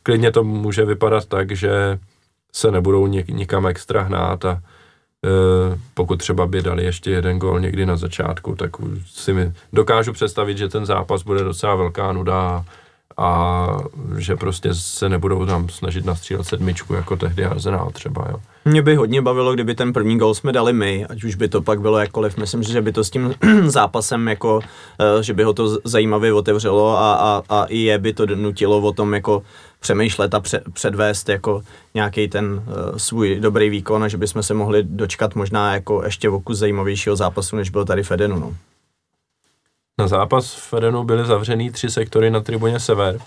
klidně 0.04 0.32
to 0.32 0.44
může 0.44 0.86
vypadat 0.86 1.26
tak, 1.26 1.52
že 1.52 2.00
se 2.54 2.72
nebudou 2.72 3.08
nik, 3.08 3.28
nikam 3.28 3.68
extra 3.68 4.02
hnát 4.02 4.46
a 4.46 4.52
e, 4.52 4.60
pokud 5.94 6.20
třeba 6.20 6.48
by 6.48 6.62
dali 6.62 6.84
ještě 6.84 7.12
jeden 7.12 7.40
gól 7.40 7.60
někdy 7.60 7.86
na 7.86 7.98
začátku, 7.98 8.56
tak 8.56 8.72
si 9.06 9.34
mi 9.34 9.54
dokážu 9.74 10.14
představit, 10.14 10.58
že 10.58 10.70
ten 10.70 10.86
zápas 10.86 11.24
bude 11.24 11.44
docela 11.44 11.76
velká 11.76 12.12
nuda 12.12 12.66
a 13.18 13.68
že 14.18 14.36
prostě 14.36 14.74
se 14.74 15.10
nebudou 15.10 15.46
tam 15.46 15.70
snažit 15.70 16.06
nastřílet 16.06 16.44
sedmičku, 16.44 16.94
jako 16.94 17.16
tehdy 17.16 17.46
Arsenal 17.46 17.92
třeba, 17.92 18.26
jo. 18.30 18.40
Mě 18.70 18.82
by 18.82 18.96
hodně 18.96 19.22
bavilo, 19.22 19.54
kdyby 19.54 19.76
ten 19.76 19.94
první 19.94 20.18
gol 20.18 20.34
jsme 20.34 20.52
dali 20.52 20.74
my, 20.74 21.06
ať 21.06 21.24
už 21.24 21.36
by 21.36 21.48
to 21.48 21.62
pak 21.62 21.82
bylo 21.82 21.98
jakkoliv. 22.00 22.38
Myslím, 22.38 22.64
že 22.64 22.82
by 22.82 22.92
to 22.92 23.04
s 23.04 23.10
tím 23.10 23.36
zápasem 23.66 24.28
jako, 24.28 24.60
eh, 25.00 25.24
že 25.24 25.34
by 25.34 25.44
ho 25.44 25.54
to 25.54 25.80
zajímavě 25.84 26.34
otevřelo 26.34 26.98
a, 26.98 27.14
a, 27.14 27.44
a 27.50 27.66
i 27.66 27.78
je 27.78 27.98
by 27.98 28.14
to 28.14 28.26
nutilo 28.26 28.82
o 28.82 28.92
tom 28.92 29.14
jako 29.14 29.44
přemýšlet 29.80 30.34
a 30.34 30.40
před, 30.40 30.64
předvést 30.74 31.30
jako 31.30 31.62
nějaký 31.94 32.28
ten 32.28 32.46
uh, 32.46 32.98
svůj 32.98 33.40
dobrý 33.40 33.70
výkon 33.70 34.04
a 34.04 34.08
že 34.08 34.18
bychom 34.18 34.44
se 34.44 34.54
mohli 34.54 34.84
dočkat 34.84 35.36
možná 35.36 35.74
jako 35.74 36.04
ještě 36.04 36.30
o 36.30 36.40
kus 36.40 36.58
zajímavějšího 36.58 37.16
zápasu, 37.16 37.56
než 37.56 37.70
byl 37.70 37.86
tady 37.86 38.04
Fedenu. 38.04 38.40
No. 38.40 38.56
Na 40.00 40.08
zápas 40.08 40.54
v 40.54 40.74
Edenu 40.74 41.04
byly 41.04 41.26
zavřený 41.26 41.72
tři 41.72 41.90
sektory 41.90 42.32
na 42.32 42.40
tribuně 42.40 42.80
Sever. 42.80 43.20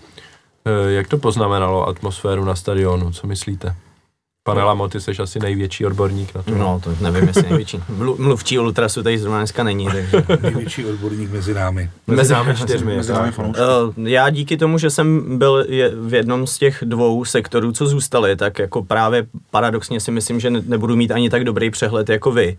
Eh, 0.64 0.92
jak 0.92 1.08
to 1.08 1.18
poznamenalo 1.18 1.88
atmosféru 1.88 2.44
na 2.44 2.54
stadionu, 2.54 3.12
co 3.12 3.26
myslíte? 3.26 3.76
Pane 4.44 4.62
Lamo, 4.62 4.88
ty 4.88 5.00
jsi 5.00 5.10
asi 5.22 5.38
největší 5.38 5.86
odborník 5.86 6.34
na 6.34 6.42
to. 6.42 6.54
No, 6.54 6.80
to 6.84 6.94
nevím, 7.00 7.28
jestli 7.28 7.42
největší. 7.42 7.80
Mluvčí 8.18 8.58
Ultrasu 8.58 9.02
tady 9.02 9.18
zrovna 9.18 9.38
dneska 9.38 9.64
není, 9.64 9.86
takže... 9.92 10.22
největší 10.42 10.86
odborník 10.86 11.30
mezi 11.30 11.54
námi. 11.54 11.90
Mezi 12.06 12.32
námi 12.32 12.56
čtyřmi. 12.56 12.96
Mezi 12.96 13.12
námi 13.12 13.32
uh, 13.38 13.54
Já 14.08 14.30
díky 14.30 14.56
tomu, 14.56 14.78
že 14.78 14.90
jsem 14.90 15.38
byl 15.38 15.66
v 16.00 16.14
jednom 16.14 16.46
z 16.46 16.58
těch 16.58 16.78
dvou 16.86 17.24
sektorů, 17.24 17.72
co 17.72 17.86
zůstaly, 17.86 18.36
tak 18.36 18.58
jako 18.58 18.82
právě 18.82 19.26
paradoxně 19.50 20.00
si 20.00 20.10
myslím, 20.10 20.40
že 20.40 20.50
nebudu 20.50 20.96
mít 20.96 21.10
ani 21.10 21.30
tak 21.30 21.44
dobrý 21.44 21.70
přehled 21.70 22.08
jako 22.08 22.32
vy. 22.32 22.58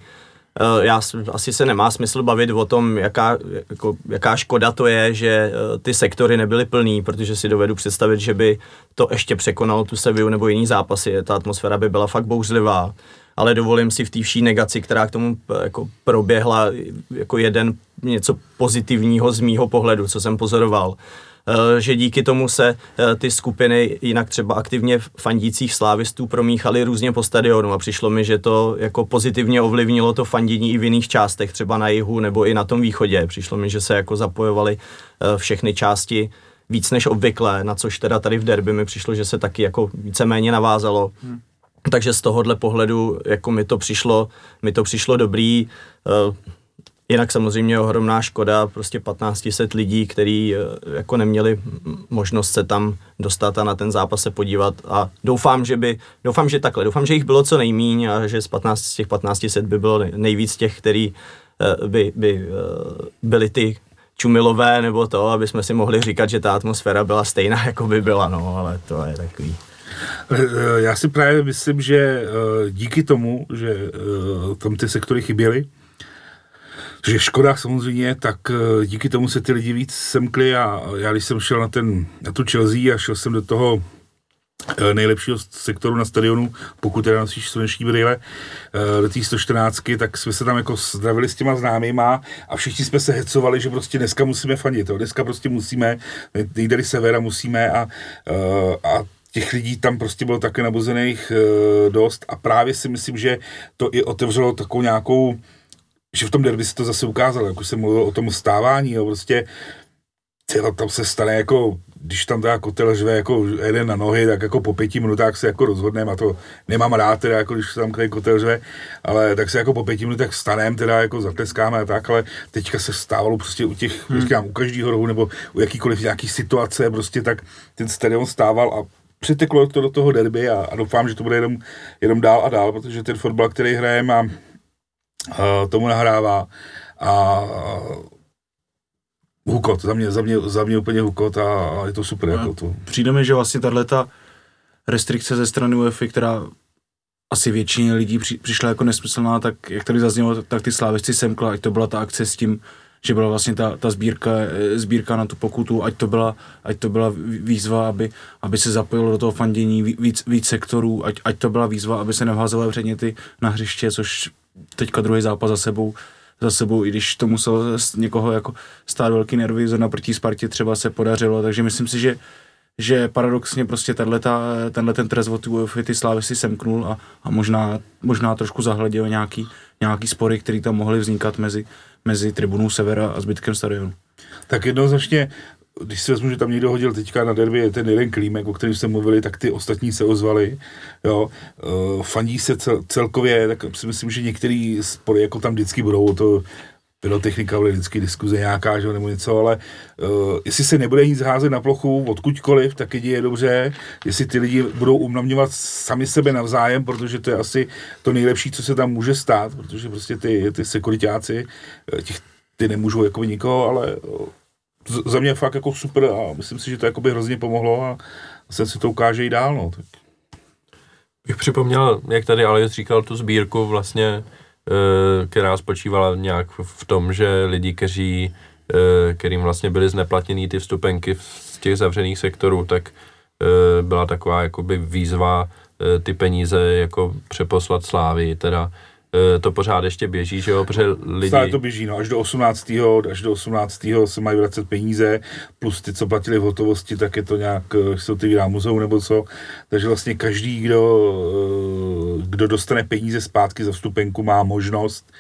Eh, 0.59 0.85
já 0.85 0.99
asi 1.31 1.53
se 1.53 1.65
nemá 1.65 1.91
smysl 1.91 2.23
bavit 2.23 2.49
o 2.49 2.65
tom, 2.65 2.97
jaká, 2.97 3.37
jako, 3.69 3.95
jaká 4.09 4.35
škoda 4.35 4.71
to 4.71 4.87
je, 4.87 5.13
že 5.13 5.27
eh, 5.27 5.79
ty 5.79 5.93
sektory 5.93 6.37
nebyly 6.37 6.65
plný, 6.65 7.01
protože 7.01 7.35
si 7.35 7.49
dovedu 7.49 7.75
představit, 7.75 8.19
že 8.19 8.33
by 8.33 8.59
to 8.95 9.07
ještě 9.11 9.35
překonalo 9.35 9.83
tu 9.83 9.95
Seviu 9.95 10.29
nebo 10.29 10.47
jiný 10.47 10.67
zápasy. 10.67 11.23
Ta 11.23 11.35
atmosféra 11.35 11.77
by 11.77 11.89
byla 11.89 12.07
fakt 12.07 12.25
bouřlivá, 12.25 12.93
ale 13.37 13.53
dovolím 13.53 13.91
si 13.91 14.05
v 14.05 14.09
té 14.09 14.21
vší 14.21 14.41
negaci, 14.41 14.81
která 14.81 15.07
k 15.07 15.11
tomu 15.11 15.37
eh, 15.49 15.63
jako 15.63 15.89
proběhla, 16.03 16.67
jako 17.15 17.37
jeden 17.37 17.73
něco 18.03 18.35
pozitivního 18.57 19.31
z 19.31 19.39
mýho 19.39 19.67
pohledu, 19.67 20.07
co 20.07 20.21
jsem 20.21 20.37
pozoroval 20.37 20.95
že 21.79 21.95
díky 21.95 22.23
tomu 22.23 22.49
se 22.49 22.77
eh, 22.97 23.15
ty 23.15 23.31
skupiny 23.31 23.99
jinak 24.01 24.29
třeba 24.29 24.55
aktivně 24.55 24.99
fandících 25.17 25.73
slávistů 25.73 26.27
promíchaly 26.27 26.83
různě 26.83 27.11
po 27.11 27.23
stadionu 27.23 27.73
a 27.73 27.77
přišlo 27.77 28.09
mi, 28.09 28.23
že 28.23 28.37
to 28.37 28.75
jako 28.79 29.05
pozitivně 29.05 29.61
ovlivnilo 29.61 30.13
to 30.13 30.25
fandění 30.25 30.73
i 30.73 30.77
v 30.77 30.83
jiných 30.83 31.07
částech, 31.07 31.53
třeba 31.53 31.77
na 31.77 31.87
jihu 31.87 32.19
nebo 32.19 32.45
i 32.45 32.53
na 32.53 32.63
tom 32.63 32.81
východě. 32.81 33.27
Přišlo 33.27 33.57
mi, 33.57 33.69
že 33.69 33.81
se 33.81 33.95
jako 33.95 34.15
zapojovaly 34.15 34.77
eh, 34.77 35.37
všechny 35.37 35.73
části 35.73 36.29
víc 36.69 36.91
než 36.91 37.05
obvykle, 37.05 37.63
na 37.63 37.75
což 37.75 37.99
teda 37.99 38.19
tady 38.19 38.37
v 38.37 38.43
derby 38.43 38.73
mi 38.73 38.85
přišlo, 38.85 39.15
že 39.15 39.25
se 39.25 39.37
taky 39.37 39.61
jako 39.61 39.89
víceméně 39.93 40.51
navázalo. 40.51 41.11
Hmm. 41.23 41.39
Takže 41.91 42.13
z 42.13 42.21
tohohle 42.21 42.55
pohledu 42.55 43.19
jako 43.25 43.51
mi 43.51 43.63
to 43.63 43.77
přišlo, 43.77 44.29
mi 44.61 44.71
to 44.71 44.83
přišlo 44.83 45.17
dobrý. 45.17 45.67
Jinak 47.13 47.31
samozřejmě 47.31 47.79
ohromná 47.79 48.21
škoda, 48.21 48.67
prostě 48.67 48.99
1500 48.99 49.73
lidí, 49.73 50.07
kteří 50.07 50.55
eh, 50.55 50.95
jako 50.95 51.17
neměli 51.17 51.59
možnost 52.09 52.51
se 52.51 52.63
tam 52.63 52.95
dostat 53.19 53.57
a 53.57 53.63
na 53.63 53.75
ten 53.75 53.91
zápas 53.91 54.21
se 54.21 54.31
podívat 54.31 54.73
a 54.87 55.09
doufám, 55.23 55.65
že 55.65 55.77
by, 55.77 55.99
doufám, 56.23 56.49
že 56.49 56.59
takhle, 56.59 56.83
doufám, 56.83 57.05
že 57.05 57.13
jich 57.13 57.23
bylo 57.23 57.43
co 57.43 57.57
nejmíň 57.57 58.09
a 58.09 58.27
že 58.27 58.41
z, 58.41 58.47
15, 58.47 58.81
z 58.81 58.95
těch 58.95 59.07
1500 59.07 59.65
by 59.65 59.79
bylo 59.79 59.99
nejvíc 60.15 60.57
těch, 60.57 60.77
který 60.77 61.13
eh, 61.61 61.87
by, 61.87 62.13
by 62.15 62.47
eh, 62.47 63.05
byli 63.23 63.49
ty 63.49 63.77
čumilové 64.17 64.81
nebo 64.81 65.07
to, 65.07 65.27
aby 65.27 65.47
jsme 65.47 65.63
si 65.63 65.73
mohli 65.73 66.01
říkat, 66.01 66.29
že 66.29 66.39
ta 66.39 66.55
atmosféra 66.55 67.03
byla 67.03 67.23
stejná, 67.23 67.65
jako 67.65 67.87
by 67.87 68.01
byla, 68.01 68.27
no, 68.27 68.57
ale 68.57 68.79
to 68.87 69.05
je 69.05 69.13
takový. 69.13 69.55
Já 70.77 70.95
si 70.95 71.07
právě 71.07 71.43
myslím, 71.43 71.81
že 71.81 72.23
díky 72.69 73.03
tomu, 73.03 73.45
že 73.53 73.91
tam 74.57 74.75
ty 74.75 74.89
sektory 74.89 75.21
chyběly, 75.21 75.65
že 77.07 77.19
škoda 77.19 77.55
samozřejmě, 77.55 78.15
tak 78.15 78.37
eh, 78.49 78.85
díky 78.85 79.09
tomu 79.09 79.27
se 79.27 79.41
ty 79.41 79.51
lidi 79.53 79.73
víc 79.73 79.91
semkli 79.91 80.55
a 80.55 80.81
já 80.97 81.11
když 81.11 81.25
jsem 81.25 81.39
šel 81.39 81.59
na, 81.59 81.67
ten, 81.67 82.05
na 82.21 82.31
tu 82.31 82.43
Chelsea 82.51 82.95
a 82.95 82.97
šel 82.97 83.15
jsem 83.15 83.33
do 83.33 83.41
toho 83.41 83.83
eh, 84.77 84.93
nejlepšího 84.93 85.37
sektoru 85.49 85.95
na 85.95 86.05
stadionu, 86.05 86.53
pokud 86.79 87.01
teda 87.01 87.19
nosíš 87.19 87.49
sluneční 87.49 87.85
brýle, 87.85 88.17
eh, 88.17 89.01
do 89.01 89.09
té 89.09 89.23
114, 89.23 89.81
tak 89.97 90.17
jsme 90.17 90.33
se 90.33 90.45
tam 90.45 90.57
jako 90.57 90.75
zdravili 90.75 91.29
s 91.29 91.35
těma 91.35 91.55
známýma 91.55 92.21
a 92.49 92.55
všichni 92.55 92.85
jsme 92.85 92.99
se 92.99 93.13
hecovali, 93.13 93.59
že 93.59 93.69
prostě 93.69 93.97
dneska 93.97 94.25
musíme 94.25 94.55
fandit, 94.55 94.89
jo. 94.89 94.97
dneska 94.97 95.23
prostě 95.23 95.49
musíme, 95.49 95.97
nejdeli 96.55 96.83
severa 96.83 97.19
musíme 97.19 97.71
a, 97.71 97.87
a 98.83 99.03
těch 99.31 99.53
lidí 99.53 99.77
tam 99.77 99.97
prostě 99.97 100.25
bylo 100.25 100.39
také 100.39 100.63
nabuzených 100.63 101.31
dost 101.89 102.25
a 102.27 102.35
právě 102.35 102.73
si 102.73 102.89
myslím, 102.89 103.17
že 103.17 103.37
to 103.77 103.89
i 103.91 104.03
otevřelo 104.03 104.53
takovou 104.53 104.81
nějakou 104.81 105.39
že 106.13 106.27
v 106.27 106.31
tom 106.31 106.41
derby 106.41 106.65
se 106.65 106.75
to 106.75 106.85
zase 106.85 107.05
ukázalo, 107.05 107.47
jak 107.47 107.59
už 107.59 107.67
jsem 107.67 107.79
mluvil 107.79 108.03
o 108.03 108.11
tom 108.11 108.31
stávání, 108.31 108.91
jo, 108.91 109.05
prostě 109.05 109.45
tyjo, 110.45 110.71
tam 110.71 110.89
se 110.89 111.05
stane 111.05 111.35
jako, 111.35 111.79
když 112.01 112.25
tam 112.25 112.41
teda 112.41 112.59
kotel 112.59 112.95
žve 112.95 113.11
jako 113.11 113.47
jeden 113.47 113.87
na 113.87 113.95
nohy, 113.95 114.27
tak 114.27 114.41
jako 114.41 114.61
po 114.61 114.73
pěti 114.73 114.99
minutách 114.99 115.37
se 115.37 115.47
jako 115.47 115.65
rozhodneme 115.65 116.11
a 116.11 116.15
to 116.15 116.37
nemám 116.67 116.93
rád 116.93 117.19
teda, 117.19 117.37
jako 117.37 117.53
když 117.53 117.73
tam 117.73 117.91
který 117.91 118.09
kotel 118.09 118.39
žve, 118.39 118.61
ale 119.03 119.35
tak 119.35 119.49
se 119.49 119.57
jako 119.57 119.73
po 119.73 119.83
pěti 119.83 120.05
minutách 120.05 120.33
stanem 120.33 120.75
teda 120.75 121.01
jako 121.01 121.21
zatleskáme 121.21 121.79
a 121.79 121.85
tak, 121.85 122.09
ale 122.09 122.23
teďka 122.51 122.79
se 122.79 122.93
stávalo 122.93 123.37
prostě 123.37 123.65
u 123.65 123.73
těch, 123.73 124.09
hmm. 124.09 124.21
říkám, 124.21 124.45
u 124.45 124.51
každého 124.51 124.91
rohu 124.91 125.07
nebo 125.07 125.29
u 125.53 125.59
jakýkoliv 125.59 126.01
nějaký 126.01 126.27
situace 126.27 126.89
prostě, 126.89 127.21
tak 127.21 127.41
ten 127.75 127.87
stadion 127.87 128.25
stával 128.25 128.73
a 128.73 128.87
přiteklo 129.19 129.67
to 129.67 129.81
do 129.81 129.89
toho 129.89 130.11
derby 130.11 130.49
a, 130.49 130.67
a 130.71 130.75
doufám, 130.75 131.09
že 131.09 131.15
to 131.15 131.23
bude 131.23 131.35
jenom, 131.35 131.57
jenom 132.01 132.21
dál 132.21 132.41
a 132.45 132.49
dál, 132.49 132.71
protože 132.71 133.03
ten 133.03 133.17
fotbal, 133.17 133.49
který 133.49 133.73
hrajeme 133.73 134.13
a 134.13 134.23
tomu 135.69 135.87
nahrává 135.87 136.47
a 136.99 137.41
hukot, 139.45 139.81
za 139.81 139.93
mě, 139.93 140.11
za 140.11 140.21
mě, 140.21 140.39
za 140.39 140.63
mě 140.63 140.77
úplně 140.77 141.01
hukot 141.01 141.37
a, 141.37 141.69
a 141.69 141.87
je 141.87 141.93
to 141.93 142.03
super. 142.03 142.29
No, 142.29 142.35
jako 142.35 142.53
to. 142.53 142.73
Přijde 142.85 143.11
mi, 143.11 143.25
že 143.25 143.33
vlastně 143.33 143.59
tato 143.59 144.07
restrikce 144.87 145.35
ze 145.35 145.45
strany 145.45 145.75
UEFA, 145.75 146.07
která 146.07 146.43
asi 147.33 147.51
většině 147.51 147.93
lidí 147.93 148.19
při, 148.19 148.37
přišla 148.37 148.69
jako 148.69 148.83
nesmyslná, 148.83 149.39
tak 149.39 149.69
jak 149.69 149.83
tady 149.83 149.99
zaznělo, 149.99 150.41
tak 150.41 150.61
ty 150.61 150.71
slávesci 150.71 151.13
semkla, 151.13 151.51
ať 151.51 151.61
to 151.61 151.71
byla 151.71 151.87
ta 151.87 151.99
akce 151.99 152.25
s 152.25 152.35
tím, 152.35 152.61
že 153.05 153.13
byla 153.13 153.27
vlastně 153.27 153.55
ta, 153.55 153.77
ta 153.77 153.89
sbírka, 153.89 154.31
sbírka 154.75 155.15
na 155.15 155.25
tu 155.25 155.35
pokutu, 155.35 155.83
ať 155.83 155.95
to 155.97 156.07
byla, 156.07 156.35
ať 156.63 156.79
to 156.79 156.89
byla 156.89 157.13
výzva, 157.25 157.89
aby, 157.89 158.09
aby 158.41 158.57
se 158.57 158.71
zapojilo 158.71 159.11
do 159.11 159.17
toho 159.17 159.31
fandění 159.31 159.83
víc, 159.83 160.23
víc 160.27 160.47
sektorů, 160.47 161.05
ať, 161.05 161.19
ať 161.25 161.37
to 161.37 161.49
byla 161.49 161.67
výzva, 161.67 162.01
aby 162.01 162.13
se 162.13 162.25
nevházaly 162.25 162.71
předměty 162.71 163.15
na 163.41 163.49
hřiště, 163.49 163.91
což 163.91 164.31
teďka 164.75 165.01
druhý 165.01 165.21
zápas 165.21 165.49
za 165.49 165.57
sebou, 165.57 165.93
za 166.41 166.51
sebou, 166.51 166.85
i 166.85 166.89
když 166.89 167.15
to 167.15 167.27
muselo 167.27 167.63
někoho 167.95 168.31
jako 168.31 168.53
stát 168.85 169.13
velký 169.13 169.37
nervy, 169.37 169.67
zrovna 169.67 169.89
proti 169.89 170.13
Spartě 170.13 170.47
třeba 170.47 170.75
se 170.75 170.89
podařilo, 170.89 171.41
takže 171.41 171.63
myslím 171.63 171.87
si, 171.87 171.99
že 171.99 172.17
že 172.77 173.07
paradoxně 173.07 173.65
prostě 173.65 173.93
tato, 173.93 174.19
tenhle 174.71 174.93
ten 174.93 175.07
trest 175.07 175.27
od 175.27 175.47
ty, 175.73 175.83
ty 175.83 175.95
slávy 175.95 176.21
si 176.21 176.35
semknul 176.35 176.85
a, 176.85 176.97
a 177.23 177.31
možná, 177.31 177.79
možná 178.01 178.35
trošku 178.35 178.61
zahleděl 178.61 179.09
nějaký, 179.09 179.47
nějaký 179.81 180.07
spory, 180.07 180.39
které 180.39 180.61
tam 180.61 180.75
mohly 180.75 180.99
vznikat 180.99 181.37
mezi, 181.37 181.65
mezi 182.05 182.31
tribunou 182.31 182.69
Severa 182.69 183.07
a 183.07 183.21
zbytkem 183.21 183.55
stadionu. 183.55 183.93
Tak 184.47 184.65
jednoznačně 184.65 185.31
když 185.81 186.01
si 186.01 186.11
vezmu, 186.11 186.29
že 186.29 186.37
tam 186.37 186.51
někdo 186.51 186.69
hodil 186.69 186.93
teďka 186.93 187.23
na 187.23 187.33
derby 187.33 187.71
ten 187.71 187.89
jeden 187.89 188.11
klímek, 188.11 188.47
o 188.47 188.53
kterém 188.53 188.75
jsme 188.75 188.87
mluvili, 188.87 189.21
tak 189.21 189.37
ty 189.37 189.51
ostatní 189.51 189.91
se 189.91 190.05
ozvali, 190.05 190.59
jo, 191.03 191.29
uh, 191.63 192.03
fandí 192.03 192.39
se 192.39 192.57
cel, 192.57 192.83
celkově, 192.87 193.47
tak 193.47 193.75
si 193.75 193.87
myslím, 193.87 194.09
že 194.09 194.21
některý 194.21 194.77
spory 194.81 195.21
jako 195.21 195.39
tam 195.39 195.53
vždycky 195.53 195.83
budou, 195.83 196.13
to 196.13 196.43
pyrotechnika 196.99 197.57
bude 197.57 197.71
vždycky 197.71 197.99
diskuze 197.99 198.37
nějaká, 198.37 198.79
že, 198.79 198.93
nebo 198.93 199.09
něco, 199.09 199.39
ale 199.39 199.59
uh, 200.01 200.39
jestli 200.45 200.63
se 200.63 200.77
nebude 200.77 201.07
nic 201.07 201.21
házet 201.21 201.49
na 201.49 201.61
plochu 201.61 202.03
odkudkoliv, 202.03 202.75
tak 202.75 202.93
je 202.93 203.21
dobře, 203.21 203.73
jestli 204.05 204.25
ty 204.25 204.39
lidi 204.39 204.63
budou 204.63 204.97
umnavňovat 204.97 205.51
sami 205.51 206.07
sebe 206.07 206.33
navzájem, 206.33 206.85
protože 206.85 207.19
to 207.19 207.29
je 207.29 207.37
asi 207.37 207.67
to 208.01 208.13
nejlepší, 208.13 208.51
co 208.51 208.63
se 208.63 208.75
tam 208.75 208.91
může 208.91 209.15
stát, 209.15 209.55
protože 209.55 209.89
prostě 209.89 210.17
ty, 210.17 210.51
ty 210.51 210.65
sekuritáci, 210.65 211.45
těch, 212.03 212.19
ty 212.55 212.67
nemůžou 212.67 213.03
jako 213.03 213.23
nikoho, 213.23 213.69
ale 213.69 213.95
za 215.05 215.19
mě 215.19 215.33
fakt 215.33 215.55
jako 215.55 215.73
super 215.73 216.05
a 216.05 216.33
myslím 216.33 216.59
si, 216.59 216.71
že 216.71 216.77
to 216.77 216.85
jakoby 216.85 217.11
hrozně 217.11 217.37
pomohlo 217.37 217.83
a 217.83 217.97
se 218.49 218.65
si 218.65 218.79
to 218.79 218.89
ukáže 218.89 219.25
i 219.25 219.29
dál. 219.29 219.55
No. 219.55 219.71
Tak. 219.75 219.85
Bych 221.27 221.37
připomněl, 221.37 222.01
jak 222.09 222.25
tady 222.25 222.45
Alex 222.45 222.71
říkal, 222.71 223.03
tu 223.03 223.15
sbírku 223.15 223.67
vlastně, 223.67 224.05
e, 224.05 224.23
která 225.27 225.57
spočívala 225.57 226.15
nějak 226.15 226.47
v 226.61 226.85
tom, 226.85 227.13
že 227.13 227.45
lidi, 227.45 227.73
kteří, 227.73 228.35
e, 228.73 229.13
kterým 229.13 229.41
vlastně 229.41 229.69
byly 229.69 229.89
zneplatněny 229.89 230.47
ty 230.47 230.59
vstupenky 230.59 231.15
z 231.19 231.57
těch 231.57 231.77
zavřených 231.77 232.19
sektorů, 232.19 232.65
tak 232.65 232.89
e, 232.89 233.81
byla 233.81 234.05
taková 234.05 234.43
jakoby 234.43 234.77
výzva 234.77 235.49
ty 236.03 236.13
peníze 236.13 236.73
jako 236.73 237.13
přeposlat 237.27 237.85
slávy, 237.85 238.35
teda 238.35 238.71
Eh, 238.71 238.92
to 239.41 239.51
pořád 239.51 239.83
ještě 239.83 240.07
běží, 240.07 240.41
že 240.41 240.51
jo, 240.51 240.65
protože 240.65 240.85
lidi... 241.05 241.27
Stále 241.27 241.49
to 241.49 241.59
běží, 241.59 241.85
no, 241.85 241.97
až 241.97 242.09
do 242.09 242.19
18. 242.19 242.71
až 243.11 243.21
do 243.21 243.31
18. 243.31 243.85
se 244.05 244.21
mají 244.21 244.37
vracet 244.37 244.69
peníze, 244.69 245.19
plus 245.59 245.81
ty, 245.81 245.93
co 245.93 246.07
platili 246.07 246.39
v 246.39 246.41
hotovosti, 246.41 246.97
tak 246.97 247.15
je 247.15 247.23
to 247.23 247.37
nějak, 247.37 247.63
eh, 247.75 247.99
se 247.99 248.11
otevírá 248.11 248.47
muzeum 248.47 248.79
nebo 248.79 249.01
co, 249.01 249.23
takže 249.69 249.87
vlastně 249.87 250.15
každý, 250.15 250.61
kdo, 250.61 251.13
eh, 252.19 252.23
kdo 252.29 252.47
dostane 252.47 252.83
peníze 252.83 253.21
zpátky 253.21 253.63
za 253.63 253.71
vstupenku, 253.71 254.23
má 254.23 254.43
možnost, 254.43 255.11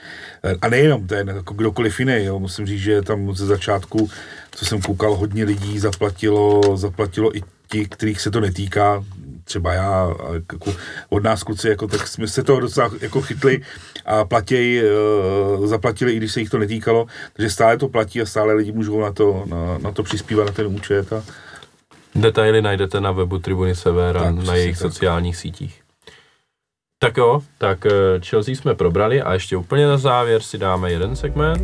a 0.61 0.69
nejenom 0.69 1.07
ten, 1.07 1.27
jako 1.27 1.53
kdokoliv 1.53 1.99
jiný, 1.99 2.23
jo, 2.23 2.39
musím 2.39 2.65
říct, 2.65 2.81
že 2.81 3.01
tam 3.01 3.35
ze 3.35 3.45
začátku, 3.45 4.09
co 4.51 4.65
jsem 4.65 4.81
koukal, 4.81 5.15
hodně 5.15 5.43
lidí 5.43 5.79
zaplatilo, 5.79 6.61
zaplatilo 6.77 7.37
i 7.37 7.41
ti, 7.71 7.85
kterých 7.85 8.21
se 8.21 8.31
to 8.31 8.39
netýká, 8.39 9.03
třeba 9.43 9.73
já, 9.73 10.09
jako 10.33 10.73
od 11.09 11.23
nás 11.23 11.43
kluci, 11.43 11.69
jako, 11.69 11.87
tak 11.87 12.07
jsme 12.07 12.27
se 12.27 12.43
toho 12.43 12.59
docela 12.59 12.91
jako 13.01 13.21
chytli 13.21 13.61
a 14.05 14.25
platěj, 14.25 14.83
uh, 15.57 15.67
zaplatili, 15.67 16.13
i 16.13 16.17
když 16.17 16.31
se 16.31 16.39
jich 16.39 16.49
to 16.49 16.57
netýkalo, 16.57 17.05
takže 17.33 17.49
stále 17.49 17.77
to 17.77 17.89
platí 17.89 18.21
a 18.21 18.25
stále 18.25 18.53
lidi 18.53 18.71
můžou 18.71 19.01
na 19.01 19.11
to, 19.11 19.43
na, 19.45 19.77
na 19.77 19.91
to 19.91 20.03
přispívat, 20.03 20.45
na 20.45 20.51
ten 20.51 20.67
účet. 20.67 21.13
A... 21.13 21.23
Detaily 22.15 22.61
najdete 22.61 23.01
na 23.01 23.11
webu 23.11 23.39
Tribuny 23.39 23.75
Sever 23.75 24.17
a 24.17 24.31
na 24.31 24.55
jejich 24.55 24.77
tak. 24.79 24.91
sociálních 24.91 25.37
sítích. 25.37 25.83
Tak 26.99 27.17
jo, 27.17 27.41
tak 27.57 27.85
eh, 27.85 27.91
Chelsea 28.25 28.55
jsme 28.55 28.75
probrali 28.75 29.21
a 29.21 29.33
ještě 29.33 29.57
úplně 29.57 29.87
na 29.87 29.97
závěr 29.97 30.41
si 30.41 30.57
dáme 30.57 30.91
jeden 30.91 31.15
segment. 31.15 31.61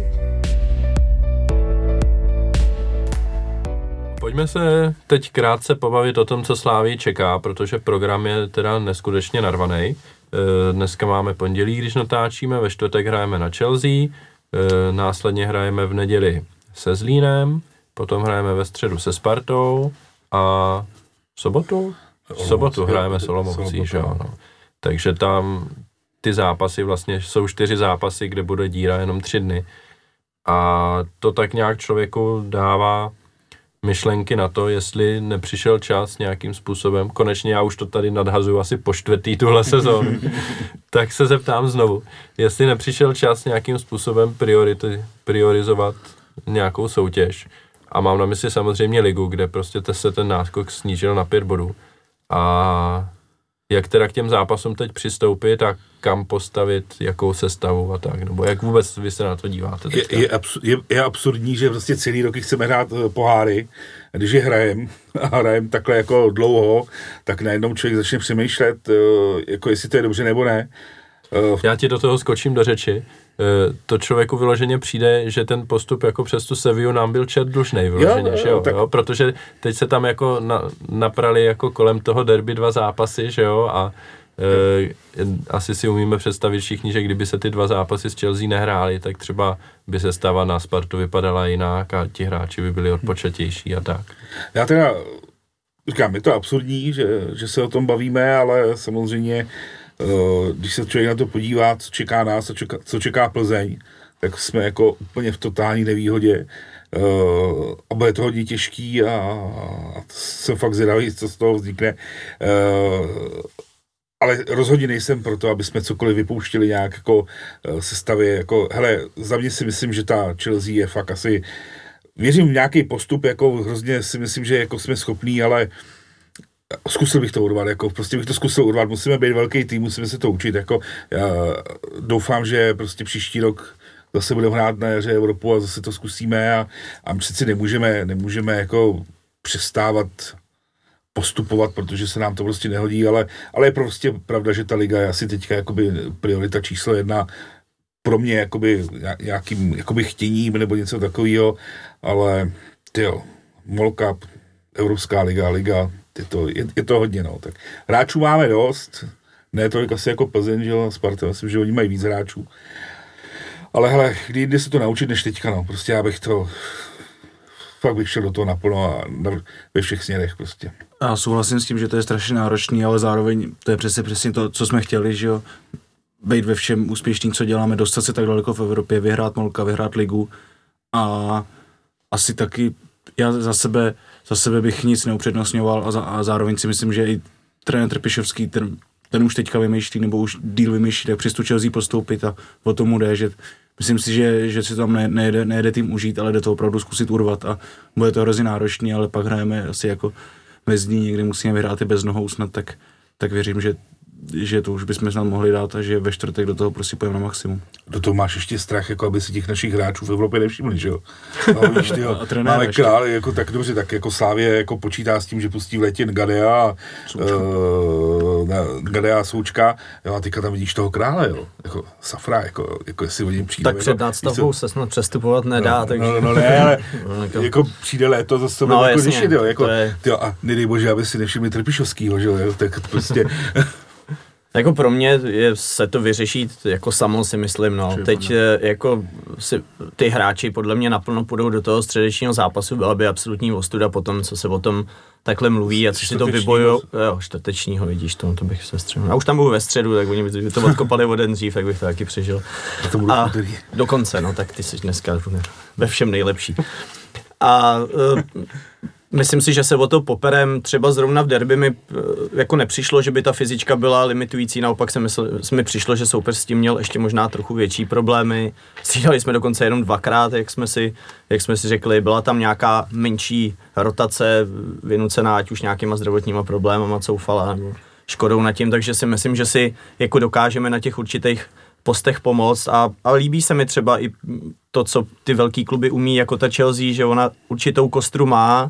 Pojďme 4.29 4.47
se 4.47 4.95
teď 5.07 5.31
krátce 5.31 5.75
pobavit 5.75 6.17
o 6.17 6.25
tom, 6.25 6.43
co 6.43 6.55
Sláví 6.55 6.97
čeká, 6.97 7.39
protože 7.39 7.79
program 7.79 8.27
je 8.27 8.47
teda 8.47 8.79
neskutečně 8.79 9.41
narvaný. 9.41 9.95
Eh, 9.95 10.73
dneska 10.73 11.05
máme 11.05 11.33
pondělí, 11.33 11.75
když 11.75 11.95
natáčíme, 11.95 12.59
ve 12.59 12.69
čtvrtek 12.69 13.07
hrajeme 13.07 13.39
na 13.39 13.49
Chelsea, 13.49 13.89
eh, 13.89 14.07
následně 14.91 15.47
hrajeme 15.47 15.85
v 15.85 15.93
neděli 15.93 16.45
se 16.73 16.95
Zlínem, 16.95 17.61
potom 17.93 18.23
hrajeme 18.23 18.53
ve 18.53 18.65
středu 18.65 18.99
se 18.99 19.13
Spartou 19.13 19.91
a 20.31 20.41
v 21.35 21.41
sobotu? 21.41 21.95
V 22.33 22.41
sobotu 22.41 22.85
hrajeme 22.85 23.19
s 23.19 23.29
Olomoucí, 23.29 23.85
že 23.85 23.97
jo. 23.97 24.17
No. 24.19 24.33
Takže 24.79 25.13
tam 25.13 25.69
ty 26.21 26.33
zápasy 26.33 26.83
vlastně 26.83 27.21
jsou 27.21 27.47
čtyři 27.47 27.77
zápasy, 27.77 28.27
kde 28.27 28.43
bude 28.43 28.69
díra 28.69 28.99
jenom 28.99 29.21
tři 29.21 29.39
dny. 29.39 29.65
A 30.45 30.97
to 31.19 31.31
tak 31.31 31.53
nějak 31.53 31.79
člověku 31.79 32.45
dává 32.49 33.11
myšlenky 33.85 34.35
na 34.35 34.47
to, 34.47 34.69
jestli 34.69 35.21
nepřišel 35.21 35.79
čas 35.79 36.17
nějakým 36.17 36.53
způsobem, 36.53 37.09
konečně 37.09 37.53
já 37.53 37.61
už 37.61 37.75
to 37.75 37.85
tady 37.85 38.11
nadhazuju 38.11 38.59
asi 38.59 38.77
po 38.77 38.93
čtvrtý 38.93 39.37
tuhle 39.37 39.63
sezónu, 39.63 40.19
tak 40.89 41.11
se 41.11 41.25
zeptám 41.25 41.67
znovu, 41.67 42.03
jestli 42.37 42.65
nepřišel 42.65 43.13
čas 43.13 43.45
nějakým 43.45 43.79
způsobem 43.79 44.33
priority, 44.33 45.05
priorizovat 45.23 45.95
nějakou 46.47 46.87
soutěž. 46.87 47.47
A 47.91 48.01
mám 48.01 48.17
na 48.17 48.25
mysli 48.25 48.51
samozřejmě 48.51 49.01
ligu, 49.01 49.27
kde 49.27 49.47
prostě 49.47 49.81
se 49.91 50.11
ten 50.11 50.27
náskok 50.27 50.71
snížil 50.71 51.15
na 51.15 51.25
pět 51.25 51.43
bodů. 51.43 51.75
A 52.29 53.09
jak 53.71 53.87
teda 53.87 54.07
k 54.07 54.11
těm 54.11 54.29
zápasům 54.29 54.75
teď 54.75 54.91
přistoupit 54.91 55.61
a 55.61 55.77
kam 56.01 56.25
postavit, 56.25 56.85
jakou 56.99 57.33
sestavu 57.33 57.93
a 57.93 57.97
tak, 57.97 58.23
nebo 58.23 58.45
jak 58.45 58.61
vůbec 58.61 58.97
vy 58.97 59.11
se 59.11 59.23
na 59.23 59.35
to 59.35 59.47
díváte 59.47 59.89
teďka? 59.89 60.15
Je, 60.15 60.21
je, 60.21 60.29
absur, 60.29 60.65
je, 60.65 60.77
je 60.89 61.03
absurdní, 61.03 61.55
že 61.55 61.69
vlastně 61.69 61.97
celý 61.97 62.21
roky 62.21 62.41
chceme 62.41 62.65
hrát 62.65 62.91
uh, 62.91 63.09
poháry, 63.09 63.67
když 64.11 64.31
je 64.31 64.41
hrajem 64.41 64.89
a 65.21 65.27
hrajem 65.27 65.69
takhle 65.69 65.97
jako 65.97 66.29
dlouho, 66.29 66.85
tak 67.23 67.41
najednou 67.41 67.73
člověk 67.73 67.97
začne 67.97 68.19
přemýšlet, 68.19 68.89
uh, 68.89 68.95
jako 69.47 69.69
jestli 69.69 69.89
to 69.89 69.97
je 69.97 70.03
dobře 70.03 70.23
nebo 70.23 70.45
ne. 70.45 70.69
Uh, 71.53 71.59
Já 71.63 71.75
ti 71.75 71.87
do 71.87 71.99
toho 71.99 72.17
skočím 72.17 72.53
do 72.53 72.63
řeči. 72.63 73.03
Eh, 73.39 73.73
to 73.85 73.97
člověku 73.97 74.37
vyloženě 74.37 74.79
přijde, 74.79 75.29
že 75.31 75.45
ten 75.45 75.67
postup 75.67 76.03
jako 76.03 76.23
přes 76.23 76.45
tu 76.45 76.55
Seviu 76.55 76.91
nám 76.91 77.11
byl 77.11 77.25
čet 77.25 77.47
dlužnej 77.47 77.89
vyloženě, 77.89 78.29
jo, 78.29 78.37
že 78.37 78.49
jo, 78.49 78.59
tak... 78.59 78.75
jo, 78.75 78.87
protože 78.87 79.33
teď 79.59 79.75
se 79.75 79.87
tam 79.87 80.05
jako 80.05 80.39
na, 80.39 80.63
naprali 80.89 81.45
jako 81.45 81.71
kolem 81.71 81.99
toho 81.99 82.23
derby 82.23 82.55
dva 82.55 82.71
zápasy, 82.71 83.31
že 83.31 83.41
jo, 83.41 83.69
a 83.71 83.91
e, 85.19 85.29
asi 85.49 85.75
si 85.75 85.87
umíme 85.87 86.17
představit 86.17 86.59
všichni, 86.59 86.91
že 86.91 87.01
kdyby 87.01 87.25
se 87.25 87.39
ty 87.39 87.49
dva 87.49 87.67
zápasy 87.67 88.09
s 88.09 88.19
Chelsea 88.19 88.47
nehrály, 88.47 88.99
tak 88.99 89.17
třeba 89.17 89.57
by 89.87 89.99
se 89.99 90.13
stava 90.13 90.45
na 90.45 90.59
Spartu 90.59 90.97
vypadala 90.97 91.47
jinak 91.47 91.93
a 91.93 92.07
ti 92.11 92.23
hráči 92.23 92.61
by 92.61 92.71
byli 92.71 92.91
odpočatější 92.91 93.75
a 93.75 93.81
tak. 93.81 94.01
Já 94.53 94.65
teda 94.65 94.93
říkám, 95.87 96.15
je 96.15 96.21
to 96.21 96.33
absurdní, 96.33 96.93
že, 96.93 97.21
že 97.33 97.47
se 97.47 97.63
o 97.63 97.67
tom 97.67 97.85
bavíme, 97.85 98.35
ale 98.35 98.77
samozřejmě 98.77 99.47
když 100.53 100.73
se 100.73 100.85
člověk 100.85 101.07
na 101.07 101.15
to 101.15 101.27
podívá, 101.27 101.75
co 101.75 101.91
čeká 101.91 102.23
nás, 102.23 102.45
co 102.45 102.53
čeká, 102.53 102.77
co 102.83 102.99
čeká 102.99 103.29
Plzeň, 103.29 103.77
tak 104.19 104.37
jsme 104.37 104.63
jako 104.63 104.91
úplně 104.93 105.31
v 105.31 105.37
totální 105.37 105.83
nevýhodě 105.83 106.45
uh, 106.97 107.73
a 107.89 107.95
bude 107.95 108.13
to 108.13 108.21
hodně 108.21 108.43
těžký 108.43 109.03
a, 109.03 109.09
a 109.95 110.03
jsem 110.09 110.55
fakt 110.55 110.73
zvědavý, 110.73 111.15
co 111.15 111.29
z 111.29 111.37
toho 111.37 111.53
vznikne. 111.53 111.95
Uh, 112.41 113.07
ale 114.21 114.43
rozhodně 114.47 114.87
nejsem 114.87 115.23
pro 115.23 115.37
to, 115.37 115.49
aby 115.49 115.63
jsme 115.63 115.81
cokoliv 115.81 116.15
vypouštili 116.15 116.67
nějak 116.67 116.93
jako 116.93 117.25
sestavě, 117.79 118.35
jako, 118.35 118.69
hele, 118.71 119.01
za 119.15 119.37
mě 119.37 119.51
si 119.51 119.65
myslím, 119.65 119.93
že 119.93 120.03
ta 120.03 120.35
Chelsea 120.43 120.73
je 120.73 120.87
fakt 120.87 121.11
asi, 121.11 121.41
věřím 122.15 122.47
v 122.47 122.51
nějaký 122.51 122.83
postup, 122.83 123.25
jako 123.25 123.51
hrozně 123.51 124.03
si 124.03 124.19
myslím, 124.19 124.45
že 124.45 124.57
jako 124.57 124.79
jsme 124.79 124.95
schopní, 124.95 125.41
ale 125.41 125.65
uh, 125.65 125.71
zkusil 126.89 127.21
bych 127.21 127.31
to 127.31 127.43
urvat, 127.43 127.67
jako 127.67 127.89
prostě 127.89 128.17
bych 128.17 128.25
to 128.25 128.33
zkusil 128.33 128.65
urvat, 128.65 128.89
musíme 128.89 129.17
být 129.17 129.33
velký 129.33 129.65
tým, 129.65 129.81
musíme 129.81 130.07
se 130.07 130.17
to 130.17 130.31
učit, 130.31 130.55
jako 130.55 130.79
já 131.11 131.27
doufám, 131.99 132.45
že 132.45 132.73
prostě 132.73 133.03
příští 133.03 133.39
rok 133.39 133.77
zase 134.13 134.33
budeme 134.33 134.55
hrát 134.55 134.79
na 134.79 134.87
jaře 134.87 135.11
Evropu 135.11 135.53
a 135.53 135.59
zase 135.59 135.81
to 135.81 135.91
zkusíme 135.91 136.53
a, 136.55 136.67
a 137.03 137.15
přeci 137.15 137.45
nemůžeme, 137.45 138.05
nemůžeme 138.05 138.55
jako 138.55 139.05
přestávat 139.41 140.07
postupovat, 141.13 141.73
protože 141.73 142.07
se 142.07 142.19
nám 142.19 142.35
to 142.35 142.43
prostě 142.43 142.69
nehodí, 142.69 143.07
ale, 143.07 143.25
ale 143.53 143.67
je 143.67 143.71
prostě 143.71 144.11
pravda, 144.25 144.53
že 144.53 144.65
ta 144.65 144.75
liga 144.75 145.01
je 145.01 145.07
asi 145.07 145.27
teďka 145.27 145.55
jakoby 145.55 145.91
priorita 146.19 146.61
číslo 146.61 146.93
jedna 146.95 147.27
pro 148.01 148.19
mě 148.19 148.33
jakoby 148.33 148.87
nějakým 149.21 149.73
jakoby 149.73 150.03
chtěním 150.03 150.53
nebo 150.53 150.75
něco 150.75 150.99
takového, 150.99 151.55
ale 152.01 152.51
ty 152.91 153.01
jo, 153.01 153.23
Cup, 153.97 154.25
Evropská 154.75 155.21
liga, 155.21 155.49
liga, 155.49 155.91
je 156.19 156.25
to, 156.25 156.47
je, 156.47 156.65
je 156.75 156.83
to 156.83 156.99
hodně, 156.99 157.23
no. 157.23 157.37
Tak 157.39 157.53
hráčů 157.87 158.19
máme 158.19 158.47
dost, 158.47 159.05
ne 159.53 159.69
tolik 159.69 159.91
asi 159.91 160.09
jako 160.09 160.27
Plzeň, 160.27 160.63
že 160.63 160.71
Sparta, 160.89 161.27
myslím, 161.27 161.49
že 161.49 161.59
oni 161.59 161.71
mají 161.71 161.89
víc 161.89 162.03
hráčů. 162.03 162.47
Ale 163.73 163.89
hele, 163.89 164.15
kdy 164.27 164.47
jde 164.47 164.59
se 164.59 164.69
to 164.69 164.79
naučit 164.79 165.09
než 165.09 165.23
teďka, 165.23 165.49
no. 165.49 165.63
Prostě 165.63 165.91
já 165.91 166.03
bych 166.03 166.19
to, 166.19 166.49
fakt 167.79 167.95
bych 167.95 168.09
šel 168.09 168.23
do 168.23 168.31
toho 168.31 168.45
naplno 168.45 168.99
a 168.99 169.05
na, 169.09 169.31
ve 169.73 169.81
všech 169.81 170.03
směrech 170.03 170.35
prostě. 170.35 170.71
Já 171.01 171.15
souhlasím 171.15 171.59
s 171.59 171.65
tím, 171.65 171.79
že 171.79 171.87
to 171.87 171.95
je 171.95 172.03
strašně 172.03 172.35
náročný, 172.35 172.85
ale 172.85 172.99
zároveň 172.99 173.51
to 173.63 173.71
je 173.71 173.77
přesně 173.77 174.03
přesně 174.03 174.31
to, 174.31 174.49
co 174.49 174.65
jsme 174.65 174.81
chtěli, 174.81 175.15
že 175.15 175.27
jo, 175.27 175.43
být 176.23 176.45
ve 176.45 176.55
všem 176.55 176.91
úspěšný, 176.91 177.31
co 177.31 177.45
děláme, 177.45 177.75
dostat 177.75 178.01
se 178.01 178.13
tak 178.13 178.25
daleko 178.25 178.53
v 178.53 178.59
Evropě, 178.59 178.99
vyhrát 178.99 179.35
Molka, 179.35 179.63
vyhrát 179.63 179.95
ligu 179.95 180.29
a 180.93 181.45
asi 182.11 182.33
taky 182.33 182.75
já 183.17 183.31
za 183.31 183.53
sebe, 183.53 183.93
za 184.29 184.35
sebe 184.35 184.61
bych 184.61 184.83
nic 184.83 185.05
neupřednostňoval 185.05 185.83
a, 185.87 185.91
za, 185.91 186.01
a 186.01 186.23
zároveň 186.23 186.57
si 186.57 186.67
myslím, 186.67 186.93
že 186.93 187.07
i 187.07 187.21
trenér 187.63 187.89
Trpišovský, 187.89 188.47
ten, 188.47 188.77
ten 189.09 189.23
už 189.23 189.35
teďka 189.35 189.59
vymýšlí, 189.59 189.99
nebo 189.99 190.17
už 190.17 190.37
díl 190.43 190.71
vymýšlí, 190.71 191.07
tak 191.07 191.19
přes 191.19 191.33
tu 191.33 191.43
Chelsea 191.43 191.71
postoupit 191.71 192.23
a 192.23 192.35
o 192.63 192.73
tomu 192.73 192.97
jde, 192.97 193.15
že 193.15 193.31
myslím 193.79 193.99
si, 193.99 194.13
že, 194.13 194.49
že 194.49 194.63
si 194.63 194.75
tam 194.75 194.93
ne, 194.93 195.07
nejde, 195.07 195.45
nejde 195.45 195.71
tým 195.71 195.93
užít, 195.93 196.19
ale 196.19 196.31
jde 196.31 196.41
to 196.41 196.51
opravdu 196.51 196.79
zkusit 196.79 197.11
urvat 197.11 197.45
a 197.45 197.59
bude 197.95 198.11
to 198.11 198.21
hrozně 198.21 198.43
náročný, 198.43 198.93
ale 198.93 199.07
pak 199.07 199.25
hrajeme 199.25 199.63
asi 199.63 199.87
jako 199.87 200.13
mezní, 200.67 200.99
někdy 200.99 201.23
musíme 201.23 201.53
vyhrát 201.53 201.81
i 201.81 201.85
bez 201.85 202.03
nohou 202.03 202.29
snad, 202.29 202.51
tak, 202.51 202.73
tak 203.17 203.31
věřím, 203.31 203.61
že 203.61 203.75
že 204.33 204.61
to 204.61 204.73
už 204.73 204.83
bychom 204.83 205.11
snad 205.11 205.23
mohli 205.23 205.51
dát 205.51 205.75
a 205.75 205.81
že 205.81 205.99
ve 205.99 206.11
čtvrtek 206.11 206.45
do 206.45 206.55
toho 206.55 206.71
prostě 206.71 206.95
pojeme 206.95 207.19
na 207.19 207.25
maximum. 207.25 207.61
Do 207.87 207.99
toho 207.99 208.13
máš 208.13 208.35
ještě 208.35 208.59
strach, 208.59 208.89
jako 208.89 209.05
aby 209.07 209.21
si 209.21 209.31
těch 209.33 209.47
našich 209.47 209.73
hráčů 209.73 210.05
v 210.05 210.09
Evropě 210.11 210.39
nevšimli, 210.39 210.77
že 210.77 210.89
jo? 210.89 210.99
No, 211.53 211.61
víš, 211.79 211.91
tyjo, 211.91 212.09
A 212.39 212.43
máme 212.43 212.65
ještě. 212.65 212.81
králi, 212.81 213.13
jako 213.13 213.31
tak 213.31 213.51
dobře, 213.51 213.73
tak 213.75 213.91
jako 213.91 214.11
Slávě 214.11 214.57
jako 214.57 214.77
počítá 214.77 215.19
s 215.19 215.25
tím, 215.25 215.41
že 215.41 215.49
pustí 215.49 215.77
v 215.77 215.81
létě 215.81 216.05
Gadea, 216.05 216.75
uh, 217.15 218.49
Gadea 218.81 219.23
Součka, 219.23 219.75
jo, 220.05 220.13
a 220.15 220.19
teďka 220.19 220.41
tam 220.41 220.53
vidíš 220.53 220.73
toho 220.73 220.89
krále, 220.91 221.29
jo, 221.29 221.47
jako 221.63 221.83
Safra, 222.01 222.41
jako, 222.41 222.79
jako 222.87 223.03
jestli 223.03 223.23
o 223.25 223.29
něm 223.31 223.45
přijde. 223.45 223.63
Tak 223.73 223.87
jako, 223.87 224.11
před 224.11 224.33
co? 224.35 224.53
se 224.53 224.69
snad 224.69 224.89
přestupovat 224.89 225.45
nedá, 225.45 225.79
no, 225.79 225.85
takže... 225.85 226.07
No, 226.07 226.21
no, 226.21 226.33
ne, 226.33 226.59
ale 226.59 226.77
No, 227.35 227.41
jako- 227.41 227.63
přijde 227.81 228.07
léto, 228.07 228.39
zase 228.39 228.59
to 228.59 228.67
No, 228.67 228.75
no, 228.75 228.83
jako 228.83 228.99
jasně, 228.99 229.11
řešit, 229.11 229.31
jo, 229.31 229.43
jako, 229.43 229.63
to 229.65 229.71
je- 229.71 229.95
tyjo, 230.01 230.17
a 230.21 230.35
nedej 230.43 230.65
bože, 230.65 230.91
aby 230.91 231.05
si 231.05 231.17
nevšimli 231.17 231.49
Trpišovskýho, 231.49 232.19
že 232.19 232.27
jo, 232.27 232.53
tak 232.57 232.87
prostě, 232.89 233.25
Jako 234.53 234.73
pro 234.73 234.91
mě 234.91 235.19
je, 235.25 235.55
se 235.55 235.87
to 235.87 236.01
vyřešit 236.01 236.51
jako 236.65 236.91
samo 236.91 237.25
si 237.25 237.37
myslím, 237.37 237.75
no. 237.75 237.87
Určitě, 237.87 238.05
Teď 238.05 238.31
eh, 238.31 238.67
jako 238.67 239.03
si, 239.39 239.63
ty 239.95 240.09
hráči 240.09 240.51
podle 240.51 240.75
mě 240.75 240.89
naplno 240.89 241.25
půjdou 241.25 241.49
do 241.49 241.61
toho 241.61 241.83
středečního 241.83 242.33
zápasu, 242.33 242.75
byla 242.75 242.95
by 242.95 243.07
absolutní 243.07 243.51
ostuda 243.51 243.89
po 243.89 244.01
tom, 244.01 244.23
co 244.23 244.37
se 244.37 244.47
o 244.47 244.59
tom 244.59 244.85
takhle 245.23 245.49
mluví 245.49 245.89
a 245.89 245.93
co 245.93 246.05
si 246.05 246.17
to 246.17 246.25
vybojou. 246.25 246.81
Jo, 247.05 247.19
čtvrtečního, 247.19 247.85
vidíš, 247.85 248.15
to, 248.15 248.33
to 248.33 248.45
bych 248.45 248.63
se 248.63 248.79
střelil. 248.79 249.11
A 249.11 249.15
už 249.15 249.25
tam 249.25 249.35
byl 249.35 249.49
ve 249.49 249.61
středu, 249.61 249.95
tak 249.95 250.09
oni 250.09 250.23
by 250.23 250.51
to 250.51 250.61
odkopali 250.61 251.05
o 251.05 251.15
den 251.15 251.33
dřív, 251.33 251.53
tak 251.53 251.65
bych 251.65 251.79
to 251.79 251.85
taky 251.85 252.05
přežil. 252.05 252.41
to 252.91 252.97
budu 252.97 253.11
A 253.11 253.31
dokonce, 253.73 254.21
no 254.21 254.33
tak 254.33 254.51
ty 254.51 254.63
jsi 254.63 254.77
dneska 254.77 255.19
ve 255.77 255.87
všem 255.87 256.11
nejlepší. 256.11 256.55
A 257.39 257.77
uh, 257.77 258.43
myslím 259.11 259.41
si, 259.41 259.53
že 259.53 259.63
se 259.63 259.75
o 259.75 259.87
to 259.87 260.01
poperem. 260.01 260.61
Třeba 260.61 260.91
zrovna 260.91 261.21
v 261.21 261.27
derby 261.27 261.57
mi 261.57 261.67
eh, 261.67 261.95
jako 262.33 262.55
nepřišlo, 262.55 263.01
že 263.01 263.11
by 263.11 263.21
ta 263.21 263.33
fyzička 263.33 263.75
byla 263.75 264.03
limitující, 264.03 264.61
naopak 264.61 264.91
se 264.91 264.99
mysl, 264.99 265.39
mi 265.51 265.63
přišlo, 265.63 265.95
že 265.95 266.05
soupeř 266.05 266.37
s 266.37 266.45
tím 266.45 266.57
měl 266.57 266.77
ještě 266.77 266.99
možná 266.99 267.29
trochu 267.29 267.53
větší 267.53 267.85
problémy. 267.85 268.53
Střídali 268.83 269.21
jsme 269.21 269.33
dokonce 269.33 269.63
jenom 269.63 269.83
dvakrát, 269.83 270.33
jak 270.33 270.49
jsme 270.49 270.67
si, 270.67 270.93
jak 271.29 271.41
jsme 271.41 271.57
si 271.57 271.67
řekli, 271.67 272.01
byla 272.01 272.21
tam 272.21 272.39
nějaká 272.39 272.87
menší 272.91 273.55
rotace 273.75 274.47
vynucená, 274.83 275.35
ať 275.35 275.51
už 275.51 275.61
nějakýma 275.61 275.97
zdravotníma 275.97 276.43
problémama 276.43 276.99
coufala 276.99 277.55
nebo 277.55 277.73
škodou 278.07 278.41
nad 278.41 278.51
tím, 278.51 278.71
takže 278.71 278.93
si 278.93 279.05
myslím, 279.05 279.35
že 279.35 279.45
si 279.45 279.75
jako 279.99 280.19
dokážeme 280.19 280.69
na 280.69 280.79
těch 280.79 280.97
určitých 280.97 281.45
postech 281.83 282.21
pomoct. 282.21 282.67
A, 282.67 282.89
a 283.03 283.11
líbí 283.11 283.41
se 283.41 283.53
mi 283.53 283.65
třeba 283.65 284.03
i 284.03 284.09
to, 284.71 284.83
co 284.83 285.05
ty 285.23 285.33
velký 285.33 285.65
kluby 285.65 285.91
umí, 285.91 286.15
jako 286.15 286.37
ta 286.37 286.49
Chelsea, 286.49 286.93
že 286.93 287.05
ona 287.05 287.31
určitou 287.47 287.89
kostru 287.89 288.25
má, 288.25 288.69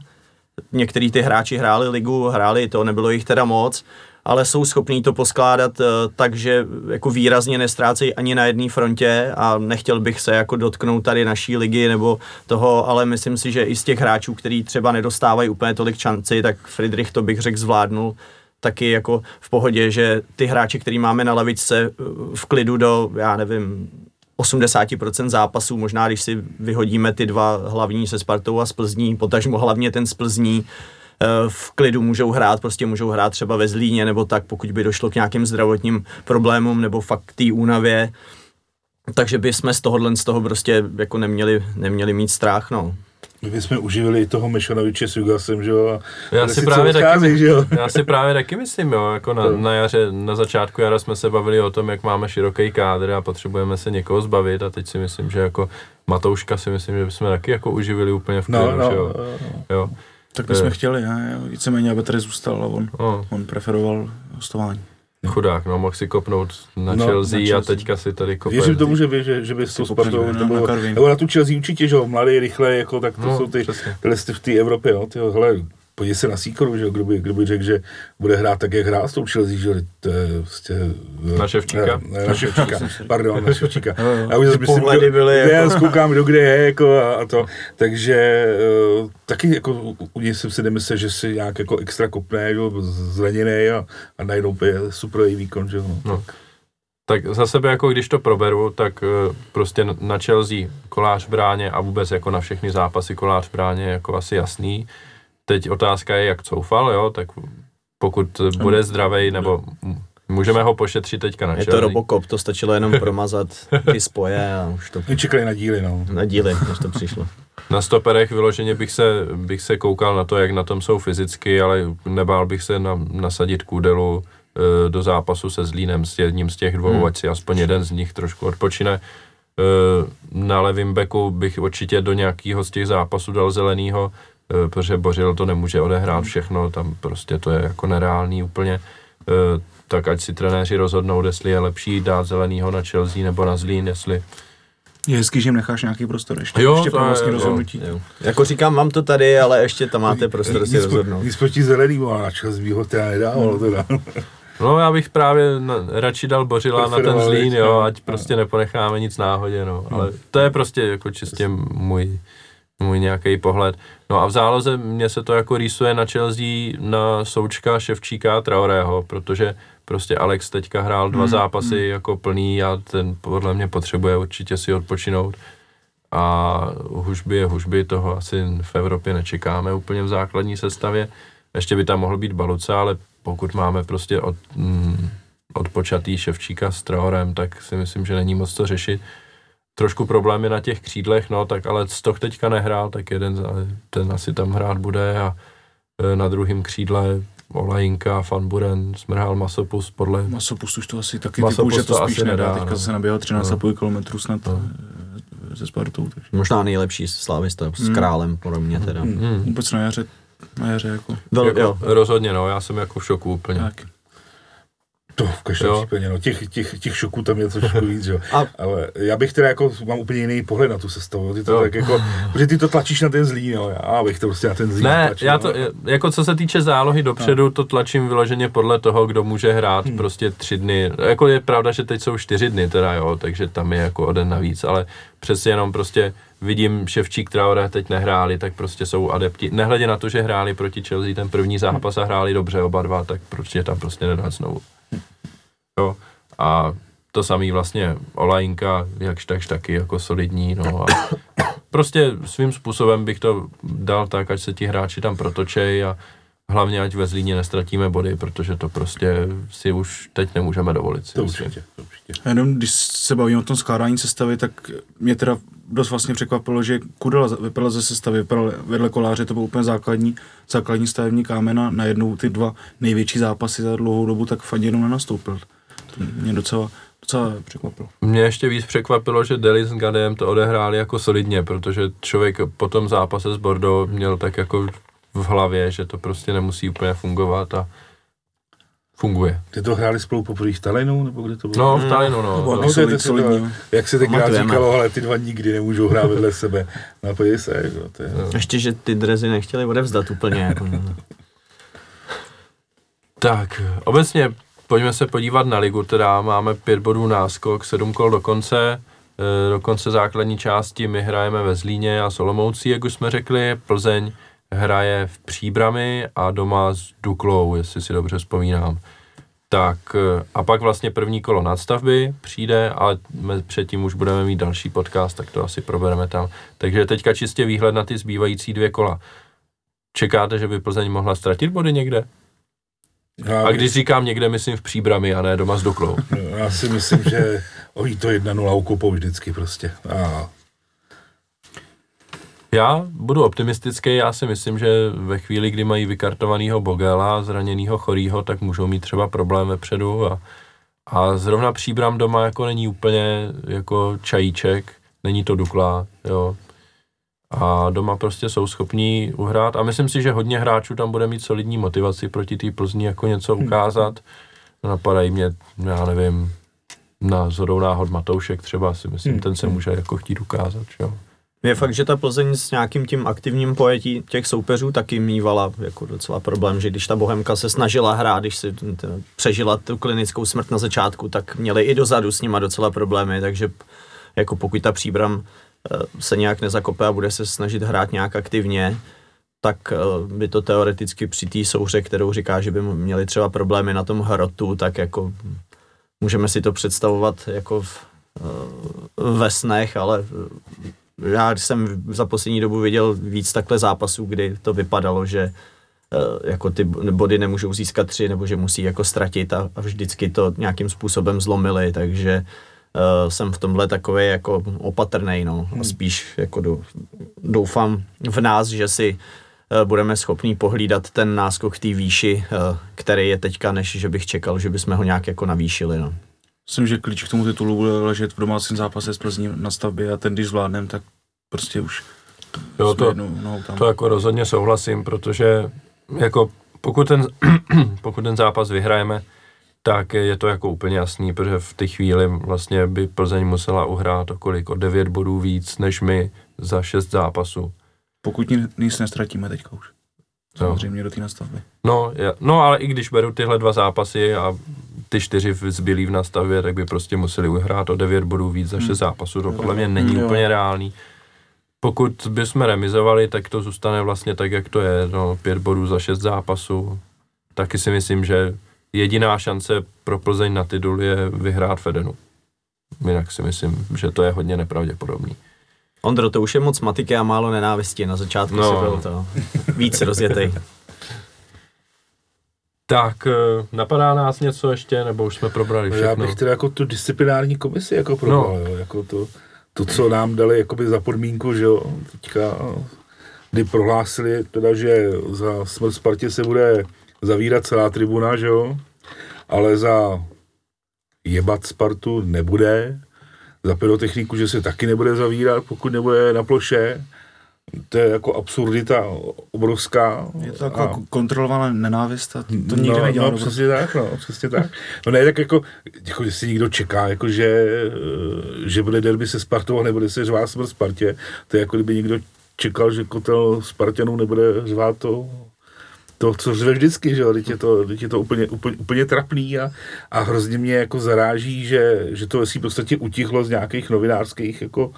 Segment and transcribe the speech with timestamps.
[0.71, 3.83] některý ty hráči hráli ligu, hráli to, nebylo jich teda moc,
[4.25, 5.85] ale jsou schopní to poskládat uh,
[6.15, 11.03] tak, že jako výrazně nestrácejí ani na jedné frontě a nechtěl bych se jako dotknout
[11.03, 14.91] tady naší ligy nebo toho, ale myslím si, že i z těch hráčů, který třeba
[14.91, 18.15] nedostávají úplně tolik šanci, tak Friedrich to bych řekl zvládnul
[18.59, 23.11] taky jako v pohodě, že ty hráči, který máme na lavičce uh, v klidu do,
[23.15, 23.89] já nevím,
[24.39, 29.57] 80% zápasů, možná když si vyhodíme ty dva hlavní se Spartou a z Plzní, potažmo
[29.57, 34.05] hlavně ten z Plzní, eh, v klidu můžou hrát, prostě můžou hrát třeba ve Zlíně
[34.05, 38.11] nebo tak, pokud by došlo k nějakým zdravotním problémům nebo fakt té únavě.
[39.13, 42.95] Takže by jsme z tohohle z toho prostě jako neměli, neměli mít strach, no.
[43.41, 47.05] My bychom uživili i toho Mešanoviče s Jugasem, že jo, a Já si, právě taky,
[47.05, 47.65] odchází, že jo.
[47.71, 51.29] já si právě taky myslím, jo, jako na, na jaře, na začátku jara jsme se
[51.29, 54.97] bavili o tom, jak máme široký kádr a potřebujeme se někoho zbavit a teď si
[54.97, 55.69] myslím, že jako
[56.07, 59.13] Matouška si myslím, že bychom taky jako uživili úplně v klidu, No, no, že jo.
[59.17, 59.75] no.
[59.75, 59.89] jo.
[60.33, 60.71] Tak bychom Eh.
[60.71, 61.39] chtěli, ne?
[61.47, 64.81] Víceméně, aby tady zůstal a on, No, on preferoval hostování.
[65.27, 68.55] Chudák, no, mohl si kopnout na No, Chelsea, na a teďka si tady kope.
[68.55, 70.95] Věřím tomu, že by, že, že by s tou Spartou, bylo, na Karvin.
[70.95, 73.65] nebo na tu Chelsea určitě, že jo, mladý, rychle, jako, tak to No, jsou ty,
[74.25, 75.55] ty v té Evropě, no, tyjo, hele,
[75.99, 77.79] podívej se na Sýkoru, že kdo by, kdo by řekl, že
[78.19, 79.69] bude hrát tak, jak hrál s tou Chelsea, že
[79.99, 80.73] to je prostě...
[81.37, 81.85] Na Ševčíka?
[81.85, 83.95] Ne, ne, na Ševčíka, pardon, na Ševčíka.
[83.97, 84.27] Jo, jo.
[84.31, 87.13] Já už zase myslím, pohledy kdo- byly jako- já zkoukám, kdo kde je, jako a,
[87.13, 87.45] a to,
[87.75, 88.45] takže
[89.01, 89.71] uh, taky jako
[90.13, 93.85] u- něj jsem si nemyslel, že si nějak jako extra kopne, že jo, zraněný a,
[94.17, 96.01] a najednou je super výkon, že jo, no.
[96.05, 96.23] No.
[97.09, 100.57] Tak za sebe, jako když to proberu, tak eh, prostě na- Chelsea
[100.89, 104.35] kolář v bráně a vůbec jako na všechny zápasy kolář v bráně je jako asi
[104.35, 104.87] jasný.
[105.49, 107.27] Teď otázka je, jak coufal, jo, tak
[107.99, 109.63] pokud bude zdravý, nebo
[110.27, 111.79] můžeme ho pošetřit teďka na Je to.
[111.79, 113.47] Robocop, to stačilo jenom promazat
[113.91, 116.05] ty spoje a už to čekali na díly, no.
[116.11, 117.27] na díly, než to přišlo.
[117.69, 119.03] Na stoperech vyloženě bych se,
[119.35, 122.99] bych se koukal na to, jak na tom jsou fyzicky, ale nebál bych se na,
[123.11, 124.23] nasadit kůdelu
[124.85, 127.05] e, do zápasu se Zlínem s jedním z těch dvou, Hmm.
[127.05, 128.91] ať si aspoň jeden z nich trošku odpočine.
[128.91, 129.01] E,
[130.31, 134.11] na levém beku bych určitě do nějakého z těch zápasů dal zelenýho,
[134.69, 138.73] protože Bořil to nemůže odehrát všechno, tam prostě to je jako nereálný úplně.
[138.73, 138.79] E,
[139.87, 143.87] tak ať si trenéři rozhodnou, jestli je lepší dát zelenýho na Chelsea nebo na Zlín,
[143.87, 144.23] jestli
[145.07, 147.81] Je hezký, že jim necháš nějaký prostor ještě, Jo, ještě pro vlastní rozhodnutí.
[147.87, 148.01] Jo.
[148.21, 151.23] Jako říkám, mám to tady, ale ještě tam máte prostor si rozhodnout.
[151.23, 153.85] Nic proti zelenýmu, ale na čas by ho teda nedávalo, teda.
[154.61, 157.81] No já bych právě na, radši dal Bořila na ten Zlín, bych, jo, no.
[157.81, 159.87] ať prostě neponecháme nic náhodě, no.
[159.91, 162.19] Ale to je prostě jako čistě můj,
[162.79, 163.75] můj nějaký pohled.
[164.11, 168.41] No a v záloze mně se to jako rýsuje na Chelsea na Součka, Ševčíka a
[168.41, 169.55] Traorého, protože
[169.85, 174.73] prostě Alex teďka hrál dva zápasy jako plný a ten podle mě potřebuje určitě si
[174.73, 175.35] odpočinout.
[176.11, 181.09] A hužby je hužby, toho asi v Evropě nečekáme úplně v základní sestavě.
[181.55, 185.09] Ještě by tam mohl být Baluca, ale pokud máme prostě od, mm,
[185.53, 189.01] odpočatý Ševčíka s Traorem, tak si myslím, že není moc to řešit.
[189.79, 193.49] Trošku problémy na těch křídlech, no, tak ale Stoch teďka nehrál, tak jeden, za-
[193.89, 195.35] ten asi tam hrát bude a
[196.13, 197.03] e, na druhém křídle
[197.53, 202.03] Olajinka, Fanburen, Smrhal, Masopus, podle Masopust už to asi taky Masopust typu, že to, to
[202.07, 202.43] spíš asi nedá.
[202.47, 202.77] nedá, Teďka no.
[202.77, 203.73] se naběhal 13,5
[204.03, 204.61] km snad No.
[205.51, 206.03] eh, se Spartou.
[206.09, 206.29] Takže.
[206.31, 207.95] Možná nejlepší slávista s Hmm.
[207.95, 209.01] králem, pro mě teda.
[209.01, 209.39] Hmm.
[209.45, 210.05] Vůbec na jaře,
[210.59, 211.17] na jaře jako.
[211.31, 211.77] Vel, jako, jo.
[211.81, 213.59] rozhodně, no, já jsem jako v šoku úplně.
[213.59, 213.81] Tak.
[215.19, 215.77] To v každém Jo.
[215.81, 218.19] případě, no, těch, těch, těch šoků tam je trošku víc, jo.
[218.31, 221.51] A- Ale já bych teda jako, mám úplně jiný pohled na tu sestavu, ty to
[221.51, 221.61] Jo.
[221.61, 222.01] tak jako,
[222.33, 224.83] protože ty to tlačíš na ten zlý, no, já bych to prostě na ten zlý
[224.83, 225.39] Ne, tlačil, já no.
[225.39, 225.53] to,
[225.85, 229.97] jako co se týče zálohy dopředu, to tlačím vyloženě podle toho, kdo může hrát Hmm.
[229.97, 230.91] prostě tři dny.
[231.09, 234.13] Jako je pravda, že teď jsou čtyři dny teda, jo, takže tam je jako o
[234.13, 234.85] den navíc, ale
[235.19, 239.49] přesně jenom prostě vidím Ševčík, Traore teď nehráli, tak prostě jsou adepti.
[239.51, 243.03] Nehledě na to, že hráli proti Chelsea ten první zápas a hráli dobře oba dva,
[243.03, 244.61] tak proč je tam prostě nedát znovu.
[245.79, 245.95] Jo,
[246.37, 246.73] a
[247.11, 250.85] to samý vlastně Olajinka, jakž takž taky jako solidní, no a
[251.69, 255.97] prostě svým způsobem bych to dal tak, ať se ti hráči tam protočej a
[256.49, 259.15] hlavně ať ve Zlíně nestratíme body, protože to prostě
[259.51, 261.07] si už teď nemůžeme dovolit.
[261.07, 261.47] Si To myslím.
[261.47, 262.13] určitě, to určitě.
[262.25, 265.37] A jenom když se bavíme o tom skládání sestavy, tak mě teda
[265.71, 270.15] dost vlastně překvapilo, že Kudela vypadal ze sestavy, vypadal vedle koláře, to byl úplně základní,
[270.49, 274.81] základní stavební kámen a najednou ty dva největší zápasy za dlouhou dobu, tak fakt jenom
[274.81, 275.39] nenastoupil.
[275.97, 276.71] To mě docela,
[277.01, 277.89] docela překvapilo.
[278.01, 282.67] Mě ještě víc překvapilo, že Delis s Gadem to odehráli jako solidně, protože člověk po
[282.69, 284.67] tom zápase s Bordeaux měl tak jako
[285.13, 287.67] v hlavě, že to prostě nemusí úplně fungovat a
[288.95, 289.41] funguje.
[289.51, 291.77] Ty to hráli spolu poprvé v Talinu, nebo kde to bylo?
[291.79, 292.45] No, v Talinu, no.
[292.55, 292.63] No.
[292.63, 293.51] je solid- to- solidní.
[293.71, 294.45] Jak se tenkrát Pamatujeme.
[294.53, 296.67] říkalo, ale ty dva nikdy nemůžou hrát vedle sebe.
[297.03, 298.29] No podívej se, jako, to je, No.
[298.33, 300.41] ještě, že ty drezy nechtěli odevzdat úplně.
[300.41, 300.95] Jako, no.
[303.19, 304.29] Tak, obecně
[304.69, 308.81] pojďme se podívat na ligu, teda máme pět bodů náskok, sedm kol do konce,
[309.17, 313.55] e, do konce základní části my hrajeme ve Zlíně a Solomoucí, jak už jsme řekli,
[313.67, 314.11] Plzeň
[314.51, 318.79] hraje v Příbrami a doma s Duklou, jestli si dobře vzpomínám.
[319.49, 322.97] Tak e, a pak vlastně první kolo nadstavby přijde, ale
[323.47, 326.27] předtím už budeme mít další podcast, tak to asi probereme tam.
[326.57, 328.99] Takže teďka čistě výhled na ty zbývající dvě kola.
[329.93, 332.07] Čekáte, že by Plzeň mohla ztratit body někde?
[333.25, 335.97] Já, A když říkám někde, myslím v příbrami a ne doma s Duklou.
[336.37, 337.43] já si myslím, že
[337.73, 339.71] oni to 1-0 ukopou vždycky prostě.
[339.89, 340.29] A
[342.51, 348.21] Já budu optimistický, já si myslím, že ve chvíli, kdy mají vykartovaného Bogela, zraněného chorýho,
[348.21, 350.21] tak můžou mít třeba problém vepředu a,
[350.87, 354.73] a zrovna příbram doma jako není úplně jako čajíček,
[355.03, 356.35] není to Dukla, jo.
[357.31, 361.19] A doma prostě jsou schopní uhrát a myslím si, že hodně hráčů tam bude mít
[361.23, 363.99] solidní motivaci proti té Plzni jako něco ukázat.
[364.63, 365.31] Napadají mě,
[365.65, 366.33] já nevím,
[367.01, 369.21] na zhodou náhod Matoušek třeba si myslím, Hmm.
[369.21, 370.93] ten se může jako chtít ukázat, že jo.
[371.43, 375.85] Je fakt, že ta Plzeň s nějakým tím aktivním pojetí těch soupeřů taky mývala jako
[375.85, 378.55] docela problém, že když ta Bohemka se snažila hrát, když si
[379.15, 383.51] přežila tu klinickou smrt na začátku, tak měli i dozadu s nima docela problémy, takže
[384.15, 385.23] jako pokud ta příbram
[385.99, 388.77] se nějak nezakope a bude se snažit hrát nějak aktivně,
[389.41, 389.77] tak eh,
[390.13, 393.99] by to teoreticky při té souhře, kterou říká, že by měli třeba problémy na tom
[393.99, 395.13] hrotu, tak jako
[396.01, 397.85] můžeme si to představovat jako v,
[398.19, 404.37] eh, ve snech, ale eh, já jsem za poslední dobu viděl víc takhle zápasů, kdy
[404.41, 409.33] to vypadalo, že eh, jako ty body nemůžou získat tři, nebo že musí jako ztratit
[409.33, 412.48] a, a vždycky to nějakým způsobem zlomili, takže uh,
[413.09, 416.63] jsem v tomhle takový jako opatrný, no, a spíš jako dou,
[417.23, 418.97] doufám v nás, že si
[419.51, 424.05] eh, budeme schopní pohlídat ten náskok té výši, eh, který je teďka, než že bych
[424.05, 425.93] čekal, že bychom ho nějak jako navýšili, no.
[426.49, 429.91] Myslím, že klíč k tomu titulu bude ležet v domácím zápase s Plzní na stavbě
[429.91, 430.81] a ten, když zvládnem, tak
[431.29, 431.83] prostě už
[432.59, 432.93] Jo, to,
[433.47, 433.57] tam.
[433.57, 435.51] to jako rozhodně souhlasím, protože
[435.97, 436.31] jako
[436.61, 437.07] pokud ten,
[437.81, 439.03] pokud ten zápas vyhrajeme,
[439.63, 444.11] tak je to jako úplně jasný, protože v té chvíli vlastně by Plzeň musela uhrát
[444.11, 447.51] o kolik, o 9 bodů víc než my za 6 zápasů.
[448.01, 449.65] Pokud ni- nic nestratíme teďka už.
[450.37, 451.41] Samozřejmě do té nastavby.
[451.63, 454.33] No, ja, no ale i když beru tyhle dva zápasy a
[454.89, 458.59] ty čtyři zbylí v nastavě, tak by prostě museli uhrát o 9 bodů víc za
[458.59, 459.21] 6 zápasů.
[459.21, 460.05] To podle mě není Jo.
[460.05, 460.73] úplně reálný.
[461.59, 464.87] Pokud bychom remizovali, tak to zůstane vlastně tak, jak to je.
[464.87, 466.79] No, 5 bodů za 6 zápasů.
[467.33, 468.35] Taky si myslím, že
[468.73, 471.95] jediná šance pro Plzeň na titul je vyhrát Fedenu.
[472.87, 475.15] Jinak si myslím, že to je hodně nepravděpodobný.
[475.81, 477.85] Ondro, to už je moc matiky a málo nenávisti.
[477.85, 478.41] Na začátku No.
[478.41, 478.59] no.
[478.59, 479.05] si byl to
[479.53, 480.33] víc rozjetej.
[482.65, 486.05] Tak, eh, napadá nás něco ještě, nebo už jsme probrali já všechno?
[486.05, 488.49] bych teda jako tu disciplinární komisi jako probral, no.
[488.49, 489.07] jo, jako to,
[489.53, 492.37] to, co nám dali jakoby za podmínku, že jo, teďka,
[493.31, 496.63] kdy prohlásili teda, že za smrt Spartě se bude
[497.01, 498.57] zavírat celá tribuna, že jo,
[499.29, 500.03] ale za
[501.03, 502.79] jebat Spartu nebude,
[503.43, 506.85] za pyrotechniku, že se taky nebude zavírat, pokud nebude na ploše,
[507.69, 508.85] to je jako absurdita
[509.31, 510.07] obrovská.
[510.21, 510.79] Je to jako a...
[510.89, 513.09] kontrolovaná nenávist a to nikdy no, nedělá.
[513.09, 514.45] No, přesně tak, no, přesně tak.
[514.85, 515.41] No ne, tak jako,
[515.85, 517.47] jako jestli někdo čeká, jako že,
[518.45, 520.95] že bude derby se Spartou a nebude se řvát smrt Spartě,
[521.27, 521.99] to je jako kdyby někdo
[522.37, 525.09] čekal, že kotel Spartanů nebude řvát to,
[526.01, 528.85] to, co řve vždycky, že jo, teď je to, teď je to úplně, úplně, úplně
[528.85, 529.51] trapný a,
[529.91, 534.41] a hrozně mě jako zaráží, že, že to si v podstatě utichlo z nějakých novinářských
[534.41, 534.71] jako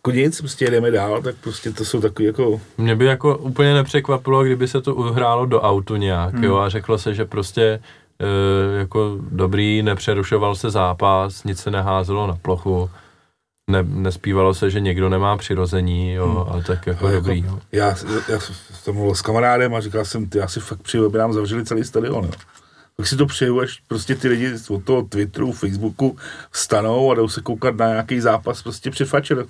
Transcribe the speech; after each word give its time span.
jako 0.00 0.10
nic, 0.10 0.40
prostě 0.40 0.64
jedeme 0.64 0.90
dál, 0.90 1.22
tak 1.22 1.34
prostě 1.40 1.72
to 1.72 1.84
jsou 1.84 2.00
takový 2.00 2.26
jako... 2.26 2.60
Mě 2.78 2.96
by 2.96 3.04
jako 3.04 3.38
úplně 3.38 3.74
nepřekvapilo, 3.74 4.44
kdyby 4.44 4.68
se 4.68 4.80
to 4.80 4.94
uhrálo 4.94 5.46
do 5.46 5.60
autu 5.60 5.96
nějak, 5.96 6.34
hmm. 6.34 6.44
jo, 6.44 6.56
a 6.56 6.68
řeklo 6.68 6.98
se, 6.98 7.14
že 7.14 7.24
prostě 7.24 7.62
e, 7.62 8.78
jako 8.78 9.18
dobrý, 9.30 9.82
nepřerušoval 9.82 10.54
se 10.54 10.70
zápas, 10.70 11.44
nic 11.44 11.58
se 11.58 11.70
neházelo 11.70 12.26
na 12.26 12.36
plochu, 12.42 12.90
ne, 13.70 13.82
nespívalo 13.82 14.54
se, 14.54 14.70
že 14.70 14.80
někdo 14.80 15.08
nemá 15.08 15.36
přirození, 15.36 16.12
jo, 16.12 16.26
hmm. 16.26 16.52
ale 16.52 16.62
tak 16.62 16.86
jako 16.86 17.06
ale 17.06 17.14
dobrý. 17.14 17.38
Jako, 17.38 17.48
jo. 17.48 17.60
já, 17.72 17.96
já 18.28 18.40
jsem 18.82 18.94
mluvil 18.94 19.14
s 19.14 19.22
kamarádem 19.22 19.74
a 19.74 19.80
říkal 19.80 20.04
jsem, 20.04 20.28
ty, 20.28 20.38
já 20.38 20.48
si 20.48 20.60
fakt 20.60 20.82
přeju, 20.82 21.06
aby 21.06 21.18
nám 21.18 21.32
zavřeli 21.32 21.64
celý 21.64 21.84
stadion, 21.84 22.24
jo. 22.24 22.30
Tak 22.96 23.06
si 23.06 23.16
to 23.16 23.26
přeju, 23.26 23.60
až 23.60 23.82
prostě 23.88 24.14
ty 24.14 24.28
lidi 24.28 24.52
od 24.68 24.84
toho 24.84 25.02
Twitteru, 25.02 25.52
Facebooku 25.52 26.16
vstanou 26.50 27.10
a 27.10 27.14
jdou 27.14 27.28
se 27.28 27.40
koukat 27.40 27.76
na 27.76 27.88
nějaký 27.88 28.20
zápas 28.20 28.62
prostě 28.62 28.90
před 28.90 29.08
fačer. 29.08 29.46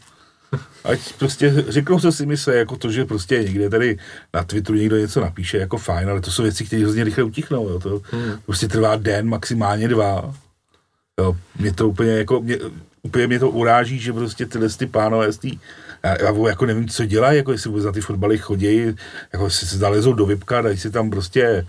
Ať 0.85 1.13
prostě 1.19 1.65
řeknou, 1.69 2.01
co 2.01 2.13
si 2.13 2.27
myslí, 2.27 2.53
jako 2.55 2.77
to, 2.77 2.91
že 2.91 3.05
prostě 3.05 3.43
někde 3.43 3.71
tady 3.71 3.99
na 4.35 4.45
Twitteru 4.45 4.79
někdo 4.79 4.97
něco 4.97 5.21
napíše, 5.21 5.59
jako 5.59 5.79
fajn, 5.79 6.11
ale 6.11 6.21
to 6.21 6.31
jsou 6.31 6.43
věci, 6.43 6.65
které 6.65 6.83
hrozně 6.83 7.05
rychle 7.05 7.25
utichnou, 7.25 7.69
jo. 7.69 7.79
To 7.81 8.01
hmm. 8.11 8.33
prostě 8.47 8.69
trvá 8.69 8.97
den, 8.97 9.29
maximálně 9.29 9.89
dva. 9.89 10.35
Jo, 11.21 11.37
mě 11.59 11.73
to 11.73 11.89
úplně 11.89 12.11
jako, 12.11 12.41
mě, 12.41 12.57
úplně 13.03 13.27
mě 13.27 13.39
to 13.39 13.51
uráží, 13.51 13.99
že 13.99 14.13
prostě 14.13 14.47
tyhle 14.47 14.69
ty 14.69 14.87
pánové 14.87 15.33
z 15.33 15.39
tý, 15.39 15.59
já, 16.03 16.23
já, 16.23 16.49
jako 16.49 16.67
nevím, 16.67 16.89
co 16.89 17.05
dělají, 17.05 17.37
jako 17.37 17.53
jestli 17.53 17.71
vůbec 17.71 17.83
za 17.85 17.93
ty 17.93 18.01
fotbaly 18.01 18.39
chodí, 18.39 18.97
jako 19.33 19.45
jestli 19.45 19.67
se 19.67 19.79
zalezou 19.79 20.13
do 20.13 20.27
vypka, 20.27 20.63
dají 20.63 20.79
si 20.79 20.91
tam 20.91 21.11
prostě 21.11 21.67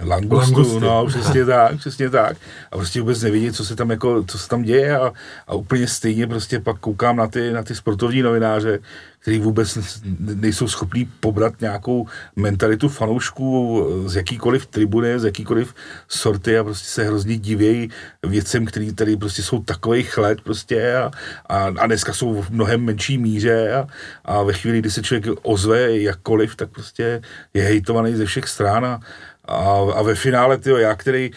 Langustu, 0.00 0.78
no, 0.78 1.06
přesně 1.06 1.44
tak, 1.44 1.76
přesně 1.78 2.10
tak. 2.10 2.36
A 2.72 2.76
prostě 2.76 3.00
vůbec 3.00 3.22
nevidí, 3.22 3.52
co 3.52 3.64
se 3.64 3.76
tam 3.76 3.90
jako, 3.90 4.24
co 4.24 4.38
se 4.38 4.48
tam 4.48 4.62
děje 4.62 4.98
a, 4.98 5.12
a 5.46 5.54
úplně 5.54 5.86
stejně 5.86 6.26
prostě 6.26 6.60
pak 6.60 6.78
koukám 6.78 7.16
na 7.16 7.26
ty, 7.26 7.52
na 7.52 7.62
ty 7.62 7.74
sportovní 7.74 8.22
novináře, 8.22 8.78
kteří 9.18 9.38
vůbec 9.38 9.78
nejsou 10.18 10.68
schopní 10.68 11.04
pobrat 11.20 11.60
nějakou 11.60 12.06
mentalitu 12.36 12.88
fanoušků 12.88 13.86
z 14.06 14.16
jakýkoliv 14.16 14.66
tribuny, 14.66 15.20
z 15.20 15.24
jakýkoliv 15.24 15.74
sorty 16.08 16.58
a 16.58 16.64
prostě 16.64 16.88
se 16.88 17.04
hrozně 17.04 17.38
divějí 17.38 17.90
věcem, 18.26 18.66
který 18.66 18.94
tady 18.94 19.16
prostě 19.16 19.42
jsou 19.42 19.62
takový 19.62 20.02
chled 20.02 20.40
prostě 20.40 20.96
a, 20.96 21.10
a, 21.48 21.64
a 21.78 21.86
dneska 21.86 22.12
jsou 22.12 22.42
v 22.42 22.50
mnohem 22.50 22.80
menší 22.80 23.18
míře 23.18 23.72
a, 23.74 23.86
a 24.24 24.42
ve 24.42 24.52
chvíli, 24.52 24.78
kdy 24.78 24.90
se 24.90 25.02
člověk 25.02 25.38
ozve 25.42 25.98
jakkoliv, 25.98 26.56
tak 26.56 26.70
prostě 26.70 27.22
je 27.54 27.62
hejtovaný 27.62 28.14
ze 28.14 28.24
všech 28.24 28.48
stran 28.48 28.86
a, 28.86 29.00
a, 29.48 29.92
a 29.94 30.02
ve 30.02 30.14
finále, 30.14 30.58
tyjo, 30.58 30.76
já, 30.76 30.94
který 30.94 31.30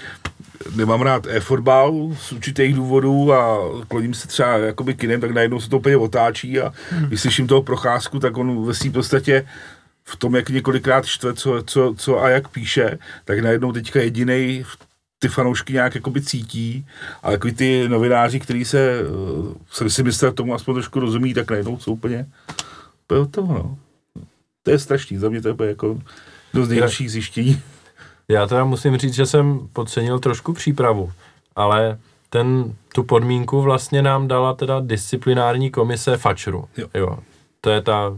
nemám 0.76 1.02
rád 1.02 1.28
e-fotbal 1.28 2.10
z 2.20 2.32
určitých 2.32 2.76
důvodů 2.76 3.34
a 3.34 3.58
kloním 3.88 4.14
se 4.14 4.28
třeba 4.28 4.58
jakoby 4.58 4.94
kinem, 4.94 5.22
tak 5.22 5.32
najednou 5.32 5.60
se 5.60 5.70
to 5.70 5.78
úplně 5.78 5.98
otáčí 5.98 6.60
a 6.60 6.74
hmm. 6.90 7.06
když 7.06 7.22
slyším 7.22 7.48
toho 7.48 7.62
procházku, 7.62 8.20
tak 8.20 8.38
on 8.38 8.66
ve 8.66 8.74
svým 8.74 8.92
podstatě 8.92 9.46
v 10.04 10.16
tom, 10.16 10.36
jak 10.36 10.50
několikrát 10.50 11.06
štve, 11.06 11.34
co, 11.34 11.64
co, 11.64 11.94
co 11.98 12.24
a 12.24 12.30
jak 12.30 12.48
píše, 12.48 13.00
tak 13.26 13.40
najednou 13.40 13.72
teďka 13.72 14.02
jediný 14.02 14.66
ty 15.20 15.28
fanoušky 15.28 15.74
nějak 15.74 15.96
jakoby 15.96 16.22
cítí 16.22 16.88
a 17.24 17.32
jako 17.32 17.52
ty 17.52 17.90
novináři, 17.90 18.40
kteří 18.40 18.66
se, 18.66 19.00
se 19.72 19.90
si 19.90 20.04
myslel 20.04 20.32
tomu 20.32 20.54
aspoň 20.54 20.74
trošku 20.74 21.00
rozumí, 21.00 21.34
tak 21.34 21.52
najednou 21.52 21.80
jsou 21.80 21.94
úplně, 21.94 22.26
úplně 23.04 23.28
to, 23.32 23.42
no. 23.42 23.78
To 24.64 24.72
je 24.72 24.80
strašný, 24.80 25.18
za 25.18 25.30
mě 25.30 25.42
to 25.42 25.48
je 25.48 25.56
jako 25.70 26.00
dost 26.54 26.70
nejlepších 26.70 27.12
zjištění. 27.12 27.62
Já 28.32 28.48
teda 28.48 28.64
musím 28.64 28.98
říct, 28.98 29.14
že 29.14 29.26
jsem 29.26 29.60
podcenil 29.74 30.20
trošku 30.20 30.54
přípravu, 30.54 31.12
ale 31.56 31.98
ten, 32.30 32.76
tu 32.94 33.04
podmínku 33.04 33.62
vlastně 33.62 34.02
nám 34.02 34.28
dala 34.28 34.54
teda 34.54 34.80
disciplinární 34.80 35.72
komise 35.72 36.18
FAČRu. 36.18 36.66
Jo. 36.78 36.88
jo. 36.94 37.18
To 37.62 37.70
je 37.70 37.82
ta, 37.82 38.18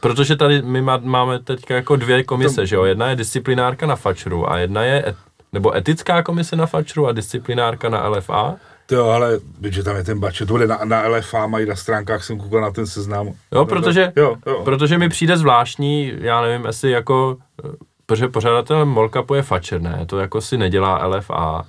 protože 0.00 0.36
tady 0.36 0.62
my 0.62 0.82
máme 1.00 1.38
teďka 1.38 1.74
jako 1.74 1.96
dvě 1.96 2.24
komise, 2.24 2.56
to... 2.60 2.66
že 2.66 2.76
jo, 2.76 2.84
jedna 2.84 3.10
je 3.10 3.16
disciplinárka 3.16 3.86
na 3.86 3.96
FAČRu 3.96 4.50
a 4.50 4.58
jedna 4.58 4.82
je, 4.82 5.08
et, 5.08 5.16
nebo 5.52 5.76
etická 5.76 6.22
komise 6.22 6.56
na 6.56 6.66
FAČRu 6.66 7.06
a 7.06 7.12
disciplinárka 7.12 7.88
na 7.88 8.08
LFA. 8.08 8.56
Jo, 8.90 9.06
ale 9.06 9.38
že 9.68 9.82
tam 9.82 9.96
je 9.96 10.04
ten 10.04 10.20
bače, 10.20 10.46
to 10.46 10.52
bude 10.52 10.66
na, 10.66 10.80
na 10.84 11.08
LFA, 11.08 11.46
mají 11.46 11.66
na 11.66 11.76
stránkách, 11.76 12.24
jsem 12.24 12.38
koukal 12.38 12.60
na 12.60 12.70
ten 12.70 12.86
seznam. 12.86 13.32
Jo, 13.52 13.64
protože, 13.64 14.12
jo, 14.16 14.36
jo. 14.46 14.62
protože 14.64 14.98
mi 14.98 15.08
přijde 15.08 15.36
zvláštní, 15.36 16.12
já 16.20 16.40
nevím, 16.40 16.66
jestli 16.66 16.90
jako 16.90 17.36
protože 18.06 18.28
pořadatelem 18.28 18.88
Molkapu 18.88 19.34
je 19.34 19.42
Fatscher, 19.42 19.80
ne? 19.80 20.06
To 20.06 20.18
jako 20.18 20.40
si 20.40 20.56
nedělá 20.56 21.06
LFA. 21.06 21.64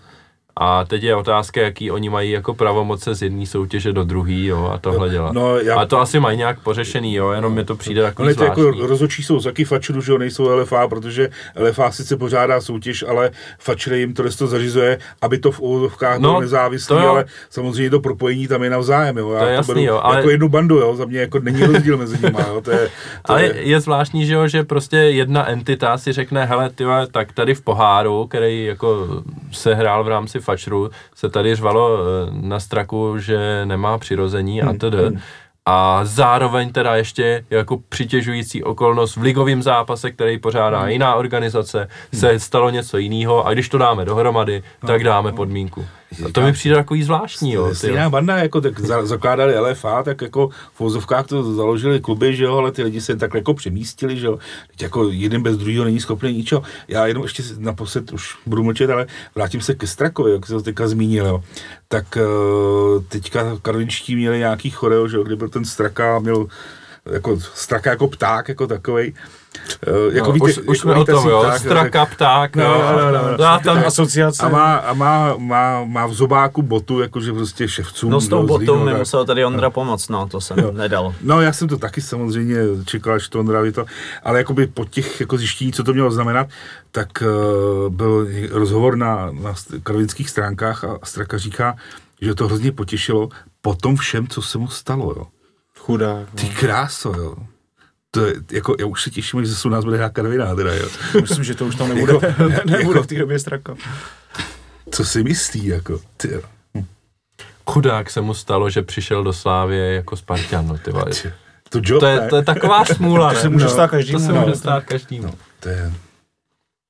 A 0.59 0.85
teď 0.85 1.03
je 1.03 1.15
otázka, 1.15 1.61
jaký 1.61 1.91
oni 1.91 2.09
mají 2.09 2.31
jako 2.31 2.53
pravomoce 2.53 3.15
z 3.15 3.21
jedné 3.21 3.45
soutěže 3.45 3.93
do 3.93 4.03
druhé, 4.03 4.43
jo, 4.43 4.71
a 4.73 4.77
tohle 4.77 5.09
dělat. 5.09 5.33
No, 5.33 5.57
já... 5.59 5.79
A 5.79 5.85
to 5.85 5.99
asi 5.99 6.19
mají 6.19 6.37
nějak 6.37 6.59
pořešený, 6.59 7.15
jo, 7.15 7.31
jenom 7.31 7.53
mi 7.53 7.63
to 7.63 7.75
přijde 7.75 8.01
takový 8.01 8.35
Ale 8.37 8.47
jako 8.47 8.71
rozhodčí 8.71 9.23
jsou 9.23 9.39
taky 9.39 9.65
fačru, 9.65 10.01
že 10.01 10.11
jo, 10.11 10.17
nejsou 10.17 10.59
LFA, 10.59 10.87
protože 10.87 11.29
LFA 11.59 11.91
sice 11.91 12.17
pořádá 12.17 12.61
soutěž, 12.61 13.03
ale 13.07 13.31
fačer 13.59 13.93
jim 13.93 14.13
to 14.13 14.23
to 14.37 14.47
zařizuje, 14.47 14.97
aby 15.21 15.37
to 15.37 15.51
v 15.51 15.59
úvodovkách 15.59 16.19
no, 16.19 16.29
bylo 16.29 16.41
nezávislé, 16.41 17.07
ale 17.07 17.25
samozřejmě 17.49 17.89
to 17.89 17.99
propojení 17.99 18.47
tam 18.47 18.63
je 18.63 18.69
navzájem, 18.69 19.17
jo. 19.17 19.31
Já 19.31 19.39
to 19.39 19.45
je 19.45 19.53
jasný, 19.53 19.83
jo, 19.83 19.99
ale... 20.03 20.15
jako 20.15 20.29
jednu 20.29 20.49
bandu, 20.49 20.77
jo, 20.77 20.95
za 20.95 21.05
mě 21.05 21.19
jako 21.19 21.39
není 21.39 21.63
rozdíl 21.63 21.97
mezi 21.97 22.17
nimi, 22.25 22.37
jo, 22.47 22.61
to 22.61 22.71
je, 22.71 22.89
to 23.25 23.31
ale 23.31 23.43
je... 23.43 23.53
je... 23.57 23.79
zvláštní, 23.79 24.25
že 24.25 24.33
jo, 24.33 24.47
že 24.47 24.63
prostě 24.63 24.97
jedna 24.97 25.49
entita 25.49 25.97
si 25.97 26.11
řekne, 26.11 26.45
hele, 26.45 26.69
tyhle, 26.69 27.07
tak 27.07 27.31
tady 27.31 27.55
v 27.55 27.61
poháru, 27.61 28.27
který 28.27 28.65
jako 28.65 29.07
se 29.51 29.75
hrál 29.75 30.03
v 30.03 30.07
rámci 30.07 30.39
fačru 30.47 30.89
se 31.15 31.29
tady 31.29 31.55
řvalo 31.55 31.97
eh, 31.97 32.29
na 32.31 32.59
straku, 32.59 33.19
že 33.19 33.65
nemá 33.65 33.97
přirození 33.97 34.61
a 34.61 34.69
hmm, 34.69 34.79
tedy. 34.79 34.97
Hmm. 34.97 35.19
A 35.65 35.99
zároveň 36.03 36.71
teda 36.71 36.95
ještě 36.95 37.45
jako 37.49 37.77
přitěžující 37.89 38.63
okolnost 38.63 39.15
v 39.15 39.21
ligovém 39.21 39.63
zápase, 39.63 40.11
který 40.11 40.39
pořádá 40.39 40.79
hmm. 40.79 40.89
jiná 40.89 41.15
organizace, 41.15 41.87
se 42.13 42.39
stalo 42.39 42.69
něco 42.69 42.97
jiného 42.97 43.47
a 43.47 43.53
když 43.53 43.69
to 43.69 43.77
dáme 43.77 44.05
dohromady, 44.05 44.63
tak 44.87 45.03
dáme 45.03 45.31
podmínku. 45.31 45.85
A 46.25 46.31
to 46.31 46.41
mi 46.41 46.53
přijde 46.53 46.75
takový 46.75 47.03
zvláštní, 47.03 47.53
jo. 47.53 47.75
Stejná 47.75 48.09
banda, 48.09 48.37
jako 48.37 48.61
tak 48.61 48.79
za, 48.79 49.05
zakládali 49.05 49.59
LFA, 49.59 50.03
tak 50.03 50.21
jako 50.21 50.49
v 50.73 50.79
vozovkách 50.79 51.27
to 51.27 51.55
založili 51.55 51.99
kluby, 51.99 52.35
že 52.35 52.43
jo, 52.43 52.57
ale 52.57 52.71
ty 52.71 52.83
lidi 52.83 53.01
se 53.01 53.15
tak 53.15 53.33
jako 53.33 53.53
přemístili, 53.53 54.17
že 54.17 54.27
jo. 54.27 54.39
Teď 54.67 54.81
jako 54.81 55.09
jeden 55.11 55.43
bez 55.43 55.57
druhého 55.57 55.85
není 55.85 55.99
schopný 55.99 56.33
ničeho. 56.33 56.63
Já 56.87 57.07
jenom 57.07 57.23
ještě 57.23 57.43
naposled 57.57 58.11
už 58.11 58.35
budu 58.45 58.63
mlčet, 58.63 58.89
ale 58.89 59.07
vrátím 59.35 59.61
se 59.61 59.75
ke 59.75 59.87
Strakovi, 59.87 60.31
jak 60.31 60.45
se 60.45 60.53
to 60.53 60.61
teďka 60.61 60.87
zmínil, 60.87 61.25
jo. 61.25 61.43
Tak 61.87 62.17
uh, 62.17 63.03
teďka 63.03 63.57
karvinčtí 63.61 64.15
měli 64.15 64.39
nějaký 64.39 64.69
choreo, 64.69 65.07
že 65.07 65.17
jo, 65.17 65.23
kdy 65.23 65.35
byl 65.35 65.49
ten 65.49 65.65
Straka, 65.65 66.19
měl 66.19 66.47
jako 67.13 67.39
straka 67.39 67.89
jako 67.89 68.07
pták, 68.07 68.49
jako 68.49 68.67
takovej. 68.67 69.13
Uh, 69.87 70.15
jako 70.15 70.27
no, 70.27 70.33
víte, 70.33 70.45
už, 70.45 70.57
jako 70.57 70.71
už 70.71 70.79
jsme 70.79 70.93
o 70.93 71.05
tom, 71.05 71.29
jo, 71.29 71.51
straka, 71.57 72.05
pták, 72.05 72.55
no, 72.55 72.63
no, 72.63 72.91
no, 72.91 73.11
no, 73.11 73.11
no. 73.11 73.37
no 73.37 73.59
tam 73.63 73.83
asociace. 73.85 74.43
A, 74.43 74.49
má, 74.49 74.75
a 74.75 74.93
má, 74.93 75.37
má, 75.37 75.83
má 75.83 76.05
v 76.05 76.13
zobáku 76.13 76.61
botu, 76.61 76.99
jakože 76.99 77.33
prostě 77.33 77.67
ševcům. 77.67 78.11
No 78.11 78.21
s 78.21 78.27
tou 78.27 78.47
botou 78.47 78.83
mi 78.83 78.93
musel 78.93 79.25
tady 79.25 79.45
Ondra 79.45 79.67
no. 79.67 79.71
pomoct, 79.71 80.09
no, 80.09 80.27
to 80.27 80.41
jsem 80.41 80.57
no. 80.57 80.71
nedal. 80.71 81.13
No 81.21 81.41
já 81.41 81.53
jsem 81.53 81.67
to 81.67 81.77
taky 81.77 82.01
samozřejmě 82.01 82.57
čekal, 82.85 83.13
až 83.13 83.29
to 83.29 83.39
Ondra 83.39 83.71
to, 83.71 83.85
ale 84.23 84.37
jakoby 84.37 84.67
po 84.67 84.85
těch 84.85 85.19
jako 85.19 85.37
zjištění, 85.37 85.73
co 85.73 85.83
to 85.83 85.93
mělo 85.93 86.11
znamenat, 86.11 86.47
tak 86.91 87.07
uh, 87.21 87.93
byl 87.93 88.27
rozhovor 88.51 88.95
na, 88.95 89.31
na 89.31 89.53
karvinských 89.83 90.29
stránkách 90.29 90.83
a 90.83 90.99
Straka 91.03 91.37
říká, 91.37 91.75
že 92.21 92.35
to 92.35 92.47
hrozně 92.47 92.71
potěšilo 92.71 93.29
po 93.61 93.75
tom 93.75 93.95
všem, 93.95 94.27
co 94.27 94.41
se 94.41 94.57
mu 94.57 94.67
stalo, 94.67 95.13
jo. 95.17 95.25
Chudák. 95.77 96.27
Ty 96.35 96.45
no. 96.45 96.53
kráso, 96.59 97.13
jo. 97.17 97.35
To 98.17 98.25
je, 98.25 98.33
jako, 98.51 98.75
já 98.79 98.85
už 98.85 99.03
se 99.03 99.09
těším, 99.09 99.45
že 99.45 99.55
se 99.55 99.67
u 99.67 99.71
nás 99.71 99.85
bude 99.85 99.97
hrát 99.97 100.13
Karviná, 100.13 100.55
teda, 100.55 100.73
jo. 100.73 100.87
Myslím, 101.21 101.43
že 101.43 101.55
to 101.55 101.65
už 101.65 101.75
tam 101.75 101.89
nebude, 101.89 102.13
jako, 102.27 102.43
ne, 102.43 102.61
nebude 102.65 102.77
jako, 102.79 103.03
v 103.03 103.07
té 103.07 103.15
době 103.15 103.39
straka. 103.39 103.75
Co 104.91 105.05
si 105.05 105.23
myslí, 105.23 105.65
jako, 105.65 105.99
ty 106.17 106.31
jo. 106.31 106.41
Hm. 106.77 106.85
chudák 107.69 108.09
se 108.09 108.21
mu 108.21 108.33
stalo, 108.33 108.69
že 108.69 108.81
přišel 108.81 109.23
do 109.23 109.33
Slávě 109.33 109.93
jako 109.93 110.15
Spartan, 110.17 110.67
no 110.67 110.77
ty 110.77 110.91
vole. 110.91 111.05
To 111.69 111.79
job, 111.83 111.99
To 111.99 112.05
je, 112.05 112.19
to 112.29 112.35
je 112.35 112.43
taková 112.43 112.85
smůla. 112.85 113.33
To 113.33 113.39
se 113.39 113.49
může 113.49 113.65
No, 113.65 113.71
stát 113.71 113.87
To 113.87 113.91
každému. 113.91 114.19
se 114.19 114.33
no. 114.33 114.41
může 114.41 114.55
stát 114.55 114.83
každému. 114.83 115.33
To 115.59 115.69
je, 115.69 115.93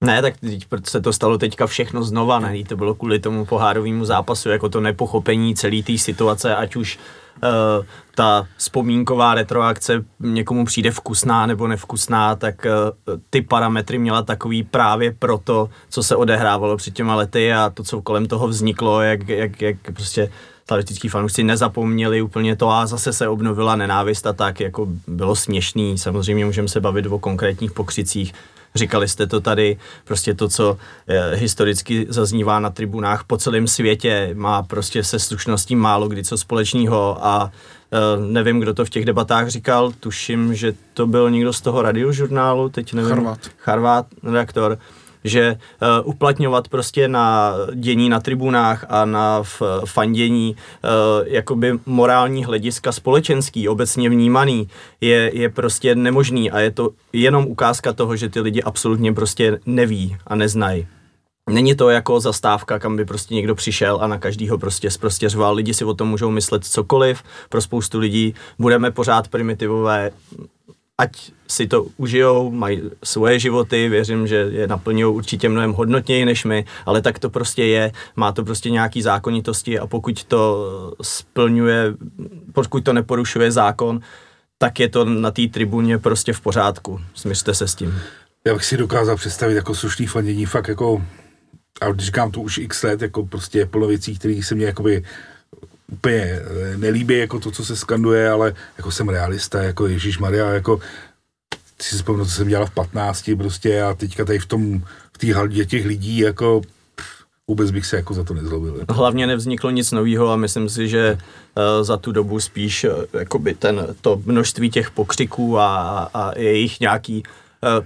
Ne, 0.04 0.22
tak 0.22 0.38
teď 0.38 0.66
proč 0.66 0.88
se 0.88 1.02
to 1.02 1.14
stalo 1.14 1.38
teďka 1.38 1.68
všechno 1.68 2.04
znova, 2.04 2.40
ne? 2.40 2.64
To 2.64 2.78
bylo 2.78 2.96
kvůli 2.96 3.20
tomu 3.20 3.46
pohárovému 3.46 4.06
zápasu, 4.06 4.50
jako 4.50 4.70
to 4.70 4.82
nepochopení 4.82 5.56
celé 5.56 5.84
té 5.84 5.98
situace, 5.98 6.56
ať 6.56 6.76
už 6.76 7.00
uh, 7.44 7.86
ta 8.16 8.48
vzpomínková 8.58 9.34
retroakce 9.34 10.06
někomu 10.20 10.66
přijde 10.66 10.92
vkusná 10.92 11.46
nebo 11.46 11.68
nevkusná, 11.68 12.36
tak 12.36 12.66
uh, 12.66 13.20
ty 13.30 13.42
parametry 13.42 14.00
měla 14.00 14.22
takový 14.22 14.64
právě 14.64 15.16
proto, 15.20 15.70
co 15.90 16.04
se 16.04 16.16
odehrávalo 16.16 16.78
před 16.78 16.94
těma 16.94 17.16
lety 17.16 17.54
a 17.54 17.70
to, 17.70 17.84
co 17.84 18.02
kolem 18.02 18.26
toho 18.26 18.48
vzniklo, 18.48 19.02
jak, 19.02 19.30
jak, 19.30 19.62
jak 19.62 19.78
prostě 19.94 20.32
slavistický 20.68 21.08
fanoušci 21.08 21.44
nezapomněli 21.44 22.22
úplně 22.22 22.56
to 22.56 22.70
a 22.70 22.88
zase 22.88 23.14
se 23.14 23.28
obnovila 23.28 23.76
nenávist 23.76 24.28
a 24.28 24.34
tak, 24.34 24.60
jako 24.60 24.88
bylo 25.08 25.36
směšný. 25.36 25.98
Samozřejmě 25.98 26.46
můžeme 26.46 26.68
se 26.68 26.80
bavit 26.80 27.06
o 27.06 27.20
konkrétních 27.20 27.72
pokřicích, 27.72 28.34
Říkali 28.78 29.08
jste 29.08 29.28
to 29.28 29.42
tady, 29.42 29.78
prostě 30.04 30.34
to, 30.34 30.48
co 30.50 30.78
eh, 31.08 31.36
historicky 31.36 32.06
zaznívá 32.10 32.60
na 32.60 32.70
tribunách 32.70 33.24
po 33.24 33.38
celém 33.38 33.68
světě, 33.68 34.30
má 34.34 34.64
prostě 34.64 35.04
se 35.04 35.20
slušností 35.20 35.76
málo 35.76 36.08
kdy 36.08 36.24
co 36.24 36.38
společného 36.38 37.26
a 37.26 37.52
eh, 37.92 37.98
nevím, 38.32 38.60
kdo 38.60 38.74
to 38.74 38.86
v 38.86 38.90
těch 38.90 39.06
debatách 39.06 39.48
říkal, 39.48 39.92
tuším, 40.00 40.56
že 40.56 40.74
to 40.94 41.08
byl 41.08 41.32
někdo 41.32 41.54
z 41.54 41.62
toho 41.62 41.82
radiožurnálu, 41.82 42.70
teď 42.70 42.94
nevím. 42.94 43.10
Charvát. 43.10 43.40
Charvát, 43.58 44.06
redaktor, 44.24 44.78
že 45.28 45.58
uh, 45.82 46.10
uplatňovat 46.10 46.68
prostě 46.68 47.08
na 47.08 47.54
dění 47.74 48.10
na 48.10 48.20
tribunách 48.20 48.86
a 48.90 49.06
na 49.06 49.40
f, 49.44 49.62
fandění 49.86 50.56
uh, 50.56 51.28
jakoby 51.28 51.80
morální 51.86 52.46
hlediska 52.46 52.92
společenský, 52.92 53.68
obecně 53.68 54.10
vnímaný, 54.10 54.68
je, 55.02 55.32
je 55.34 55.50
prostě 55.50 55.96
nemožný 55.96 56.52
a 56.52 56.60
je 56.60 56.72
to 56.72 56.90
jenom 57.14 57.46
ukázka 57.46 57.94
toho, 57.94 58.16
že 58.16 58.30
ty 58.30 58.40
lidi 58.40 58.62
absolutně 58.62 59.14
prostě 59.14 59.60
neví 59.66 60.18
a 60.28 60.36
neznají. 60.36 60.88
Není 61.50 61.76
to 61.76 61.90
jako 61.90 62.20
zastávka, 62.20 62.80
kam 62.80 62.96
by 62.96 63.06
prostě 63.06 63.36
někdo 63.36 63.56
přišel 63.56 63.98
a 64.02 64.08
na 64.08 64.18
každýho 64.18 64.58
prostě 64.58 64.92
zprostěřoval. 64.92 65.56
Lidi 65.56 65.74
si 65.74 65.86
o 65.86 65.94
tom 65.94 66.08
můžou 66.08 66.32
myslet 66.32 66.66
cokoliv. 66.66 67.24
Pro 67.50 67.62
spoustu 67.62 68.00
lidí 68.00 68.36
budeme 68.60 68.92
pořád 68.92 69.28
primitivové, 69.28 70.12
ať 70.98 71.32
si 71.48 71.68
to 71.68 71.88
užijou, 71.98 72.52
mají 72.52 72.82
svoje 73.04 73.40
životy, 73.40 73.90
věřím, 73.90 74.28
že 74.28 74.36
je 74.36 74.68
naplňují 74.68 75.16
určitě 75.16 75.50
mnohem 75.50 75.74
hodnotněji 75.74 76.26
než 76.26 76.46
my, 76.46 76.66
ale 76.86 77.02
tak 77.02 77.20
to 77.20 77.30
prostě 77.30 77.66
je, 77.66 77.92
má 78.16 78.32
to 78.32 78.44
prostě 78.44 78.70
nějaký 78.70 79.02
zákonitosti 79.02 79.80
a 79.80 79.88
pokud 79.88 80.24
to 80.24 80.94
splňuje, 81.02 81.94
pokud 82.54 82.84
to 82.84 82.94
neporušuje 82.94 83.52
zákon, 83.52 84.00
tak 84.58 84.80
je 84.80 84.90
to 84.90 85.06
na 85.06 85.32
té 85.32 85.48
tribuně 85.48 85.98
prostě 85.98 86.34
v 86.34 86.42
pořádku. 86.42 87.00
Smířte 87.14 87.54
se 87.54 87.68
s 87.68 87.76
tím. 87.76 88.00
já 88.46 88.54
bych 88.54 88.66
si 88.66 88.78
dokázal 88.78 89.16
představit 89.16 89.56
jako 89.56 89.76
slušný 89.76 90.08
fandění 90.08 90.46
fakt 90.46 90.68
jako, 90.68 91.04
a 91.82 91.92
když 91.92 92.06
říkám 92.06 92.32
to 92.32 92.42
už 92.42 92.58
x 92.58 92.84
let, 92.84 93.02
jako 93.02 93.26
prostě 93.26 93.66
plno 93.66 93.88
věcí, 93.88 94.18
které 94.18 94.40
se 94.44 94.56
mě 94.56 94.66
jakoby 94.66 95.04
úplně 95.92 96.22
eh, 96.22 96.78
nelíbí, 96.78 97.18
jako 97.18 97.40
to, 97.40 97.52
co 97.52 97.66
se 97.66 97.76
skanduje, 97.76 98.30
ale 98.30 98.54
jako 98.78 98.92
jsem 98.92 99.10
realista, 99.10 99.64
jako 99.64 99.88
Ježíš 99.88 100.18
Maria, 100.18 100.50
jako 100.50 100.80
si 101.82 101.96
vzpomínám, 101.96 102.28
co 102.28 102.34
jsem 102.34 102.48
dělal 102.48 102.66
v 102.66 102.72
15 102.72 103.30
prostě 103.38 103.82
a 103.82 103.94
teďka 103.94 104.26
tady 104.26 104.40
v 104.40 104.46
tom, 104.46 104.82
v 105.14 105.18
té 105.18 105.34
haldě 105.34 105.66
těch 105.66 105.86
lidí, 105.86 106.18
jako 106.18 106.62
vůbec 107.48 107.72
bych 107.72 107.86
se 107.86 107.96
jako 107.96 108.14
za 108.14 108.24
to 108.24 108.34
nezlobil. 108.34 108.78
Jako. 108.80 108.94
Hlavně 108.94 109.28
nevzniklo 109.28 109.70
nic 109.70 109.92
nového 109.92 110.32
a 110.32 110.36
myslím 110.36 110.70
si, 110.70 110.88
že 110.88 111.18
uh, 111.58 111.84
za 111.84 111.98
tu 111.98 112.12
dobu 112.12 112.40
spíš 112.40 112.84
uh, 112.84 112.92
jakoby 113.14 113.54
ten, 113.54 113.88
to 114.02 114.22
množství 114.26 114.70
těch 114.70 114.92
pokřiků 114.92 115.60
a, 115.60 116.02
a 116.14 116.40
jejich 116.40 116.80
nějaký 116.80 117.24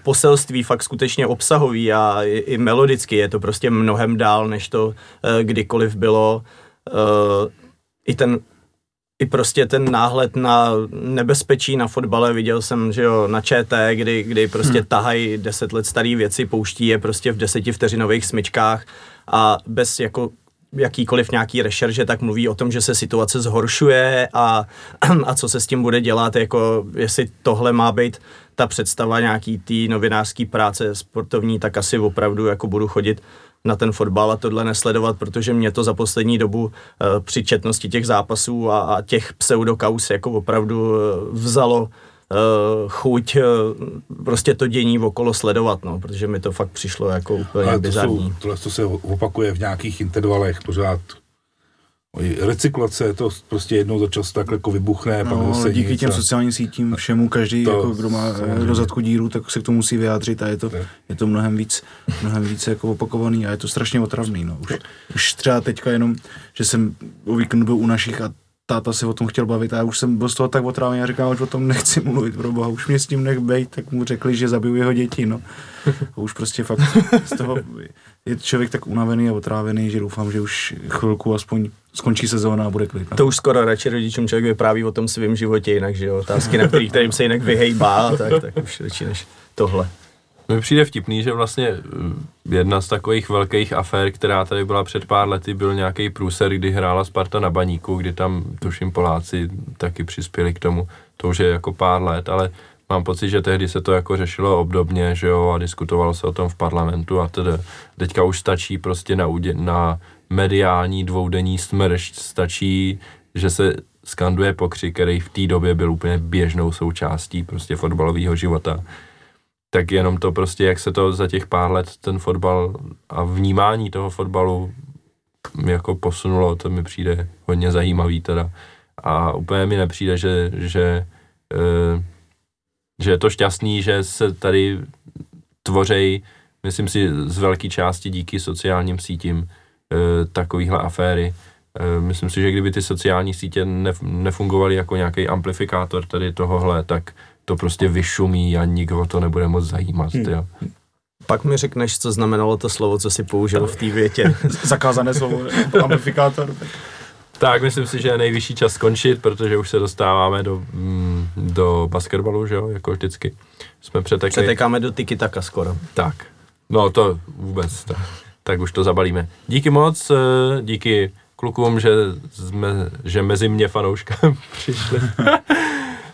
poselství 0.03 0.63
fakt 0.63 0.83
skutečně 0.83 1.27
obsahový 1.27 1.93
a 1.93 2.23
i, 2.23 2.37
i 2.37 2.57
melodicky 2.57 3.15
je 3.15 3.29
to 3.29 3.39
prostě 3.39 3.69
mnohem 3.69 4.17
dál, 4.17 4.47
než 4.47 4.69
to 4.69 4.93
kdykoliv 5.43 5.95
bylo. 5.95 6.43
I 8.07 8.15
ten 8.15 8.39
i 9.21 9.25
prostě 9.25 9.65
ten 9.65 9.91
náhled 9.91 10.35
na 10.35 10.71
nebezpečí 10.91 11.77
na 11.77 11.87
fotbale, 11.87 12.33
viděl 12.33 12.61
jsem, 12.61 12.91
že 12.91 13.01
jo, 13.03 13.27
na 13.27 13.41
ČT, 13.41 13.95
kdy, 13.95 14.23
kdy 14.23 14.47
prostě 14.47 14.77
hmm. 14.77 14.87
tahají 14.87 15.37
deset 15.37 15.73
let 15.73 15.85
staré 15.85 16.15
věci, 16.15 16.45
pouští 16.45 16.87
je 16.87 16.97
prostě 16.97 17.31
v 17.31 17.37
deseti 17.37 17.71
vteřinových 17.71 18.25
smyčkách 18.25 18.85
a 19.31 19.57
bez 19.67 19.99
jako 19.99 20.29
jakýkoliv 20.73 21.31
nějaký 21.31 21.61
rešerže, 21.61 22.05
tak 22.05 22.21
mluví 22.21 22.49
o 22.49 22.55
tom, 22.55 22.71
že 22.71 22.81
se 22.81 22.95
situace 22.95 23.41
zhoršuje 23.41 24.29
a, 24.33 24.65
a 25.25 25.35
co 25.35 25.49
se 25.49 25.59
s 25.59 25.67
tím 25.67 25.81
bude 25.81 26.01
dělat, 26.01 26.35
jako 26.35 26.85
jestli 26.95 27.29
tohle 27.43 27.73
má 27.73 27.91
být 27.91 28.17
ta 28.55 28.67
představa 28.67 29.19
nějaký 29.19 29.57
té 29.57 29.73
novinářské 29.89 30.45
práce 30.45 30.95
sportovní, 30.95 31.59
tak 31.59 31.77
asi 31.77 31.99
opravdu 31.99 32.45
jako 32.45 32.67
budu 32.67 32.87
chodit 32.87 33.21
na 33.65 33.75
ten 33.75 33.91
fotbal 33.91 34.31
a 34.31 34.37
tohle 34.37 34.63
nesledovat, 34.63 35.19
protože 35.19 35.53
mě 35.53 35.71
to 35.71 35.83
za 35.83 35.93
poslední 35.93 36.37
dobu 36.37 36.63
uh, 36.63 36.71
při 37.19 37.43
četnosti 37.43 37.89
těch 37.89 38.05
zápasů 38.05 38.71
a, 38.71 38.79
a 38.79 39.01
těch 39.01 39.33
pseudokaus 39.33 40.09
jako 40.09 40.31
opravdu 40.31 40.89
uh, 40.91 40.97
vzalo 41.31 41.81
uh, 41.81 41.87
chuť 42.89 43.35
uh, 43.35 43.43
prostě 44.25 44.55
to 44.55 44.67
dění 44.67 44.99
okolo 44.99 45.33
sledovat, 45.33 45.83
no, 45.83 45.99
protože 45.99 46.27
mi 46.27 46.39
to 46.39 46.51
fakt 46.51 46.71
přišlo 46.71 47.09
jako 47.09 47.35
úplně 47.35 47.65
Ale 47.65 47.73
to 47.73 47.81
bizarní. 47.81 48.29
jsou, 48.29 48.35
tohle 48.41 48.57
to 48.57 48.69
se 48.69 48.85
opakuje 48.85 49.51
v 49.53 49.59
nějakých 49.59 50.01
intervalech 50.01 50.59
pořád. 50.65 50.99
Recyklace, 52.41 53.13
to 53.13 53.29
prostě 53.49 53.75
jednou 53.75 53.99
za 53.99 54.07
čas 54.07 54.31
takhle 54.31 54.55
jako 54.55 54.71
vybuchne, 54.71 55.23
pak 55.23 55.33
No, 55.33 55.53
zase 55.53 55.73
díky 55.73 55.91
nic 55.91 55.99
těm 55.99 56.09
a- 56.09 56.13
sociálním 56.13 56.51
sítím 56.51 56.95
všemu, 56.95 57.29
každý, 57.29 57.63
To 57.65 57.71
jako, 57.71 57.89
kdo 57.89 58.09
má 58.09 58.25
do 58.65 58.75
zadku 58.75 58.99
díru, 59.01 59.29
tak 59.29 59.51
se 59.51 59.59
k 59.59 59.63
tomu 59.63 59.75
musí 59.75 59.97
vyjádřit 59.97 60.41
a 60.41 60.47
je 60.47 60.57
to, 60.57 60.69
Tak. 60.69 60.81
je 61.09 61.15
to 61.15 61.27
mnohem 61.27 61.57
víc, 61.57 61.83
mnohem 62.21 62.43
víc 62.43 62.67
jako 62.67 62.91
opakovaný 62.91 63.45
a 63.47 63.51
je 63.51 63.57
to 63.57 63.67
strašně 63.67 63.99
otravný. 63.99 64.43
No. 64.43 64.57
Už, 64.61 64.73
už 65.15 65.33
třeba 65.33 65.61
teďka 65.61 65.91
jenom, 65.91 66.15
že 66.53 66.65
jsem 66.65 66.95
o 67.25 67.35
víkendu 67.35 67.65
byl 67.65 67.75
u 67.75 67.87
našich 67.87 68.21
a 68.21 68.33
táta 68.65 68.93
se 68.93 69.05
o 69.05 69.13
tom 69.13 69.27
chtěl 69.27 69.45
bavit 69.45 69.73
a 69.73 69.77
já 69.77 69.83
už 69.83 69.99
jsem 69.99 70.17
byl 70.17 70.29
z 70.29 70.35
toho 70.35 70.49
tak 70.49 70.63
otrávený 70.65 71.01
a 71.01 71.07
říkám, 71.07 71.31
už 71.31 71.41
o 71.41 71.45
tom 71.45 71.67
nechci 71.67 71.99
mluvit, 72.01 72.35
pro 72.35 72.51
boha, 72.51 72.67
už 72.67 72.87
mě 72.87 72.99
s 72.99 73.07
tím 73.07 73.23
nech 73.23 73.39
bejt, 73.39 73.69
tak 73.69 73.91
mu 73.91 74.03
řekli, 74.03 74.35
že 74.35 74.47
zabiju 74.47 74.75
jeho 74.75 74.93
děti, 74.93 75.25
no. 75.25 75.41
A 76.13 76.17
už 76.17 76.33
prostě 76.33 76.63
fakt 76.63 76.79
z 77.25 77.37
toho 77.37 77.57
je 78.25 78.35
člověk 78.35 78.69
tak 78.69 78.87
unavený 78.87 79.29
a 79.29 79.33
otrávený, 79.33 79.89
že 79.89 79.99
doufám, 79.99 80.31
že 80.31 80.41
už 80.41 80.73
chvilku 80.89 81.33
aspoň 81.35 81.69
skončí 81.93 82.27
sezóna 82.27 82.65
a 82.65 82.69
bude 82.69 82.87
klid. 82.87 83.07
To 83.15 83.25
už 83.25 83.35
skoro 83.35 83.65
radši 83.65 83.89
rodičům 83.89 84.27
člověk 84.27 84.45
vypráví 84.45 84.83
o 84.83 84.91
tom 84.91 85.07
svém 85.07 85.35
životě 85.35 85.71
jinak, 85.73 85.95
že 85.95 86.05
jo, 86.05 86.17
otázky, 86.17 86.57
na 86.57 86.67
kterých 86.67 86.89
kterým 86.89 87.11
se 87.11 87.23
jinak 87.23 87.41
vyhejbá, 87.41 88.17
tak, 88.17 88.41
tak 88.41 88.63
už 88.63 88.79
radši 88.79 89.05
než 89.05 89.27
tohle. 89.55 89.89
Mi 90.49 90.61
přijde 90.61 90.85
vtipný, 90.85 91.23
že 91.23 91.33
vlastně 91.33 91.67
eh, 91.67 91.79
jedna 92.49 92.81
z 92.81 92.87
takových 92.87 93.29
velkých 93.29 93.73
afér, 93.73 94.11
která 94.11 94.45
tady 94.45 94.65
byla 94.65 94.83
před 94.83 95.05
pár 95.05 95.27
lety, 95.27 95.53
byl 95.53 95.73
nějaký 95.73 96.09
průser, 96.09 96.53
kdy 96.53 96.71
hrála 96.71 97.03
Sparta 97.03 97.39
na 97.39 97.49
baníku, 97.49 97.95
kdy 97.95 98.13
tam, 98.13 98.43
tuším, 98.59 98.91
Poláci 98.91 99.49
taky 99.77 100.03
přispěli 100.03 100.53
k 100.53 100.59
tomu. 100.59 100.87
To 101.17 101.27
už 101.27 101.39
je 101.39 101.47
jako 101.47 101.73
pár 101.73 102.01
let, 102.01 102.29
ale 102.29 102.49
mám 102.89 103.03
pocit, 103.03 103.29
že 103.29 103.41
tehdy 103.41 103.67
se 103.67 103.81
to 103.81 103.91
jako 103.91 104.17
řešilo 104.17 104.59
obdobně, 104.59 105.15
že 105.15 105.27
jo, 105.27 105.49
a 105.49 105.57
diskutovalo 105.57 106.13
se 106.13 106.27
o 106.27 106.31
tom 106.31 106.49
v 106.49 106.55
parlamentu 106.55 107.21
a 107.21 107.27
tedy. 107.27 107.51
Teďka 107.97 108.23
už 108.23 108.39
stačí 108.39 108.77
prostě 108.77 109.15
na, 109.15 109.27
udě, 109.27 109.53
na 109.53 109.99
mediální 110.31 111.03
dvoudenní 111.03 111.57
smršť, 111.57 112.15
stačí, 112.15 112.99
že 113.35 113.49
se 113.49 113.73
skanduje 114.05 114.53
pokřik, 114.53 114.93
který 114.93 115.19
v 115.19 115.29
té 115.29 115.47
době 115.47 115.75
byl 115.75 115.91
úplně 115.91 116.17
běžnou 116.17 116.71
součástí 116.71 117.43
prostě 117.43 117.75
fotbalového 117.75 118.35
života 118.35 118.83
tak 119.73 119.91
jenom 119.91 120.17
to 120.17 120.31
prostě, 120.31 120.65
jak 120.65 120.79
se 120.79 120.91
to 120.91 121.13
za 121.13 121.27
těch 121.27 121.47
pár 121.47 121.71
let 121.71 121.97
ten 122.01 122.19
fotbal 122.19 122.75
a 123.09 123.23
vnímání 123.23 123.89
toho 123.89 124.09
fotbalu 124.09 124.73
jako 125.65 125.95
posunulo, 125.95 126.55
to 126.55 126.69
mi 126.69 126.83
přijde 126.83 127.29
hodně 127.47 127.71
zajímavý 127.71 128.21
teda. 128.21 128.51
A 128.97 129.33
úplně 129.33 129.65
mi 129.65 129.77
nepřijde, 129.77 130.17
že, 130.17 130.51
že, 130.53 131.07
eh, 131.53 132.03
že 133.03 133.11
je 133.11 133.17
to 133.17 133.29
šťastný, 133.29 133.83
že 133.83 134.03
se 134.03 134.33
tady 134.33 134.79
tvořej, 135.63 136.21
myslím 136.63 136.87
si, 136.87 137.09
z 137.25 137.37
velké 137.37 137.69
části 137.69 138.09
díky 138.09 138.39
sociálním 138.39 138.99
sítím 138.99 139.49
eh, 139.91 139.95
takovýhle 140.25 140.77
aféry. 140.77 141.33
Eh, 141.79 142.01
Myslím 142.01 142.29
si, 142.29 142.41
že 142.41 142.51
kdyby 142.51 142.71
ty 142.71 142.81
sociální 142.81 143.33
sítě 143.33 143.65
nef- 143.65 144.01
nefungovaly 144.01 144.75
jako 144.75 144.95
nějaký 144.95 145.27
amplifikátor 145.27 146.05
tady 146.05 146.33
tohohle, 146.33 146.83
tak 146.83 147.11
to 147.45 147.55
prostě 147.55 147.87
vyšumí 147.87 148.57
a 148.57 148.65
nikoho 148.65 149.05
to 149.05 149.19
nebude 149.19 149.47
moc 149.47 149.63
zajímat. 149.65 150.13
Hmm. 150.13 150.25
Jo. 150.25 150.45
Pak 151.25 151.43
mi 151.43 151.57
řekneš, 151.57 151.99
co 151.99 152.11
znamenalo 152.11 152.57
to 152.57 152.69
slovo, 152.69 152.97
co 152.99 153.09
si 153.09 153.23
použil 153.23 153.67
v 153.67 153.75
té 153.75 153.89
větě. 153.89 154.35
Zakázané 154.63 155.13
slovo, 155.13 155.41
amplifikátor. 155.83 156.47
tak- 156.59 156.67
Tak 157.39 157.61
myslím 157.61 157.87
si, 157.87 158.01
že 158.01 158.09
je 158.09 158.17
nejvyšší 158.17 158.55
čas 158.55 158.73
skončit, 158.73 159.21
protože 159.21 159.57
už 159.57 159.69
se 159.69 159.79
dostáváme 159.79 160.43
do, 160.43 160.63
mm, 160.73 161.27
do 161.37 161.87
basketbalu, 161.91 162.47
že 162.47 162.55
jo, 162.55 162.67
jako 162.69 162.91
vždycky. 162.91 163.35
Jsme 163.81 164.01
přetekli. 164.01 164.29
Přetekáme 164.29 164.79
do 164.79 164.91
tiki 164.91 165.15
taka 165.15 165.41
skoro. 165.41 165.77
Tak, 165.93 166.15
no 166.69 166.89
to 166.89 167.19
vůbec, 167.37 167.83
tak, 167.83 167.97
tak 168.43 168.59
už 168.59 168.71
to 168.71 168.83
zabalíme. 168.83 169.27
Díky 169.47 169.69
moc, 169.69 170.11
eh, 170.11 170.15
díky 170.61 171.11
klukům, 171.35 171.79
že, 171.79 171.89
jsme, 172.31 172.67
že 173.03 173.21
mezi 173.21 173.49
mě 173.49 173.67
fanouška 173.67 174.15
přišli. 174.51 174.99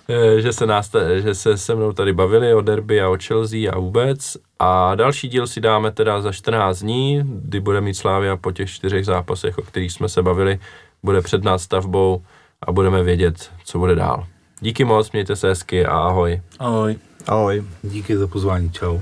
Eh, 0.10 0.41
že 0.41 0.54
se, 0.54 0.66
nás, 0.66 0.91
že 1.24 1.36
se 1.36 1.58
se 1.58 1.76
mnou 1.76 1.94
tady 1.94 2.14
bavili 2.14 2.54
o 2.54 2.62
derby 2.62 3.02
a 3.02 3.10
o 3.10 3.18
Chelsea 3.28 3.72
a 3.72 3.80
vůbec. 3.80 4.38
A 4.60 4.95
další 4.95 5.28
díl 5.28 5.48
si 5.48 5.62
dáme 5.62 5.91
teda 5.91 6.22
za 6.22 6.32
14 6.32 6.80
dní, 6.80 7.22
kdy 7.24 7.60
bude 7.60 7.82
mít 7.82 7.94
Slávia 7.94 8.38
po 8.38 8.52
těch 8.52 8.70
čtyřech 8.70 9.06
zápasech, 9.06 9.58
o 9.58 9.62
kterých 9.62 9.91
jsme 9.91 10.10
se 10.10 10.24
bavili, 10.24 10.60
bude 11.04 11.22
před 11.22 11.44
nástavbou 11.44 12.22
a 12.62 12.72
budeme 12.72 13.04
vědět, 13.04 13.52
co 13.66 13.80
bude 13.80 13.95
dál. 13.95 14.26
Díky 14.60 14.86
moc, 14.86 15.12
mějte 15.12 15.36
se 15.36 15.48
hezky 15.48 15.86
a 15.86 15.98
ahoj. 15.98 16.41
Ahoj. 16.60 16.95
Ahoj. 17.28 17.64
Díky 17.84 18.18
za 18.18 18.28
pozvání, 18.28 18.72
čau. 18.72 18.99